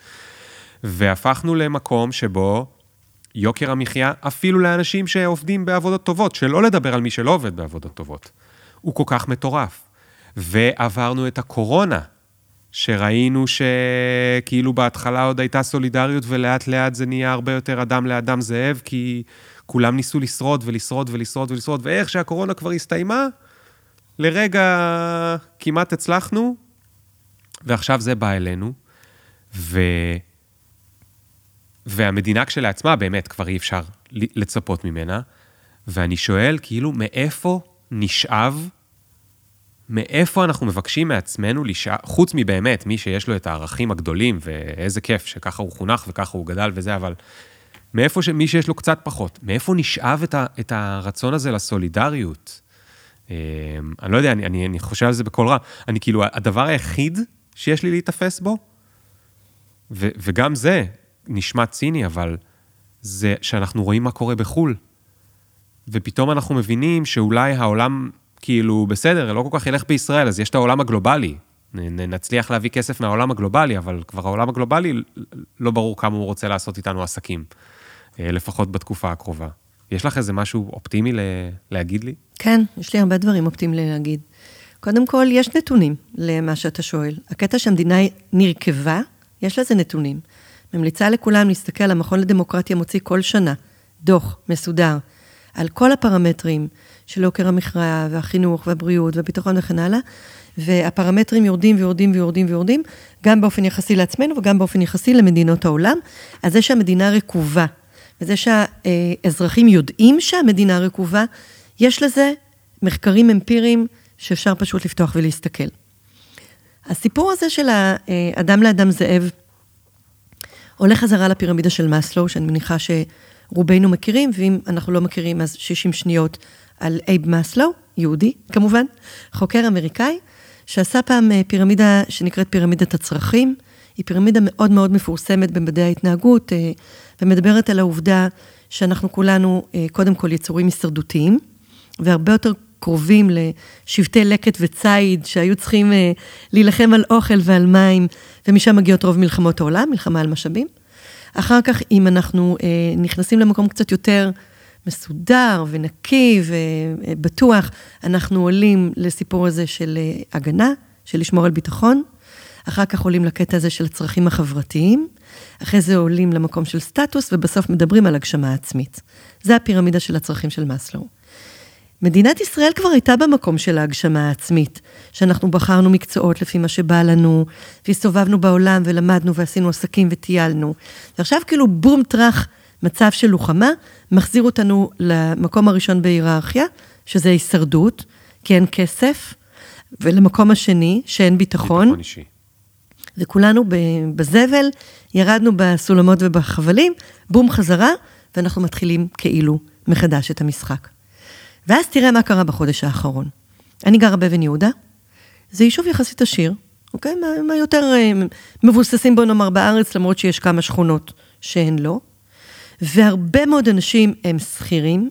והפכנו 0.83 1.55
למקום 1.55 2.11
שבו 2.11 2.72
יוקר 3.35 3.71
המחיה, 3.71 4.13
אפילו 4.19 4.59
לאנשים 4.59 5.07
שעובדים 5.07 5.65
בעבודות 5.65 6.03
טובות, 6.03 6.35
שלא 6.35 6.63
לדבר 6.63 6.93
על 6.93 7.01
מי 7.01 7.09
שלא 7.09 7.31
עובד 7.31 7.55
בעבודות 7.55 7.93
טובות, 7.93 8.31
הוא 8.81 8.95
כל 8.95 9.03
כך 9.07 9.27
מטורף. 9.27 9.81
ועברנו 10.37 11.27
את 11.27 11.37
הקורונה, 11.37 11.99
שראינו 12.71 13.45
שכאילו 13.47 14.73
בהתחלה 14.73 15.23
עוד 15.23 15.39
הייתה 15.39 15.63
סולידריות 15.63 16.23
ולאט 16.27 16.67
לאט 16.67 16.95
זה 16.95 17.05
נהיה 17.05 17.31
הרבה 17.31 17.51
יותר 17.51 17.81
אדם 17.81 18.05
לאדם 18.05 18.41
זאב, 18.41 18.81
כי 18.85 19.23
כולם 19.65 19.95
ניסו 19.95 20.19
לשרוד 20.19 20.63
ולשרוד 20.65 21.09
ולשרוד 21.13 21.51
ולשרוד, 21.51 21.81
ואיך 21.83 22.09
שהקורונה 22.09 22.53
כבר 22.53 22.71
הסתיימה, 22.71 23.27
לרגע 24.19 25.37
כמעט 25.59 25.93
הצלחנו, 25.93 26.55
ועכשיו 27.63 28.01
זה 28.01 28.15
בא 28.15 28.31
אלינו, 28.31 28.73
ו... 29.55 29.81
והמדינה 31.85 32.45
כשלעצמה, 32.45 32.95
באמת, 32.95 33.27
כבר 33.27 33.47
אי 33.47 33.57
אפשר 33.57 33.81
לצפות 34.11 34.85
ממנה, 34.85 35.21
ואני 35.87 36.17
שואל, 36.17 36.57
כאילו, 36.61 36.91
מאיפה 36.91 37.61
נשאב 37.91 38.69
מאיפה 39.89 40.43
אנחנו 40.43 40.65
מבקשים 40.65 41.07
מעצמנו, 41.07 41.63
לשע... 41.63 41.95
חוץ 42.03 42.31
מבאמת 42.35 42.85
מי 42.85 42.97
שיש 42.97 43.27
לו 43.27 43.35
את 43.35 43.47
הערכים 43.47 43.91
הגדולים, 43.91 44.37
ואיזה 44.41 45.01
כיף 45.01 45.25
שככה 45.25 45.63
הוא 45.63 45.71
חונך 45.71 46.05
וככה 46.07 46.37
הוא 46.37 46.45
גדל 46.45 46.71
וזה, 46.73 46.95
אבל 46.95 47.13
מאיפה 47.93 48.21
ש... 48.21 48.29
מי 48.29 48.47
שיש 48.47 48.67
לו 48.67 48.73
קצת 48.73 48.99
פחות, 49.03 49.39
מאיפה 49.43 49.73
נשאב 49.75 50.23
את, 50.23 50.33
ה... 50.33 50.45
את 50.59 50.71
הרצון 50.71 51.33
הזה 51.33 51.51
לסולידריות? 51.51 52.61
אמ, 53.29 53.35
אני 54.01 54.11
לא 54.11 54.17
יודע, 54.17 54.31
אני, 54.31 54.45
אני, 54.45 54.65
אני 54.65 54.79
חושב 54.79 55.05
על 55.05 55.13
זה 55.13 55.23
בקול 55.23 55.47
רע. 55.47 55.57
אני 55.87 55.99
כאילו, 55.99 56.23
הדבר 56.23 56.65
היחיד 56.67 57.19
שיש 57.55 57.83
לי 57.83 57.91
להיתפס 57.91 58.39
בו, 58.39 58.57
ו... 59.91 60.09
וגם 60.17 60.55
זה 60.55 60.85
נשמע 61.27 61.65
ציני, 61.65 62.05
אבל 62.05 62.37
זה 63.01 63.35
שאנחנו 63.41 63.83
רואים 63.83 64.03
מה 64.03 64.11
קורה 64.11 64.35
בחו"ל. 64.35 64.75
ופתאום 65.87 66.31
אנחנו 66.31 66.55
מבינים 66.55 67.05
שאולי 67.05 67.53
העולם 67.53 68.09
כאילו, 68.41 68.87
בסדר, 68.87 69.33
לא 69.33 69.47
כל 69.49 69.59
כך 69.59 69.67
ילך 69.67 69.83
בישראל, 69.87 70.27
אז 70.27 70.39
יש 70.39 70.49
את 70.49 70.55
העולם 70.55 70.79
הגלובלי. 70.79 71.35
נצליח 71.73 72.51
להביא 72.51 72.69
כסף 72.69 73.01
מהעולם 73.01 73.31
הגלובלי, 73.31 73.77
אבל 73.77 74.03
כבר 74.07 74.27
העולם 74.27 74.49
הגלובלי, 74.49 74.93
לא 75.59 75.71
ברור 75.71 75.97
כמה 75.97 76.17
הוא 76.17 76.25
רוצה 76.25 76.47
לעשות 76.47 76.77
איתנו 76.77 77.03
עסקים, 77.03 77.43
אה, 78.19 78.31
לפחות 78.31 78.71
בתקופה 78.71 79.11
הקרובה. 79.11 79.47
יש 79.91 80.05
לך 80.05 80.17
איזה 80.17 80.33
משהו 80.33 80.69
אופטימי 80.73 81.11
להגיד 81.71 82.03
לי? 82.03 82.15
כן, 82.39 82.61
יש 82.77 82.93
לי 82.93 82.99
הרבה 82.99 83.17
דברים 83.17 83.45
אופטימיים 83.45 83.89
להגיד. 83.89 84.19
קודם 84.79 85.07
כל, 85.07 85.25
יש 85.29 85.55
נתונים 85.55 85.95
למה 86.15 86.55
שאתה 86.55 86.81
שואל. 86.81 87.15
הקטע 87.29 87.59
שהמדינה 87.59 87.95
נרקבה, 88.33 89.01
יש 89.41 89.59
לזה 89.59 89.75
נתונים. 89.75 90.19
ממליצה 90.73 91.09
לכולם 91.09 91.47
להסתכל, 91.47 91.91
המכון 91.91 92.19
לדמוקרטיה 92.19 92.75
מוציא 92.75 92.99
כל 93.03 93.21
שנה 93.21 93.53
דוח 94.03 94.37
מסודר 94.49 94.97
על 95.53 95.67
כל 95.69 95.91
הפרמטרים 95.91 96.67
של 97.07 97.23
יוקר 97.23 97.47
המכרעה 97.47 98.07
והחינוך 98.11 98.67
והבריאות 98.67 99.15
והביטחון 99.15 99.57
וכן 99.57 99.79
הלאה, 99.79 99.99
והפרמטרים 100.57 101.45
יורדים 101.45 101.75
ויורדים 101.75 102.11
ויורדים 102.11 102.45
ויורדים, 102.49 102.83
גם 103.23 103.41
באופן 103.41 103.65
יחסי 103.65 103.95
לעצמנו 103.95 104.37
וגם 104.37 104.59
באופן 104.59 104.81
יחסי 104.81 105.13
למדינות 105.13 105.65
העולם. 105.65 105.97
אז 106.43 106.53
זה 106.53 106.61
שהמדינה 106.61 107.09
רקובה, 107.09 107.65
וזה 108.21 108.35
שהאזרחים 108.35 109.67
יודעים 109.67 110.21
שהמדינה 110.21 110.79
רקובה, 110.79 111.23
יש 111.79 112.03
לזה 112.03 112.33
מחקרים 112.81 113.29
אמפיריים 113.29 113.87
שאפשר 114.17 114.55
פשוט 114.55 114.85
לפתוח 114.85 115.11
ולהסתכל. 115.15 115.67
הסיפור 116.85 117.31
הזה 117.31 117.49
של 117.49 117.67
האדם 117.69 118.63
לאדם 118.63 118.91
זאב 118.91 119.29
עולה 120.83 120.95
חזרה 120.95 121.27
לפירמידה 121.27 121.69
של 121.69 121.87
מאסלו, 121.87 122.29
שאני 122.29 122.45
מניחה 122.45 122.75
שרובנו 122.79 123.89
מכירים, 123.89 124.31
ואם 124.33 124.59
אנחנו 124.67 124.93
לא 124.93 125.01
מכירים, 125.01 125.41
אז 125.41 125.53
60 125.53 125.93
שניות 125.93 126.37
על 126.79 126.99
אייב 127.07 127.29
מאסלו, 127.29 127.71
יהודי 127.97 128.33
כמובן, 128.51 128.85
חוקר 129.33 129.67
אמריקאי, 129.67 130.19
שעשה 130.65 131.01
פעם 131.01 131.31
אה, 131.31 131.41
פירמידה 131.47 132.03
שנקראת 132.09 132.47
פירמידת 132.49 132.93
הצרכים. 132.93 133.55
היא 133.97 134.05
פירמידה 134.05 134.39
מאוד 134.43 134.71
מאוד 134.71 134.91
מפורסמת 134.91 135.51
במדעי 135.51 135.83
ההתנהגות, 135.83 136.53
אה, 136.53 136.71
ומדברת 137.21 137.69
על 137.69 137.79
העובדה 137.79 138.27
שאנחנו 138.69 139.11
כולנו 139.11 139.63
אה, 139.75 139.85
קודם 139.91 140.15
כל 140.15 140.31
יצורים 140.31 140.65
הישרדותיים, 140.65 141.39
והרבה 141.99 142.31
יותר 142.31 142.51
קרובים 142.79 143.29
לשבטי 143.31 144.25
לקט 144.25 144.57
וציד 144.59 145.25
שהיו 145.25 145.55
צריכים 145.55 145.91
להילחם 146.53 146.93
על 146.93 147.03
אוכל 147.09 147.39
ועל 147.41 147.65
מים, 147.65 148.07
ומשם 148.47 148.75
מגיעות 148.75 149.03
רוב 149.03 149.19
מלחמות 149.19 149.59
העולם, 149.59 149.87
מלחמה 149.91 150.21
על 150.21 150.27
משאבים. 150.27 150.67
אחר 151.33 151.59
כך, 151.63 151.81
אם 151.91 152.07
אנחנו 152.07 152.57
נכנסים 152.97 153.39
למקום 153.39 153.67
קצת 153.67 153.91
יותר 153.91 154.31
מסודר 154.87 155.65
ונקי 155.69 156.41
ובטוח, 156.45 157.71
אנחנו 158.03 158.41
עולים 158.41 158.93
לסיפור 158.97 159.47
הזה 159.47 159.67
של 159.67 159.97
אה, 160.01 160.21
הגנה, 160.33 160.71
של 161.05 161.19
לשמור 161.19 161.45
על 161.45 161.51
ביטחון. 161.51 162.03
אחר 162.67 162.85
כך 162.85 163.01
עולים 163.01 163.25
לקטע 163.25 163.57
הזה 163.57 163.69
של 163.69 163.85
הצרכים 163.85 164.27
החברתיים, 164.27 165.07
אחרי 165.63 165.81
זה 165.81 165.95
עולים 165.95 166.33
למקום 166.33 166.65
של 166.65 166.79
סטטוס, 166.79 167.33
ובסוף 167.33 167.69
מדברים 167.69 168.05
על 168.05 168.15
הגשמה 168.15 168.53
עצמית. 168.53 169.01
זה 169.41 169.55
הפירמידה 169.55 169.99
של 169.99 170.15
הצרכים 170.15 170.49
של 170.49 170.63
מאסלו. 170.63 171.07
מדינת 172.03 172.41
ישראל 172.41 172.71
כבר 172.75 172.89
הייתה 172.89 173.17
במקום 173.17 173.57
של 173.57 173.77
ההגשמה 173.77 174.27
העצמית, 174.27 174.81
שאנחנו 175.11 175.51
בחרנו 175.51 175.89
מקצועות 175.89 176.41
לפי 176.41 176.57
מה 176.57 176.67
שבא 176.67 177.01
לנו, 177.01 177.45
והסתובבנו 177.87 178.41
בעולם 178.41 178.81
ולמדנו 178.85 179.35
ועשינו 179.35 179.69
עסקים 179.69 180.07
וטיילנו. 180.11 180.73
ועכשיו 181.17 181.39
כאילו 181.47 181.67
בום 181.67 182.03
טראח 182.03 182.47
מצב 182.83 183.11
של 183.11 183.27
לוחמה 183.27 183.69
מחזיר 184.11 184.43
אותנו 184.43 184.89
למקום 184.99 185.67
הראשון 185.67 186.01
בהיררכיה, 186.01 186.65
שזה 187.05 187.29
הישרדות, 187.29 188.05
כי 188.43 188.55
אין 188.55 188.65
כסף, 188.71 189.33
ולמקום 190.01 190.51
השני, 190.51 191.01
שאין 191.05 191.37
ביטחון. 191.37 191.85
ביטחון 191.85 191.99
אישי. 191.99 192.23
וכולנו 193.17 193.63
בזבל, 194.15 194.65
ירדנו 195.13 195.51
בסולמות 195.55 196.19
ובחבלים, 196.21 196.93
בום 197.29 197.49
חזרה, 197.51 197.89
ואנחנו 198.35 198.61
מתחילים 198.61 199.07
כאילו 199.17 199.59
מחדש 199.87 200.31
את 200.31 200.41
המשחק. 200.41 200.92
ואז 201.67 201.87
תראה 201.87 202.11
מה 202.11 202.21
קרה 202.21 202.43
בחודש 202.43 202.83
האחרון. 202.83 203.29
אני 203.85 203.97
גרה 203.97 204.15
באבן 204.15 204.41
יהודה, 204.41 204.69
זה 205.51 205.63
יישוב 205.63 205.87
יחסית 205.87 206.21
עשיר, 206.21 206.53
אוקיי? 206.93 207.15
מה 207.47 207.55
יותר 207.55 207.93
אה, 207.93 208.11
מבוססים 208.63 209.15
בוא 209.15 209.25
נאמר 209.25 209.49
בארץ, 209.49 209.95
למרות 209.95 210.17
שיש 210.17 210.39
כמה 210.39 210.61
שכונות 210.61 211.13
שהן 211.41 211.79
לא. 211.79 211.99
והרבה 212.81 213.45
מאוד 213.45 213.69
אנשים 213.69 214.13
הם 214.23 214.39
שכירים, 214.39 215.09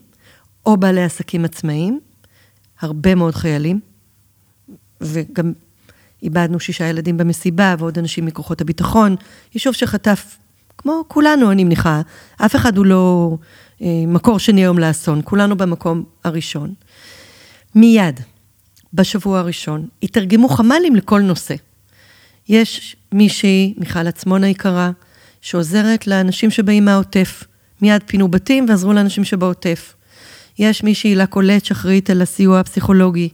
או 0.66 0.76
בעלי 0.76 1.02
עסקים 1.02 1.44
עצמאיים, 1.44 2.00
הרבה 2.80 3.14
מאוד 3.14 3.34
חיילים, 3.34 3.80
וגם 5.00 5.52
איבדנו 6.22 6.60
שישה 6.60 6.84
ילדים 6.84 7.16
במסיבה, 7.16 7.74
ועוד 7.78 7.98
אנשים 7.98 8.26
מכוחות 8.26 8.60
הביטחון. 8.60 9.16
יישוב 9.54 9.74
שחטף, 9.74 10.36
כמו 10.78 11.04
כולנו, 11.08 11.52
אני 11.52 11.64
מניחה, 11.64 12.00
אף 12.36 12.56
אחד 12.56 12.76
הוא 12.76 12.86
לא 12.86 13.36
מקור 14.06 14.38
שני 14.38 14.60
היום 14.60 14.78
לאסון, 14.78 15.20
כולנו 15.24 15.56
במקום 15.56 16.04
הראשון. 16.24 16.74
מיד, 17.74 18.20
בשבוע 18.94 19.38
הראשון, 19.38 19.88
התרגמו 20.02 20.48
חמ"לים 20.48 20.96
לכל 20.96 21.20
נושא. 21.20 21.54
יש 22.48 22.96
מישהי, 23.12 23.74
מיכל 23.76 24.06
עצמון 24.06 24.44
היקרה, 24.44 24.90
שעוזרת 25.40 26.06
לאנשים 26.06 26.50
שבאים 26.50 26.84
מהעוטף. 26.84 27.44
מיד 27.82 28.02
פינו 28.06 28.28
בתים 28.28 28.66
ועזרו 28.68 28.92
לאנשים 28.92 29.24
שבעוטף. 29.24 29.94
יש 30.58 30.82
מי 30.82 30.94
שהילה 30.94 31.26
קולט 31.26 31.64
שאחראית 31.64 32.10
על 32.10 32.22
הסיוע 32.22 32.60
הפסיכולוגי, 32.60 33.28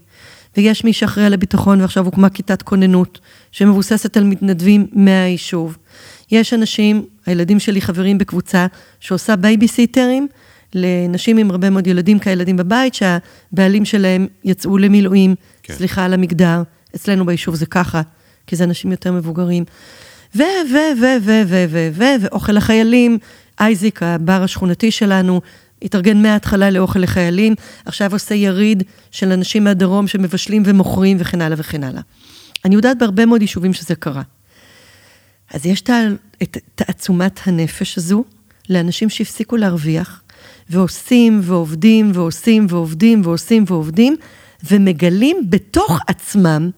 ויש 0.56 0.84
מי 0.84 0.92
שאחראי 0.92 1.26
על 1.26 1.34
הביטחון 1.34 1.80
ועכשיו 1.80 2.04
הוקמה 2.04 2.30
כיתת 2.30 2.62
כוננות, 2.62 3.18
שמבוססת 3.52 4.16
על 4.16 4.24
מתנדבים 4.24 4.86
מהיישוב. 4.92 5.76
יש 6.30 6.54
אנשים, 6.54 7.04
הילדים 7.26 7.58
שלי 7.58 7.80
חברים 7.80 8.18
בקבוצה 8.18 8.66
שעושה 9.00 9.36
בייביסיטרים 9.36 10.28
לנשים 10.74 11.36
עם 11.38 11.50
הרבה 11.50 11.70
מאוד 11.70 11.86
ילדים 11.86 12.18
כילדים 12.18 12.56
בבית, 12.56 12.94
שהבעלים 12.94 13.84
שלהם 13.84 14.26
יצאו 14.44 14.78
למילואים, 14.78 15.34
כן. 15.62 15.74
סליחה 15.74 16.04
על 16.04 16.14
המגדר, 16.14 16.62
אצלנו 16.96 17.26
ביישוב 17.26 17.54
זה 17.54 17.66
ככה, 17.66 18.02
כי 18.46 18.56
זה 18.56 18.64
אנשים 18.64 18.90
יותר 18.90 19.12
מבוגרים. 19.12 19.64
ו, 20.36 20.42
ו, 20.72 20.76
ו, 21.00 21.04
ו, 21.22 21.42
ו, 21.46 21.64
ו, 21.68 21.88
ו, 21.92 22.04
ואוכל 22.20 22.52
לחיילים, 22.52 23.18
אייזיק, 23.60 24.02
הבר 24.02 24.42
השכונתי 24.42 24.90
שלנו, 24.90 25.40
התארגן 25.82 26.22
מההתחלה 26.22 26.70
לאוכל 26.70 26.98
לחיילים, 26.98 27.54
עכשיו 27.84 28.12
עושה 28.12 28.34
יריד 28.34 28.82
של 29.10 29.32
אנשים 29.32 29.64
מהדרום 29.64 30.06
שמבשלים 30.06 30.62
ומוכרים 30.66 31.16
וכן 31.20 31.40
הלאה 31.40 31.56
וכן 31.58 31.84
הלאה. 31.84 32.02
אני 32.64 32.74
יודעת 32.74 32.98
בהרבה 32.98 33.26
מאוד 33.26 33.42
יישובים 33.42 33.72
שזה 33.72 33.94
קרה. 33.94 34.22
אז 35.50 35.66
יש 35.66 35.82
את 36.42 36.56
תעצומת 36.74 37.40
הנפש 37.44 37.98
הזו 37.98 38.24
לאנשים 38.68 39.08
שהפסיקו 39.08 39.56
להרוויח, 39.56 40.22
ועושים 40.70 41.40
ועובדים 41.42 42.10
ועושים 42.14 42.66
ועובדים 42.68 43.20
ועושים 43.24 43.64
ועובדים, 43.66 44.16
ומגלים 44.70 45.36
בתוך 45.48 46.00
עצמם 46.06 46.70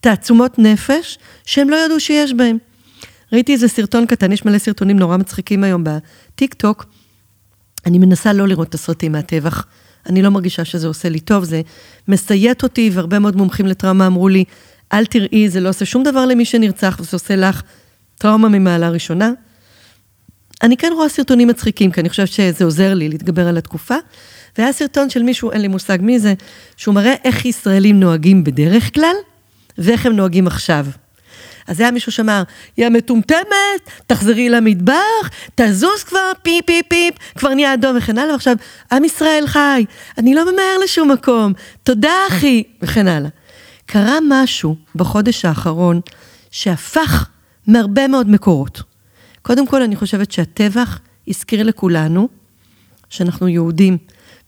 תעצומות 0.00 0.58
נפש 0.58 1.18
שהם 1.44 1.70
לא 1.70 1.76
ידעו 1.76 2.00
שיש 2.00 2.32
בהם. 2.32 2.58
ראיתי 3.32 3.52
איזה 3.52 3.68
סרטון 3.68 4.06
קטן, 4.06 4.32
יש 4.32 4.44
מלא 4.44 4.58
סרטונים 4.58 4.98
נורא 4.98 5.16
מצחיקים 5.16 5.64
היום 5.64 5.84
בטיק 5.84 6.54
טוק. 6.54 6.86
אני 7.86 7.98
מנסה 7.98 8.32
לא 8.32 8.48
לראות 8.48 8.68
את 8.68 8.74
הסרטים 8.74 9.12
מהטבח. 9.12 9.66
אני 10.06 10.22
לא 10.22 10.28
מרגישה 10.28 10.64
שזה 10.64 10.86
עושה 10.86 11.08
לי 11.08 11.20
טוב, 11.20 11.44
זה 11.44 11.62
מסייט 12.08 12.62
אותי, 12.62 12.90
והרבה 12.92 13.18
מאוד 13.18 13.36
מומחים 13.36 13.66
לטראומה 13.66 14.06
אמרו 14.06 14.28
לי, 14.28 14.44
אל 14.92 15.06
תראי, 15.06 15.48
זה 15.48 15.60
לא 15.60 15.68
עושה 15.68 15.84
שום 15.84 16.02
דבר 16.02 16.26
למי 16.26 16.44
שנרצח, 16.44 16.96
וזה 17.00 17.10
עושה 17.12 17.36
לך 17.36 17.62
טראומה 18.18 18.48
ממעלה 18.48 18.88
ראשונה. 18.88 19.30
אני 20.62 20.76
כן 20.76 20.92
רואה 20.94 21.08
סרטונים 21.08 21.48
מצחיקים, 21.48 21.92
כי 21.92 22.00
אני 22.00 22.08
חושבת 22.08 22.28
שזה 22.28 22.64
עוזר 22.64 22.94
לי 22.94 23.08
להתגבר 23.08 23.48
על 23.48 23.58
התקופה. 23.58 23.96
והיה 24.58 24.72
סרטון 24.72 25.10
של 25.10 25.22
מישהו, 25.22 25.52
אין 25.52 25.60
לי 25.60 25.68
מושג 25.68 25.98
מי 26.00 26.18
זה, 26.18 26.34
שהוא 26.76 26.94
מראה 26.94 27.14
איך 27.24 27.44
ישראלים 27.44 28.00
נוהגים 28.00 28.44
בדרך 28.44 28.94
כלל, 28.94 29.14
ואיך 29.78 30.06
הם 30.06 30.12
נוהגים 30.12 30.46
עכשיו. 30.46 30.86
אז 31.66 31.80
היה 31.80 31.90
מישהו 31.90 32.12
שאמר, 32.12 32.42
יא 32.78 32.88
מטומטמת, 32.88 33.90
תחזרי 34.06 34.48
למטבח, 34.48 35.30
תזוז 35.54 36.02
כבר, 36.04 36.32
פיפ 36.42 36.66
פיפ 36.66 36.86
פיפ, 36.88 37.14
כבר 37.38 37.54
נהיה 37.54 37.74
אדום 37.74 37.96
וכן 37.96 38.18
הלאה, 38.18 38.32
ועכשיו, 38.32 38.56
עם 38.92 39.04
ישראל 39.04 39.44
חי, 39.46 39.84
אני 40.18 40.34
לא 40.34 40.52
ממהר 40.52 40.78
לשום 40.84 41.10
מקום, 41.10 41.52
תודה 41.82 42.12
אחי, 42.28 42.62
וכן 42.82 43.08
הלאה. 43.08 43.30
קרה 43.86 44.18
משהו 44.28 44.76
בחודש 44.94 45.44
האחרון 45.44 46.00
שהפך 46.50 47.28
מהרבה 47.66 48.08
מאוד 48.08 48.30
מקורות. 48.30 48.82
קודם 49.42 49.66
כל, 49.66 49.82
אני 49.82 49.96
חושבת 49.96 50.32
שהטבח 50.32 51.00
הזכיר 51.28 51.62
לכולנו 51.62 52.28
שאנחנו 53.10 53.48
יהודים, 53.48 53.98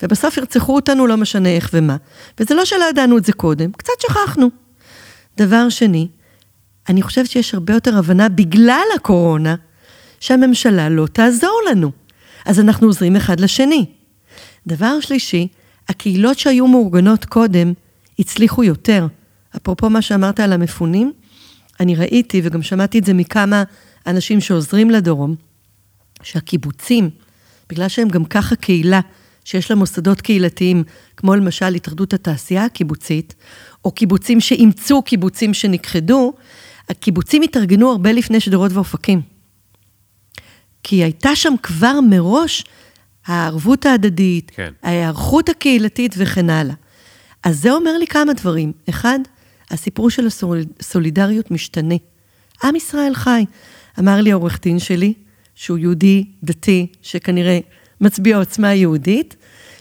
ובסוף 0.03 0.37
ירצחו 0.37 0.75
אותנו 0.75 1.07
לא 1.07 1.17
משנה 1.17 1.49
איך 1.49 1.71
ומה. 1.73 1.97
וזה 2.41 2.55
לא 2.55 2.65
שלא 2.65 2.85
ידענו 2.91 3.19
את 3.19 3.25
זה 3.25 3.33
קודם, 3.33 3.73
קצת 3.73 3.93
שכחנו. 4.01 4.51
דבר 5.37 5.69
שני, 5.69 6.09
אני 6.89 7.03
חושבת 7.03 7.31
שיש 7.31 7.55
הרבה 7.55 7.75
יותר 7.75 7.99
הבנה 7.99 8.29
בגלל 8.29 8.87
הקורונה, 8.97 9.55
שהממשלה 10.21 10.89
לא 10.89 11.07
תעזור 11.07 11.61
לנו. 11.71 11.91
אז 12.47 12.61
אנחנו 12.61 12.87
עוזרים 12.87 13.17
אחד 13.17 13.41
לשני. 13.41 13.87
דבר 14.67 15.01
שלישי, 15.01 15.49
הקהילות 15.89 16.39
שהיו 16.39 16.67
מאורגנות 16.67 17.25
קודם, 17.25 17.73
הצליחו 18.19 18.65
יותר. 18.65 19.07
אפרופו 19.57 19.91
מה 19.91 20.03
שאמרת 20.03 20.41
על 20.41 20.53
המפונים, 20.53 21.13
אני 21.81 21.95
ראיתי 21.95 22.41
וגם 22.45 22.63
שמעתי 22.63 22.99
את 22.99 23.05
זה 23.05 23.15
מכמה 23.15 23.63
אנשים 24.07 24.41
שעוזרים 24.41 24.91
לדרום, 24.91 25.35
שהקיבוצים, 26.23 27.11
בגלל 27.71 27.89
שהם 27.89 28.09
גם 28.09 28.25
ככה 28.25 28.57
קהילה, 28.57 29.01
שיש 29.45 29.71
לה 29.71 29.77
מוסדות 29.77 30.21
קהילתיים, 30.21 30.85
כמו 31.17 31.35
למשל 31.35 31.75
התאחדות 31.75 32.15
התעשייה 32.15 32.65
הקיבוצית, 32.65 33.35
או 33.85 33.93
קיבוצים 33.93 34.41
שאימצו 34.41 35.03
קיבוצים 35.03 35.55
שנכחדו, 35.55 36.33
הקיבוצים 36.89 37.43
התארגנו 37.43 37.91
הרבה 37.91 38.13
לפני 38.13 38.41
שדרות 38.41 38.73
ואופקים. 38.73 39.23
כי 40.83 41.05
הייתה 41.05 41.37
שם 41.37 41.55
כבר 41.63 42.01
מראש 42.01 42.65
הערבות 43.27 43.87
ההדדית, 43.87 44.53
כן. 44.55 44.73
ההיערכות 44.83 45.49
הקהילתית 45.49 46.15
וכן 46.19 46.51
הלאה. 46.51 46.75
אז 47.43 47.61
זה 47.61 47.73
אומר 47.73 47.99
לי 47.99 48.07
כמה 48.07 48.33
דברים. 48.33 48.73
אחד, 48.89 49.19
הסיפור 49.71 50.11
של 50.11 50.27
הסולידריות 50.81 51.51
משתנה. 51.51 51.95
עם 52.65 52.77
ישראל 52.77 53.15
חי. 53.15 53.45
אמר 53.99 54.21
לי 54.21 54.33
העורך 54.33 54.61
דין 54.63 54.79
שלי, 54.79 55.13
שהוא 55.55 55.79
יהודי 55.79 56.25
דתי, 56.43 56.87
שכנראה 57.03 57.59
מצביע 58.01 58.37
עוצמה 58.37 58.75
יהודית, 58.75 59.37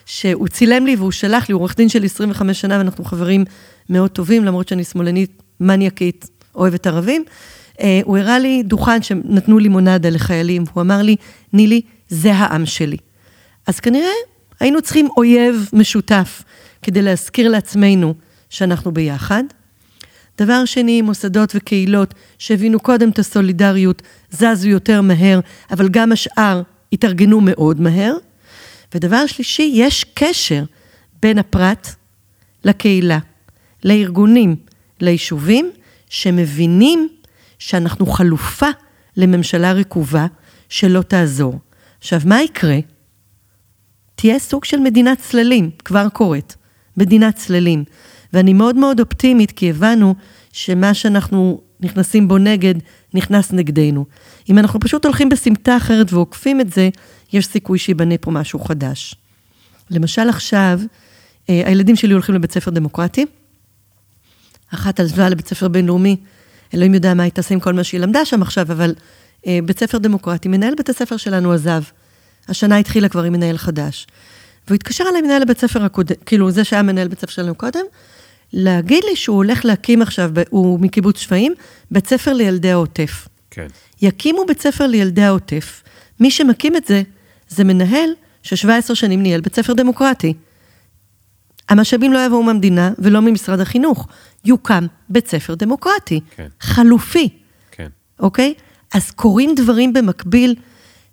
שהוא 0.05 0.47
צילם 0.47 0.85
לי 0.85 0.95
והוא 0.95 1.11
שלח 1.11 1.49
לי, 1.49 1.53
הוא 1.53 1.61
עורך 1.61 1.75
דין 1.75 1.89
של 1.89 2.05
25 2.05 2.61
שנה 2.61 2.77
ואנחנו 2.77 3.03
חברים 3.03 3.45
מאוד 3.89 4.11
טובים, 4.11 4.45
למרות 4.45 4.67
שאני 4.67 4.83
שמאלנית 4.83 5.43
מניאקית, 5.59 6.29
אוהבת 6.55 6.87
ערבים. 6.87 7.23
אה, 7.81 8.01
הוא 8.03 8.17
הראה 8.17 8.39
לי 8.39 8.63
דוכן 8.63 9.01
שנתנו 9.01 9.59
לימונדה 9.59 10.09
לחיילים, 10.09 10.63
הוא 10.73 10.81
אמר 10.81 11.01
לי, 11.01 11.15
נילי, 11.53 11.81
זה 12.09 12.33
העם 12.33 12.65
שלי. 12.65 12.97
אז 13.67 13.79
כנראה 13.79 14.13
היינו 14.59 14.81
צריכים 14.81 15.07
אויב 15.17 15.69
משותף 15.73 16.43
כדי 16.81 17.01
להזכיר 17.01 17.49
לעצמנו 17.49 18.13
שאנחנו 18.49 18.91
ביחד. 18.91 19.43
דבר 20.37 20.65
שני, 20.65 21.01
מוסדות 21.01 21.51
וקהילות 21.55 22.13
שהבינו 22.37 22.79
קודם 22.79 23.09
את 23.09 23.19
הסולידריות, 23.19 24.01
זזו 24.31 24.69
יותר 24.69 25.01
מהר, 25.01 25.39
אבל 25.71 25.89
גם 25.89 26.11
השאר 26.11 26.61
התארגנו 26.93 27.41
מאוד 27.41 27.81
מהר. 27.81 28.15
ודבר 28.95 29.25
שלישי, 29.25 29.71
יש 29.75 30.05
קשר 30.13 30.63
בין 31.21 31.39
הפרט 31.39 31.87
לקהילה, 32.63 33.19
לארגונים, 33.83 34.55
ליישובים, 35.01 35.71
שמבינים 36.09 37.09
שאנחנו 37.59 38.05
חלופה 38.05 38.69
לממשלה 39.17 39.71
רקובה 39.71 40.25
שלא 40.69 41.01
תעזור. 41.01 41.59
עכשיו, 41.99 42.21
מה 42.25 42.41
יקרה? 42.41 42.77
תהיה 44.15 44.39
סוג 44.39 44.65
של 44.65 44.79
מדינת 44.79 45.19
צללים, 45.19 45.71
כבר 45.85 46.09
קורית, 46.09 46.55
מדינת 46.97 47.35
צללים. 47.35 47.83
ואני 48.35 48.53
מאוד 48.53 48.75
מאוד 48.75 48.99
אופטימית, 48.99 49.51
כי 49.51 49.69
הבנו 49.69 50.15
שמה 50.53 50.93
שאנחנו 50.93 51.61
נכנסים 51.79 52.27
בו 52.27 52.37
נגד, 52.37 52.75
נכנס 53.13 53.51
נגדנו. 53.51 54.05
אם 54.49 54.57
אנחנו 54.59 54.79
פשוט 54.79 55.05
הולכים 55.05 55.29
בסמטה 55.29 55.77
אחרת 55.77 56.13
ועוקפים 56.13 56.61
את 56.61 56.73
זה, 56.73 56.89
יש 57.33 57.47
סיכוי 57.47 57.79
שייבנה 57.79 58.17
פה 58.17 58.31
משהו 58.31 58.59
חדש. 58.59 59.15
למשל 59.89 60.29
עכשיו, 60.29 60.79
אה, 61.49 61.61
הילדים 61.65 61.95
שלי 61.95 62.13
הולכים 62.13 62.35
לבית 62.35 62.51
ספר 62.51 62.71
דמוקרטי, 62.71 63.25
אחת 64.73 64.99
עזבה 64.99 65.29
לבית 65.29 65.47
ספר 65.47 65.67
בינלאומי, 65.67 66.17
אלוהים 66.73 66.93
יודע 66.93 67.13
מה 67.13 67.23
היא 67.23 67.31
תעשה 67.31 67.53
עם 67.53 67.59
כל 67.59 67.73
מה 67.73 67.83
שהיא 67.83 68.01
למדה 68.01 68.25
שם 68.25 68.41
עכשיו, 68.41 68.71
אבל 68.71 68.93
אה, 69.47 69.59
בית 69.65 69.79
ספר 69.79 69.97
דמוקרטי, 69.97 70.47
מנהל 70.49 70.75
בית 70.75 70.89
הספר 70.89 71.17
שלנו 71.17 71.53
עזב. 71.53 71.81
השנה 72.47 72.77
התחילה 72.77 73.09
כבר 73.09 73.23
עם 73.23 73.33
מנהל 73.33 73.57
חדש. 73.57 74.07
והוא 74.67 74.75
התקשר 74.75 75.03
אליי 75.09 75.21
מנהל 75.21 75.41
הבית 75.41 75.59
ספר 75.59 75.83
הקודם, 75.83 76.15
כאילו 76.25 76.51
זה 76.51 76.63
שהיה 76.63 76.81
מנהל 76.81 77.07
בית 77.07 77.19
ספר 77.19 77.31
שלנו 77.31 77.55
קודם, 77.55 77.85
להגיד 78.53 79.03
לי 79.03 79.15
שהוא 79.15 79.35
הולך 79.37 79.65
להקים 79.65 80.01
עכשיו, 80.01 80.31
הוא 80.49 80.79
מקיבוץ 80.79 81.19
שפיים, 81.19 81.53
בית 81.91 82.07
ספר 82.07 82.33
לילדי 82.33 82.71
העוטף. 82.71 83.27
כן. 83.51 83.67
יקימו 84.01 84.45
בית 84.45 84.61
ספר 84.61 84.87
לילדי 84.87 85.23
העוטף. 85.23 85.83
מי 86.19 86.31
שמקים 86.31 86.75
את 86.75 86.85
זה, 86.87 87.01
זה 87.49 87.63
מנהל 87.63 88.09
ש-17 88.43 88.95
שנים 88.95 89.23
ניהל 89.23 89.41
בית 89.41 89.55
ספר 89.55 89.73
דמוקרטי. 89.73 90.33
המשאבים 91.69 92.13
לא 92.13 92.25
יבואו 92.25 92.43
מהמדינה 92.43 92.91
ולא 92.99 93.21
ממשרד 93.21 93.59
החינוך. 93.59 94.07
יוקם 94.45 94.85
בית 95.09 95.27
ספר 95.27 95.55
דמוקרטי, 95.55 96.19
כן. 96.35 96.47
חלופי. 96.61 97.29
כן. 97.71 97.87
אוקיי? 98.19 98.53
אז 98.93 99.11
קורים 99.11 99.55
דברים 99.55 99.93
במקביל. 99.93 100.55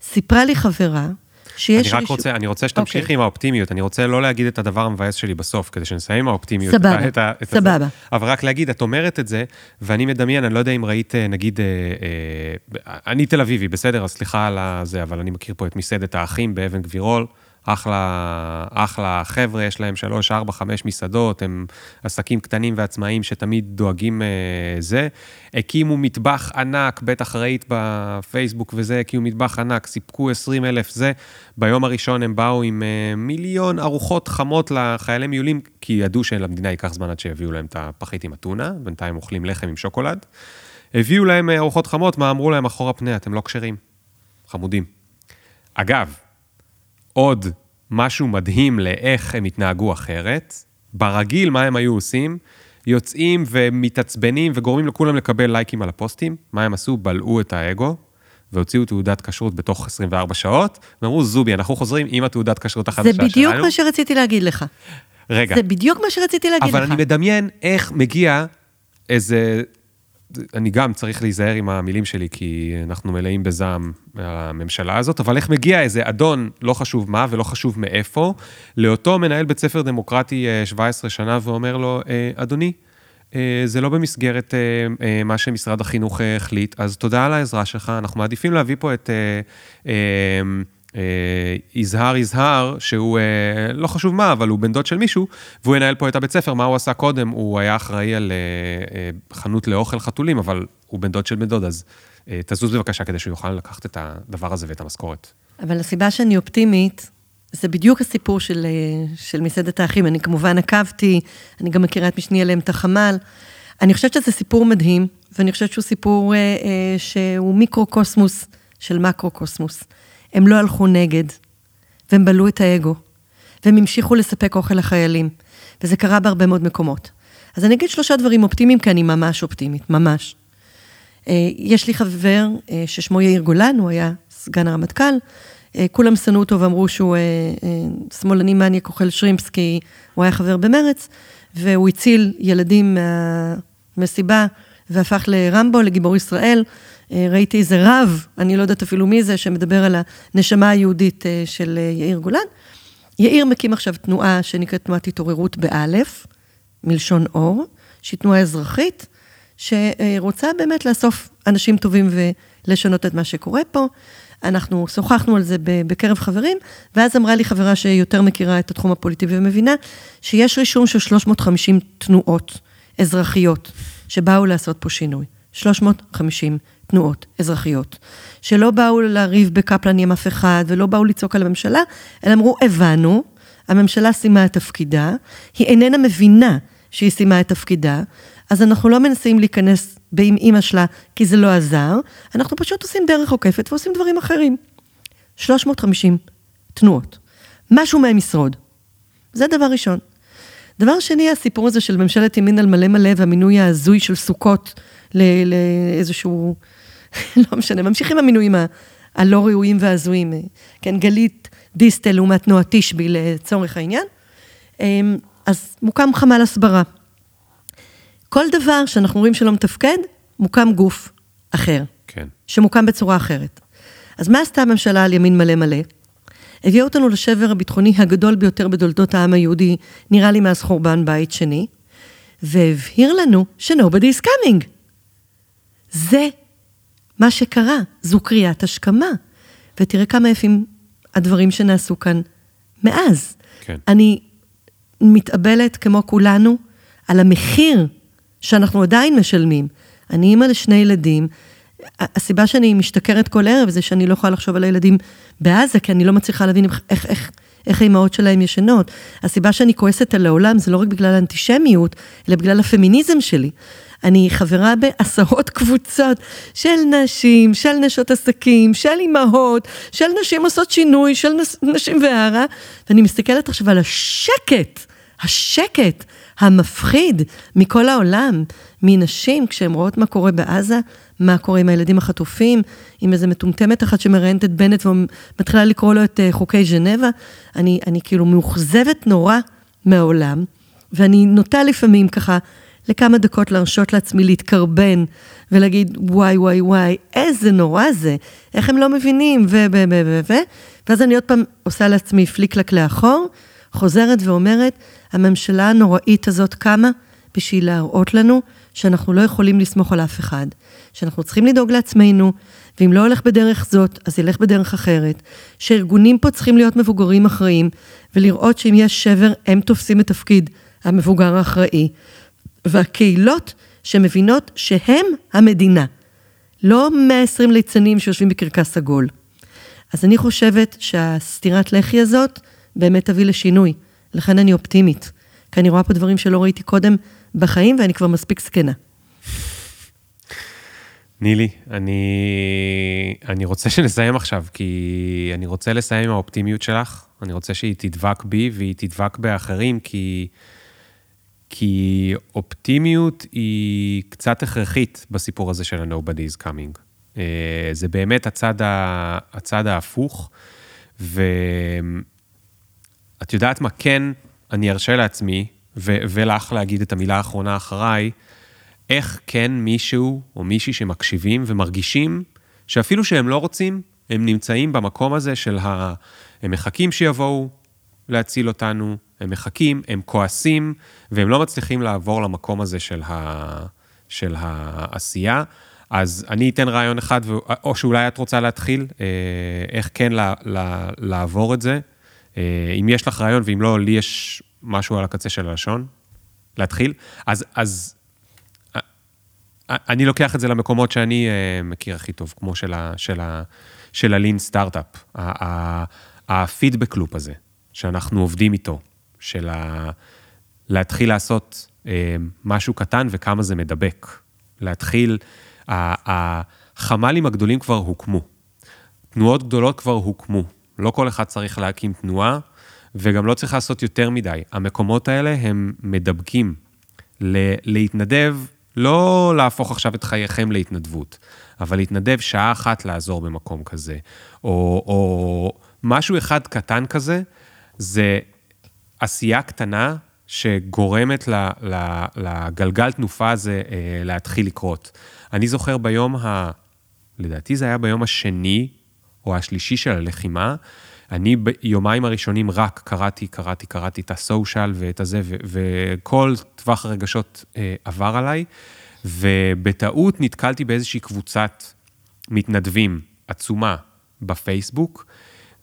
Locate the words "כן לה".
389.94-390.34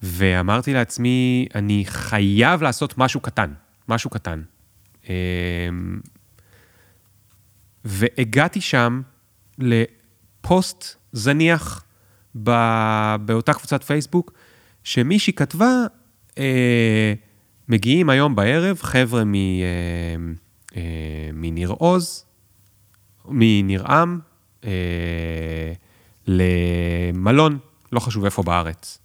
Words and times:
ואמרתי 0.02 0.74
לעצמי, 0.74 1.48
אני 1.56 1.84
חייב 1.86 2.62
לעשות 2.62 2.98
משהו 2.98 3.20
קטן, 3.20 3.54
משהו 3.90 4.10
קטן. 4.10 4.42
אה, 5.10 5.14
והגעתי 7.86 8.62
שם 8.62 9.02
לפוסט 9.58 10.96
זניח 11.12 11.84
באותה 13.26 13.54
קבוצת 13.54 13.84
פייסבוק, 13.84 14.34
שמישהי 14.84 15.34
כתבה, 15.34 15.86
אה, 16.38 17.14
מגיעים 17.70 18.10
היום 18.10 18.36
בערב 18.36 18.80
חבר'ה 18.82 19.22
אה, 19.22 19.26
אה, 20.76 21.30
מניר 21.34 21.70
עוז, 21.70 22.26
מניר 23.26 23.86
עם, 23.88 24.20
למלון, 26.28 27.60
לא 27.92 28.00
חשוב 28.00 28.26
איפה 28.26 28.44
בארץ. 28.44 29.00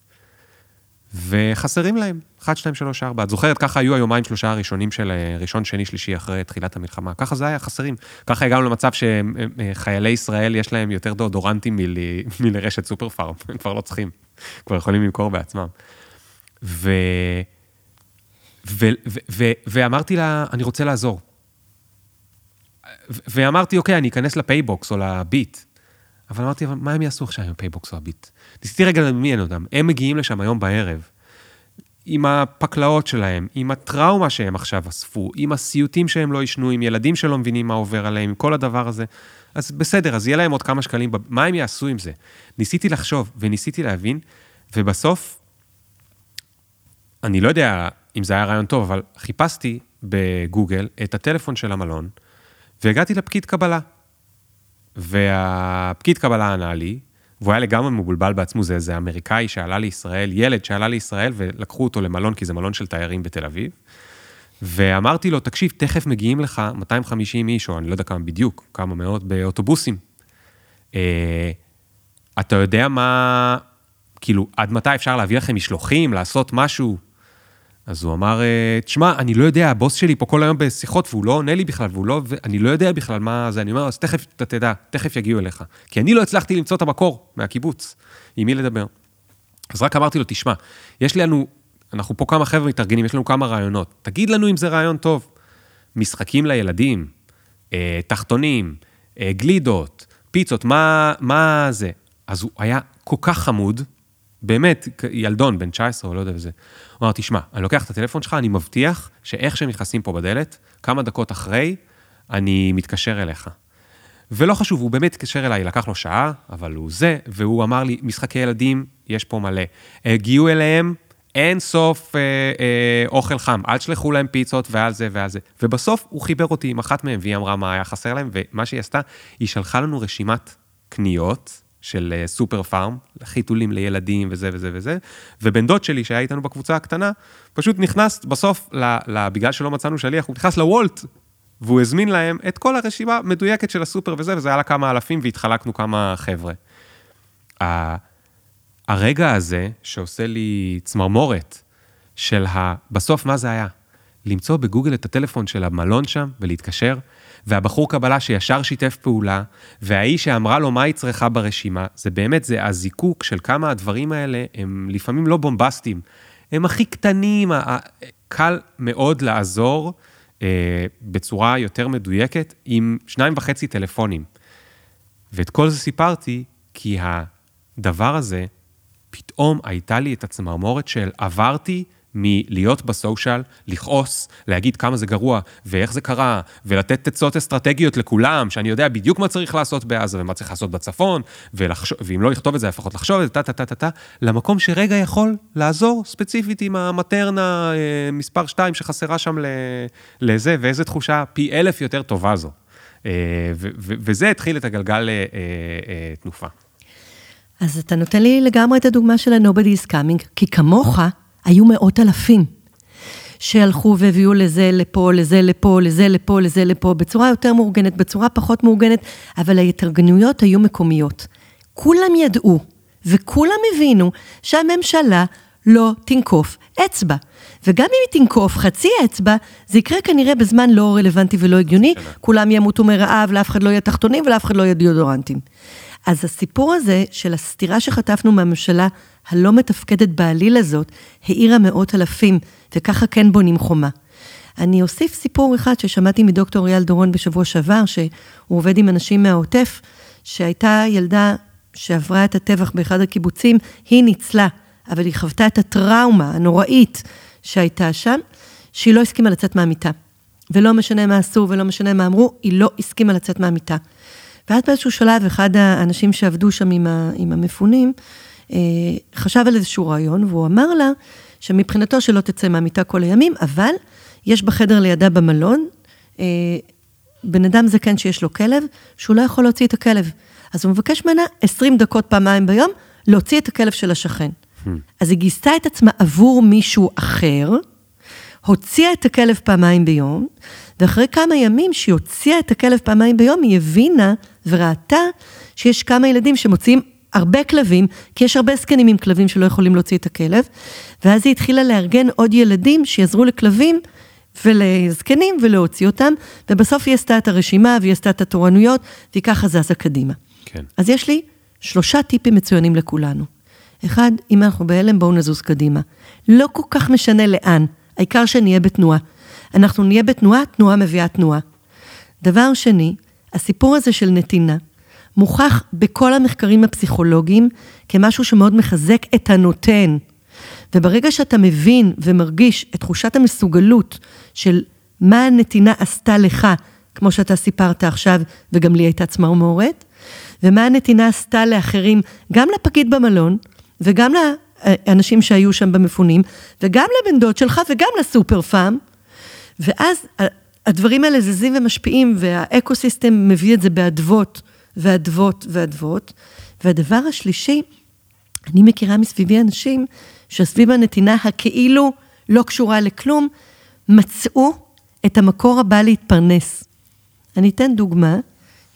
וחסרים 1.15 1.97
להם, 1.97 2.21
1, 2.43 2.57
2, 2.57 2.75
3, 2.75 3.03
4. 3.03 3.23
את 3.23 3.31
זוכרת, 3.31 3.59
ככה 3.59 3.81
היו 3.81 3.95
היומיים 3.95 4.25
שלושה 4.25 4.51
הראשונים 4.51 4.91
של 4.91 5.11
אה, 5.11 5.37
ראשון, 5.41 5.65
שני, 5.65 5.85
שלישי 5.85 6.17
אחרי 6.17 6.45
תחילת 6.45 6.77
המלחמה. 6.77 7.15
ככה 7.15 7.35
זה 7.35 7.47
היה, 7.47 7.59
חסרים. 7.59 7.97
ככה 8.27 8.45
הגענו 8.45 8.63
למצב 8.63 8.91
שחיילי 8.93 10.09
ישראל, 10.09 10.57
יש 10.57 10.73
להם 10.73 10.91
יותר 10.91 11.15
דאודורנטים 11.15 11.77
מל... 11.77 11.97
מלרשת 12.41 12.85
סופר 12.85 13.09
פארם, 13.09 13.35
הם 13.49 13.59
כבר 13.59 13.73
לא 13.73 13.81
צריכים, 13.81 14.11
כבר 14.67 14.77
יכולים 14.77 15.03
למכור 15.03 15.31
בעצמם. 15.31 15.67
ו... 16.63 16.91
ו... 18.67 18.89
ו... 19.09 19.19
ו... 19.31 19.53
ואמרתי 19.67 20.17
לה, 20.17 20.47
אני 20.53 20.63
רוצה 20.63 20.85
לעזור. 20.85 21.21
ואמרתי, 23.09 23.79
אוקיי, 23.79 23.99
אני 23.99 24.09
אכנס 24.09 24.37
לפייבוקס 24.37 24.91
או 24.91 24.97
לביט. 24.97 25.59
אבל 26.31 26.45
אמרתי, 26.45 26.65
אבל 26.65 26.75
מה 26.75 26.93
הם 26.93 27.03
יעשו 27.03 27.25
עכשיו 27.25 27.45
עם 27.45 27.51
הפייבוקס 27.51 27.93
או 27.93 27.97
הביט? 27.97 28.27
ניסיתי 28.65 28.85
רגע 28.85 29.03
לדמיין 29.03 29.41
אותם. 29.41 29.65
הם 29.73 29.87
מגיעים 29.87 30.17
לשם 30.17 30.41
היום 30.41 30.61
בערב, 30.61 31.09
עם 32.07 32.27
הפקלאות 32.27 33.07
שלהם, 33.07 33.49
עם 33.55 33.71
הטראומה 33.71 34.31
שהם 34.31 34.55
עכשיו 34.55 34.85
אספו, 34.89 35.31
עם 35.37 35.53
הסיוטים 35.53 36.09
שהם 36.09 36.33
לא 36.33 36.43
ישנו, 36.43 36.71
עם 36.71 36.83
ילדים 36.83 37.17
שלא 37.17 37.39
מבינים 37.39 37.67
מה 37.67 37.75
עובר 37.75 38.07
עליהם, 38.07 38.29
עם 38.29 38.35
כל 38.35 38.55
הדבר 38.55 38.89
הזה. 38.89 39.05
אז 39.55 39.71
בסדר, 39.71 40.17
אז 40.17 40.29
יהיה 40.29 40.37
להם 40.37 40.51
עוד 40.51 40.63
כמה 40.63 40.83
שקלים, 40.83 41.11
מה 41.29 41.45
הם 41.45 41.55
יעשו 41.55 41.87
עם 41.87 41.99
זה? 41.99 42.13
ניסיתי 42.59 42.89
לחשוב 42.89 43.33
וניסיתי 43.39 43.83
להבין, 43.83 44.19
ובסוף, 44.77 45.41
אני 47.25 47.41
לא 47.41 47.49
יודע 47.49 47.89
אם 48.17 48.25
זה 48.25 48.35
היה 48.35 48.45
רעיון 48.45 48.67
טוב, 48.67 48.83
אבל 48.83 49.03
חיפשתי 49.17 49.79
בגוגל 50.03 50.89
את 51.03 51.15
הטלפון 51.15 51.57
של 51.57 51.73
המלון, 51.73 52.09
והגעתי 52.85 53.15
לפקיד 53.15 53.45
קבלה. 53.45 53.79
והפקיד 54.97 56.19
קבלה 56.19 56.53
ענה 56.53 56.75
לי, 56.75 56.99
והוא 57.45 57.53
היה 57.53 57.61
לגמרי 57.61 57.91
מבולבל 57.91 58.33
בעצמו, 58.33 58.63
זה 58.63 58.75
איזה 58.75 58.97
אמריקאי 58.97 59.49
שעלה 59.49 59.79
לישראל, 59.79 60.31
ילד 60.33 60.65
שעלה 60.65 60.89
לישראל, 60.89 61.33
ולקחו 61.37 61.85
אותו 61.85 62.01
למלון, 62.01 62.35
כי 62.35 62.45
זה 62.45 62.55
מלון 62.55 62.73
של 62.73 62.87
תיירים 62.87 63.23
בתל 63.23 63.45
אביב. 63.45 63.71
ואמרתי 64.63 65.31
לו, 65.31 65.41
תקשיב, 65.41 65.73
תכף 65.77 66.07
מגיעים 66.07 66.41
לך 66.41 66.63
250 66.75 67.49
איש, 67.49 67.69
או 67.69 67.79
אני 67.79 67.89
לא 67.89 67.95
יודע 67.95 68.05
כמה 68.05 68.19
בדיוק, 68.19 68.67
כמה 68.75 68.95
מאות, 68.95 69.25
באוטובוסים. 69.25 69.97
אה, 70.95 71.51
אתה 72.41 72.57
יודע 72.57 72.89
מה, 72.89 73.57
כאילו, 74.21 74.49
עד 74.57 74.73
מתי 74.73 74.95
אפשר 74.95 75.17
להביא 75.17 75.37
לכם 75.37 75.55
משלוחים, 75.55 76.13
לעשות 76.13 76.53
משהו? 76.53 76.99
אז 77.87 78.05
הוא 78.05 78.15
אמר, 78.15 78.41
אה, 78.43 78.79
תשמע, 78.85 79.13
אני 79.19 79.35
לא 79.35 79.45
יודע, 79.45 79.71
הבוס 79.71 79.95
שלי 79.95 80.17
פה 80.17 80.27
כל 80.27 80.43
היום 80.43 80.59
בשיחות, 80.59 81.09
והוא 81.11 81.25
לא 81.25 81.33
עונה 81.33 81.55
לי 81.55 81.65
בכלל, 81.65 81.89
והוא 81.93 82.07
לא, 82.07 82.23
ואני 82.27 82.59
לא 82.59 82.71
יודע 82.71 82.93
בכלל 82.93 83.21
מה 83.21 83.51
זה. 83.51 83.61
אני 83.61 83.71
אומר, 83.71 83.87
אז 83.87 83.99
תכף, 83.99 84.27
אתה 84.37 84.45
תדע, 84.45 84.73
תכף 84.91 85.17
יגיעו 85.17 85.41
אליך. 85.41 85.65
כי 85.91 86.01
אני 86.01 86.15
לא 86.15 86.23
הצלחתי 86.23 86.57
למצוא 86.57 86.77
את 86.77 86.83
המקור 86.83 87.27
מהקיבוץ, 87.37 87.97
עם 88.37 88.47
מי 88.47 88.55
לדבר. 88.55 88.87
אז 89.75 89.83
רק 89.83 89.97
אמרתי 89.97 90.19
לו, 90.19 90.25
תשמע, 90.29 90.53
יש 91.01 91.17
לנו, 91.17 91.47
אנחנו 91.93 92.17
פה 92.17 92.25
כמה 92.29 92.45
חבר'ה 92.45 92.69
מתארגנים, 92.69 93.05
יש 93.05 93.15
לנו 93.15 93.25
כמה 93.25 93.47
רעיונות. 93.47 93.95
תגיד 94.03 94.31
לנו 94.31 94.51
אם 94.51 94.57
זה 94.57 94.69
רעיון 94.69 94.97
טוב. 94.97 95.29
משחקים 95.97 96.47
לילדים, 96.47 97.07
אה, 97.73 98.01
תחתונים, 98.07 98.75
אה, 99.21 99.33
גלידות, 99.33 100.07
פיצות, 100.31 100.65
מה, 100.65 101.15
מה 101.21 101.69
זה? 101.71 101.91
אז 102.27 102.43
הוא 102.43 102.51
היה 102.59 102.79
כל 103.05 103.17
כך 103.21 103.39
חמוד, 103.39 103.81
באמת, 104.47 104.89
ילדון, 105.11 105.59
בן 105.59 105.71
19 105.71 106.11
או 106.11 106.15
לא 106.15 106.21
יודע 106.21 106.33
וזה. 106.35 106.51
הוא 106.99 107.07
אמר, 107.07 107.13
תשמע, 107.13 107.41
אני 107.55 107.63
לוקח 107.63 107.85
את 107.85 107.91
הטלפון 107.91 108.23
שלך, 108.23 108.35
אני 108.35 108.49
מבטיח 108.49 109.11
שאיך 109.23 109.57
שהם 109.57 109.69
נכנסים 109.69 110.03
פה 110.03 110.13
בדלת, 110.13 110.59
כמה 110.83 111.03
דקות 111.03 111.33
אחרי, 111.33 111.77
אני 112.31 112.73
מתקשר 112.73 113.23
אליך. 113.23 113.51
ולא 114.31 114.55
חשוב, 114.55 114.81
הוא 114.81 114.91
באמת 114.91 115.15
התקשר 115.15 115.47
אליי, 115.47 115.65
לקח 115.65 115.89
לו 115.89 115.95
שעה, 115.95 116.33
אבל 116.51 116.75
הוא 116.75 116.91
זה, 116.91 117.19
והוא 117.27 117.65
אמר 117.65 117.85
לי, 117.85 117.99
משחקי 118.03 118.39
ילדים, 118.39 118.87
יש 119.09 119.25
פה 119.25 119.39
מלא. 119.39 119.63
הגיעו 120.05 120.49
אליהם 120.49 120.95
אין 121.35 121.61
סוף 121.61 122.17
אה, 122.17 122.21
אה, 122.61 123.05
אוכל 123.09 123.39
חם, 123.39 123.61
אל 123.69 123.79
תשלחו 123.79 124.13
להם 124.13 124.27
פיצות 124.27 124.69
ועל 124.71 124.93
זה 124.93 125.09
ועל 125.13 125.31
זה. 125.31 125.39
ובסוף 125.63 126.07
הוא 126.09 126.21
חיבר 126.21 126.47
אותי 126.47 126.69
עם 126.69 126.79
אחת 126.79 127.05
מהם, 127.05 127.19
והיא 127.23 127.37
אמרה 127.37 127.57
מה 127.57 127.73
היה 127.73 127.85
חסר 127.85 128.15
להם, 128.15 128.31
ומה 128.33 128.67
שהיא 128.67 128.81
עשתה, 128.81 129.01
היא 129.39 129.49
שלחה 129.49 129.81
לנו 129.81 130.01
רשימת 130.01 130.55
קניות, 130.89 131.63
של 131.85 132.15
אה, 132.17 132.27
סופר 132.27 132.63
פארם, 132.63 132.97
חיתולים 133.25 133.73
לילדים 133.73 134.29
וזה 134.31 134.51
וזה 134.53 134.71
וזה, 134.73 134.99
ובן 135.43 135.67
דוד 135.67 135.85
שלי 135.85 136.05
שהיה 136.05 136.21
איתנו 136.21 136.43
בקבוצה 136.43 136.77
הקטנה, 136.77 137.11
פשוט 137.53 137.79
נכנס 137.79 138.25
בסוף, 138.25 138.71
בגלל 139.33 139.53
שלא 139.53 139.71
מצאנו 139.71 139.99
שליח, 139.99 140.27
הוא 140.27 140.35
נכנס 140.37 140.57
לוולט, 140.57 141.05
והוא 141.61 141.81
הזמין 141.81 142.09
להם 142.09 142.39
את 142.49 142.59
כל 142.59 142.77
הרשימה 142.77 143.17
המדויקת 143.17 143.71
של 143.71 143.83
הסופר 143.83 144.15
וזה, 144.19 144.37
וזה 144.37 144.49
היה 144.49 144.57
לה 144.57 144.63
כמה 144.63 144.91
אלפים 144.91 145.21
והתחלקנו 145.23 145.75
כמה 145.75 146.15
חבר'ה. 146.17 146.53
הרגע 148.89 149.33
הזה 149.33 149.69
שעושה 149.83 150.27
לי 150.27 150.81
צמרמורת 150.85 151.63
של 152.17 152.47
ה... 152.47 152.75
בסוף 152.91 153.27
מה 153.27 153.37
זה 153.37 153.51
היה? 153.51 153.67
למצוא 154.27 154.57
בגוגל 154.57 154.95
את 154.95 155.05
הטלפון 155.05 155.47
של 155.47 155.65
המלון 155.65 156.05
שם 156.05 156.31
ולהתקשר, 156.41 156.99
והבחור 157.47 157.89
קבלה 157.89 158.21
שישר 158.21 158.63
שיתף 158.63 158.97
פעולה, 158.97 159.43
והאיש 159.83 160.25
שאמרה 160.25 160.59
לו 160.59 160.71
מה 160.71 160.83
היא 160.83 160.95
צריכה 160.95 161.29
ברשימה, 161.29 161.87
זה 161.97 162.11
באמת, 162.11 162.45
זה 162.45 162.65
הזיקוק 162.65 163.23
של 163.23 163.39
כמה 163.45 163.71
הדברים 163.71 164.13
האלה 164.13 164.45
הם 164.55 164.89
לפעמים 164.91 165.27
לא 165.27 165.37
בומבסטיים, 165.37 166.01
הם 166.53 166.65
הכי 166.65 166.85
קטנים, 166.85 167.53
קל 168.29 168.61
מאוד 168.79 169.23
לעזור, 169.23 169.95
אה, 170.43 170.87
בצורה 171.03 171.59
יותר 171.59 171.89
מדויקת 171.89 172.55
עם 172.65 172.99
שניים 173.07 173.35
וחצי 173.37 173.67
טלפונים. 173.67 174.25
ואת 175.33 175.51
כל 175.51 175.69
זה 175.69 175.79
סיפרתי 175.79 176.45
כי 176.75 176.99
הדבר 177.01 178.17
הזה, 178.17 178.47
פתאום 179.11 179.61
הייתה 179.65 180.01
לי 180.01 180.15
את 180.15 180.25
הצמרמורת 180.25 180.89
של 180.89 181.11
עברתי 181.19 181.85
מלהיות 182.15 182.85
בסושיאל, 182.85 183.43
לכעוס, 183.69 184.29
להגיד 184.49 184.77
כמה 184.77 184.97
זה 184.97 185.07
גרוע, 185.07 185.41
ואיך 185.67 185.93
זה 185.93 186.01
קרה, 186.01 186.41
ולתת 186.67 187.09
עצות 187.09 187.37
אסטרטגיות 187.37 187.97
לכולם, 187.97 188.51
שאני 188.51 188.69
יודע 188.69 188.89
בדיוק 188.89 189.19
מה 189.19 189.29
צריך 189.29 189.55
לעשות 189.55 189.85
בעזה 189.85 190.21
ומה 190.21 190.35
צריך 190.35 190.51
לעשות 190.51 190.71
בצפון, 190.71 191.23
ולחשוב, 191.55 191.99
ואם 192.01 192.23
לא 192.23 192.31
לכתוב 192.31 192.55
את 192.55 192.61
זה, 192.61 192.69
לפחות 192.69 192.95
לחשוב 192.95 193.21
את 193.21 193.27
זה, 193.27 193.33
טה-טה-טה-טה, 193.33 193.89
למקום 194.23 194.59
שרגע 194.59 194.97
יכול 194.97 195.37
לעזור 195.57 196.03
ספציפית 196.07 196.63
עם 196.63 196.77
המטרנה 196.77 197.73
אה, 197.75 198.11
מספר 198.13 198.47
2 198.47 198.75
שחסרה 198.75 199.19
שם 199.19 199.37
לזה, 200.21 200.57
ואיזה 200.61 200.85
תחושה 200.85 201.25
פי 201.33 201.53
אלף 201.53 201.81
יותר 201.81 202.03
טובה 202.03 202.37
זו. 202.37 202.51
אה, 203.07 203.53
וזה 203.79 204.31
התחיל 204.31 204.57
את 204.57 204.65
הגלגל 204.65 205.09
אה, 205.09 206.15
תנופה. 206.21 206.47
אז 207.61 207.79
אתה 207.79 207.97
נותן 207.97 208.23
לי 208.23 208.41
לגמרי 208.41 208.79
את 208.79 208.85
הדוגמה 208.85 209.19
של 209.19 209.33
ה-Nobody 209.33 209.79
is 209.81 209.87
coming, 209.93 210.25
כי 210.37 210.47
כמוך, 210.47 210.99
היו 211.45 211.65
מאות 211.65 212.01
אלפים 212.01 212.45
שהלכו 213.39 213.97
והביאו 213.99 214.35
לזה 214.35 214.71
לפה, 214.73 215.13
לזה 215.13 215.43
לפה, 215.43 215.81
לזה 215.83 216.09
לפה, 216.09 216.41
לזה 216.41 216.65
לפה, 216.65 216.95
בצורה 216.95 217.29
יותר 217.29 217.53
מאורגנת, 217.53 217.97
בצורה 217.97 218.29
פחות 218.29 218.65
מאורגנת, 218.65 218.99
אבל 219.39 219.59
ההתארגנויות 219.59 220.41
היו 220.41 220.61
מקומיות. 220.61 221.27
כולם 221.75 222.17
ידעו 222.17 222.59
וכולם 223.07 223.59
הבינו 223.75 224.13
שהממשלה 224.43 225.25
לא 225.67 225.93
תנקוף 226.05 226.57
אצבע. 226.85 227.17
וגם 227.67 227.85
אם 227.85 228.01
היא 228.13 228.21
תנקוף 228.21 228.57
חצי 228.57 228.89
אצבע, 229.05 229.37
זה 229.69 229.79
יקרה 229.79 229.99
כנראה 230.05 230.35
בזמן 230.35 230.71
לא 230.71 230.97
רלוונטי 230.97 231.37
ולא 231.41 231.57
הגיוני, 231.57 231.95
כולם 232.21 232.51
ימותו 232.51 232.85
מרעב, 232.85 233.33
לאף 233.33 233.51
אחד 233.51 233.63
לא 233.63 233.71
יהיה 233.71 233.81
תחתונים 233.81 234.25
ולאף 234.27 234.45
אחד 234.45 234.57
לא 234.57 234.63
יהיה 234.63 234.75
דיודורנטים. 234.75 235.39
אז 236.07 236.25
הסיפור 236.25 236.73
הזה 236.75 237.05
של 237.11 237.35
הסתירה 237.35 237.81
שחטפנו 237.81 238.33
מהממשלה 238.33 238.89
הלא 239.29 239.53
מתפקדת 239.53 240.09
בעליל 240.09 240.57
הזאת, 240.57 240.93
העירה 241.29 241.59
מאות 241.59 241.95
אלפים, 241.95 242.39
וככה 242.77 243.07
כן 243.07 243.33
בונים 243.33 243.59
חומה. 243.59 243.89
אני 244.59 244.83
אוסיף 244.83 245.15
סיפור 245.15 245.55
אחד 245.55 245.81
ששמעתי 245.81 246.23
מדוקטור 246.23 246.69
אייל 246.69 246.83
דורון 246.83 247.13
בשבוע 247.13 247.45
שעבר, 247.45 247.85
שהוא 247.87 248.09
עובד 248.49 248.79
עם 248.79 248.89
אנשים 248.89 249.23
מהעוטף, 249.23 249.81
שהייתה 250.25 250.85
ילדה 250.89 251.35
שעברה 251.75 252.25
את 252.25 252.35
הטבח 252.35 252.71
באחד 252.75 253.01
הקיבוצים, 253.01 253.59
היא 253.91 254.05
ניצלה, 254.05 254.49
אבל 254.91 255.05
היא 255.05 255.15
חוותה 255.15 255.47
את 255.47 255.59
הטראומה 255.59 256.31
הנוראית 256.31 257.03
שהייתה 257.43 257.93
שם, 257.93 258.21
שהיא 258.73 258.95
לא 258.95 259.01
הסכימה 259.01 259.31
לצאת 259.31 259.57
מהמיטה. 259.57 259.91
ולא 260.51 260.75
משנה 260.75 261.07
מה 261.07 261.17
עשו 261.17 261.47
ולא 261.49 261.65
משנה 261.65 261.93
מה 261.93 262.07
אמרו, 262.07 262.33
היא 262.43 262.53
לא 262.53 262.71
הסכימה 262.79 263.13
לצאת 263.13 263.41
מהמיטה. 263.41 263.77
ואז 264.51 264.63
באיזשהו 264.67 264.91
שלב, 264.91 265.25
אחד 265.25 265.57
האנשים 265.57 266.13
שעבדו 266.13 266.51
שם 266.51 266.71
עם, 266.71 266.87
עם 267.17 267.33
המפונים, 267.33 267.93
חשב 269.15 269.45
על 269.47 269.57
איזשהו 269.57 269.87
רעיון, 269.87 270.25
והוא 270.25 270.47
אמר 270.47 270.75
לה 270.75 270.91
שמבחינתו 271.41 272.01
שלא 272.01 272.21
תצא 272.21 272.49
מהמיטה 272.49 272.85
כל 272.85 273.03
הימים, 273.03 273.35
אבל 273.41 273.73
יש 274.27 274.43
בחדר 274.43 274.81
לידה 274.81 275.11
במלון, 275.11 275.69
אה, 276.21 276.25
בן 277.25 277.45
אדם 277.45 277.67
זקן 277.67 277.97
שיש 277.97 278.23
לו 278.23 278.33
כלב, 278.33 278.65
שהוא 278.97 279.17
לא 279.17 279.23
יכול 279.23 279.45
להוציא 279.45 279.67
את 279.67 279.75
הכלב. 279.75 280.11
אז 280.55 280.65
הוא 280.65 280.71
מבקש 280.71 281.05
ממנה 281.05 281.23
20 281.43 281.77
דקות 281.77 282.07
פעמיים 282.07 282.47
ביום, 282.47 282.71
להוציא 283.07 283.39
את 283.41 283.49
הכלב 283.49 283.73
של 283.73 283.91
השכן. 283.91 284.31
Hmm. 284.65 284.69
אז 285.01 285.11
היא 285.11 285.19
גייסה 285.19 285.57
את 285.57 285.67
עצמה 285.67 285.91
עבור 285.99 286.43
מישהו 286.43 286.91
אחר, 286.95 287.51
הוציאה 288.47 288.93
את 288.93 289.05
הכלב 289.05 289.41
פעמיים 289.45 289.85
ביום, 289.85 290.27
ואחרי 290.81 291.09
כמה 291.09 291.37
ימים 291.37 291.73
שהיא 291.73 291.93
הוציאה 291.93 292.39
את 292.39 292.51
הכלב 292.51 292.79
פעמיים 292.85 293.17
ביום, 293.17 293.43
היא 293.43 293.57
הבינה 293.57 294.15
וראתה 294.47 295.01
שיש 295.57 295.83
כמה 295.83 296.09
ילדים 296.09 296.37
שמוציאים 296.37 296.81
הרבה 297.15 297.45
כלבים, 297.45 297.87
כי 298.15 298.25
יש 298.25 298.37
הרבה 298.37 298.57
זקנים 298.57 298.87
עם 298.87 298.97
כלבים 298.97 299.29
שלא 299.29 299.47
יכולים 299.47 299.75
להוציא 299.75 299.99
את 299.99 300.07
הכלב, 300.07 300.45
ואז 301.05 301.23
היא 301.25 301.31
התחילה 301.31 301.65
לארגן 301.65 302.07
עוד 302.17 302.35
ילדים 302.35 302.85
שיעזרו 302.85 303.25
לכלבים 303.25 303.81
ולזקנים 304.45 305.37
ולהוציא 305.43 305.87
אותם, 305.87 306.13
ובסוף 306.51 306.83
היא 306.87 306.95
עשתה 306.95 307.19
את 307.19 307.29
הרשימה 307.29 307.79
והיא 307.81 307.93
עשתה 307.93 308.11
את 308.11 308.21
התורנויות, 308.21 308.81
והיא 309.13 309.23
ככה 309.23 309.49
זזה 309.49 309.75
קדימה. 309.75 310.13
כן. 310.45 310.65
אז 310.77 310.89
יש 310.89 311.09
לי 311.09 311.23
שלושה 311.61 312.03
טיפים 312.03 312.35
מצוינים 312.35 312.77
לכולנו. 312.77 313.25
אחד, 313.85 314.13
אם 314.31 314.43
אנחנו 314.43 314.67
בהלם, 314.67 314.99
בואו 314.99 315.13
נזוז 315.13 315.41
קדימה. 315.41 315.81
לא 316.29 316.47
כל 316.53 316.63
כך 316.71 316.91
משנה 316.91 317.27
לאן, 317.27 317.67
העיקר 317.97 318.27
שנהיה 318.27 318.61
בתנועה. 318.61 318.99
אנחנו 319.55 319.85
נהיה 319.85 320.03
בתנועה, 320.03 320.47
תנועה 320.47 320.77
מביאה 320.77 321.09
תנועה. 321.09 321.39
דבר 322.23 322.55
שני, 322.55 322.95
הסיפור 323.33 323.77
הזה 323.77 323.93
של 323.93 324.11
נתינה, 324.11 324.57
מוכח 325.17 325.63
בכל 325.73 326.15
המחקרים 326.15 326.65
הפסיכולוגיים 326.65 327.49
כמשהו 327.89 328.25
שמאוד 328.25 328.55
מחזק 328.55 329.07
את 329.15 329.31
הנותן. 329.31 329.97
וברגע 330.75 331.11
שאתה 331.11 331.39
מבין 331.39 331.93
ומרגיש 331.99 332.67
את 332.75 332.81
תחושת 332.81 333.17
המסוגלות 333.17 333.99
של 334.35 334.63
מה 335.01 335.27
הנתינה 335.27 335.73
עשתה 335.79 336.19
לך, 336.19 336.49
כמו 336.95 337.13
שאתה 337.13 337.37
סיפרת 337.37 337.85
עכשיו, 337.85 338.21
וגם 338.53 338.75
לי 338.75 338.83
הייתה 338.83 339.07
צמרמורת, 339.07 339.85
ומה 340.43 340.67
הנתינה 340.67 341.07
עשתה 341.07 341.47
לאחרים, 341.47 342.01
גם 342.33 342.49
לפקיד 342.55 342.91
במלון, 342.91 343.37
וגם 343.81 344.13
לאנשים 344.87 345.23
שהיו 345.23 345.53
שם 345.53 345.73
במפונים, 345.73 346.23
וגם 346.63 346.87
לבן 347.01 347.19
דוד 347.19 347.37
שלך, 347.37 347.61
וגם 347.71 347.89
לסופר 348.01 348.43
פארם, 348.43 348.79
ואז 349.61 349.97
הדברים 350.67 351.05
האלה 351.05 351.21
זזים 351.21 351.57
ומשפיעים, 351.57 352.15
והאקו-סיסטם 352.19 353.29
מביא 353.29 353.55
את 353.55 353.63
זה 353.63 353.71
באדוות. 353.71 354.43
ואדוות 354.77 355.47
ואדוות. 355.49 356.13
והדבר 356.65 357.01
השלישי, 357.09 357.63
אני 358.47 358.63
מכירה 358.63 358.97
מסביבי 358.97 359.41
אנשים 359.41 359.87
שסביב 360.29 360.71
הנתינה 360.71 361.17
הכאילו 361.25 361.93
לא 362.29 362.43
קשורה 362.43 362.81
לכלום, 362.81 363.29
מצאו 363.89 364.53
את 365.07 365.19
המקור 365.19 365.61
הבא 365.61 365.83
להתפרנס. 365.83 366.65
אני 367.37 367.49
אתן 367.49 367.77
דוגמה, 367.77 368.17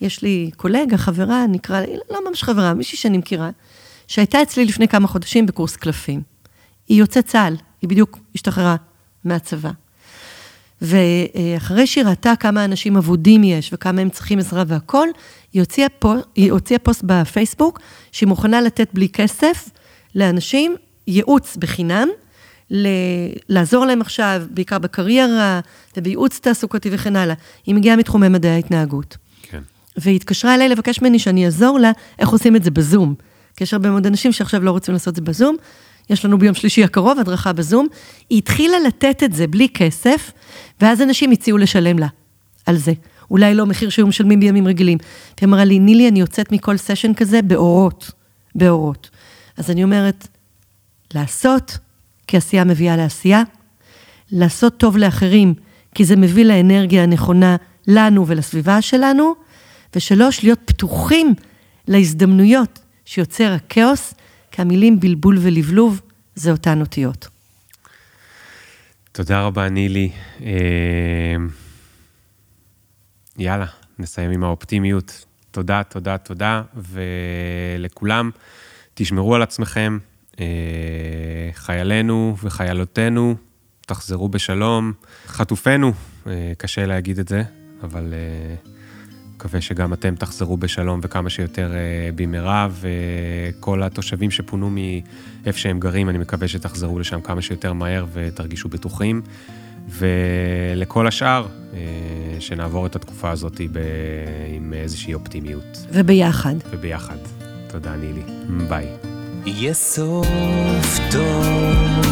יש 0.00 0.22
לי 0.22 0.50
קולגה, 0.56 0.96
חברה, 0.96 1.46
נקרא, 1.46 1.80
לא 2.10 2.30
ממש 2.30 2.42
חברה, 2.42 2.74
מישהי 2.74 2.98
שאני 2.98 3.18
מכירה, 3.18 3.50
שהייתה 4.06 4.42
אצלי 4.42 4.64
לפני 4.64 4.88
כמה 4.88 5.06
חודשים 5.06 5.46
בקורס 5.46 5.76
קלפים. 5.76 6.22
היא 6.88 6.98
יוצאת 6.98 7.26
צה"ל, 7.26 7.56
היא 7.82 7.90
בדיוק 7.90 8.18
השתחררה 8.34 8.76
מהצבא. 9.24 9.70
ואחרי 10.82 11.86
שהיא 11.86 12.04
ראתה 12.04 12.32
כמה 12.40 12.64
אנשים 12.64 12.96
אבודים 12.96 13.44
יש 13.44 13.70
וכמה 13.72 14.00
הם 14.00 14.10
צריכים 14.10 14.38
עזרה 14.38 14.64
והכול, 14.66 15.08
היא 15.52 15.62
הוציאה, 15.62 15.88
פו, 15.88 16.14
היא 16.34 16.52
הוציאה 16.52 16.78
פוסט 16.78 17.02
בפייסבוק 17.06 17.80
שהיא 18.12 18.28
מוכנה 18.28 18.60
לתת 18.60 18.88
בלי 18.92 19.08
כסף 19.08 19.68
לאנשים 20.14 20.76
ייעוץ 21.06 21.56
בחינם, 21.56 22.08
ל- 22.70 22.88
לעזור 23.48 23.86
להם 23.86 24.00
עכשיו, 24.00 24.42
בעיקר 24.50 24.78
בקריירה 24.78 25.60
ובייעוץ 25.96 26.38
תעסוקתי 26.38 26.88
וכן 26.92 27.16
הלאה. 27.16 27.34
היא 27.66 27.74
מגיעה 27.74 27.96
מתחומי 27.96 28.28
מדעי 28.28 28.50
ההתנהגות. 28.50 29.16
כן. 29.42 29.60
והיא 29.96 30.16
התקשרה 30.16 30.54
אליי 30.54 30.68
לבקש 30.68 31.02
ממני 31.02 31.18
שאני 31.18 31.44
אעזור 31.44 31.78
לה 31.78 31.92
איך 32.18 32.28
עושים 32.28 32.56
את 32.56 32.64
זה 32.64 32.70
בזום. 32.70 33.14
כי 33.56 33.64
יש 33.64 33.72
הרבה 33.74 33.90
מאוד 33.90 34.06
אנשים 34.06 34.32
שעכשיו 34.32 34.64
לא 34.64 34.70
רוצים 34.70 34.94
לעשות 34.94 35.08
את 35.08 35.16
זה 35.16 35.22
בזום. 35.22 35.56
יש 36.10 36.24
לנו 36.24 36.38
ביום 36.38 36.54
שלישי 36.54 36.84
הקרוב 36.84 37.18
הדרכה 37.18 37.52
בזום. 37.52 37.86
היא 38.30 38.38
התחילה 38.38 38.76
לתת 38.86 39.22
את 39.22 39.32
זה 39.32 39.46
בלי 39.46 39.68
כסף, 39.68 40.32
ואז 40.80 41.02
אנשים 41.02 41.30
הציעו 41.30 41.58
לשלם 41.58 41.98
לה 41.98 42.06
על 42.66 42.76
זה. 42.76 42.92
אולי 43.30 43.54
לא 43.54 43.66
מחיר 43.66 43.88
שהיו 43.88 44.06
משלמים 44.06 44.40
בימים 44.40 44.68
רגילים. 44.68 44.98
היא 45.40 45.48
אמרה 45.48 45.64
לי, 45.64 45.78
נילי, 45.78 46.08
אני 46.08 46.20
יוצאת 46.20 46.52
מכל 46.52 46.76
סשן 46.76 47.14
כזה 47.14 47.42
באורות, 47.42 48.10
באורות. 48.54 49.10
אז 49.56 49.70
אני 49.70 49.84
אומרת, 49.84 50.28
לעשות, 51.14 51.78
כי 52.26 52.36
עשייה 52.36 52.64
מביאה 52.64 52.96
לעשייה, 52.96 53.42
לעשות 54.32 54.76
טוב 54.76 54.96
לאחרים, 54.96 55.54
כי 55.94 56.04
זה 56.04 56.16
מביא 56.16 56.44
לאנרגיה 56.44 57.02
הנכונה 57.02 57.56
לנו 57.86 58.26
ולסביבה 58.26 58.82
שלנו, 58.82 59.34
ושלוש, 59.96 60.44
להיות 60.44 60.60
פתוחים 60.64 61.34
להזדמנויות 61.88 62.78
שיוצר 63.04 63.52
הכאוס, 63.52 64.14
כי 64.50 64.62
המילים 64.62 65.00
בלבול 65.00 65.38
ולבלוב 65.40 66.00
זה 66.34 66.50
אותן 66.50 66.80
אותיות. 66.80 67.28
תודה 69.12 69.42
רבה, 69.42 69.68
נילי. 69.68 70.10
אה, 73.38 73.44
יאללה, 73.44 73.66
נסיים 73.98 74.30
עם 74.30 74.44
האופטימיות. 74.44 75.24
תודה, 75.50 75.82
תודה, 75.82 76.18
תודה, 76.18 76.62
ולכולם, 76.74 78.30
תשמרו 78.94 79.34
על 79.34 79.42
עצמכם, 79.42 79.98
אה, 80.40 80.46
חיילינו 81.54 82.36
וחיילותינו, 82.42 83.34
תחזרו 83.86 84.28
בשלום. 84.28 84.92
חטופינו, 85.26 85.92
אה, 86.26 86.52
קשה 86.58 86.86
להגיד 86.86 87.18
את 87.18 87.28
זה, 87.28 87.42
אבל 87.82 88.14
מקווה 89.34 89.60
שגם 89.60 89.92
אתם 89.92 90.14
תחזרו 90.14 90.56
בשלום 90.56 91.00
וכמה 91.02 91.30
שיותר 91.30 91.72
במהרה, 92.14 92.68
וכל 92.70 93.82
התושבים 93.82 94.30
שפונו 94.30 94.70
מאיפה 94.70 95.58
שהם 95.58 95.80
גרים, 95.80 96.08
אני 96.08 96.18
מקווה 96.18 96.48
שתחזרו 96.48 96.98
לשם 96.98 97.20
כמה 97.20 97.42
שיותר 97.42 97.72
מהר 97.72 98.06
ותרגישו 98.12 98.68
בטוחים. 98.68 99.22
ולכל 99.88 101.06
השאר, 101.06 101.46
אה, 101.74 101.78
שנעבור 102.40 102.86
את 102.86 102.96
התקופה 102.96 103.30
הזאת 103.30 103.60
ב... 103.72 103.78
עם 104.56 104.72
איזושהי 104.72 105.14
אופטימיות. 105.14 105.86
וביחד. 105.92 106.54
וביחד. 106.70 107.16
תודה, 107.68 107.96
נילי. 107.96 108.22
ביי. 108.68 108.86
יהיה 109.46 109.74
סוף 109.74 110.98
טוב. 111.10 112.07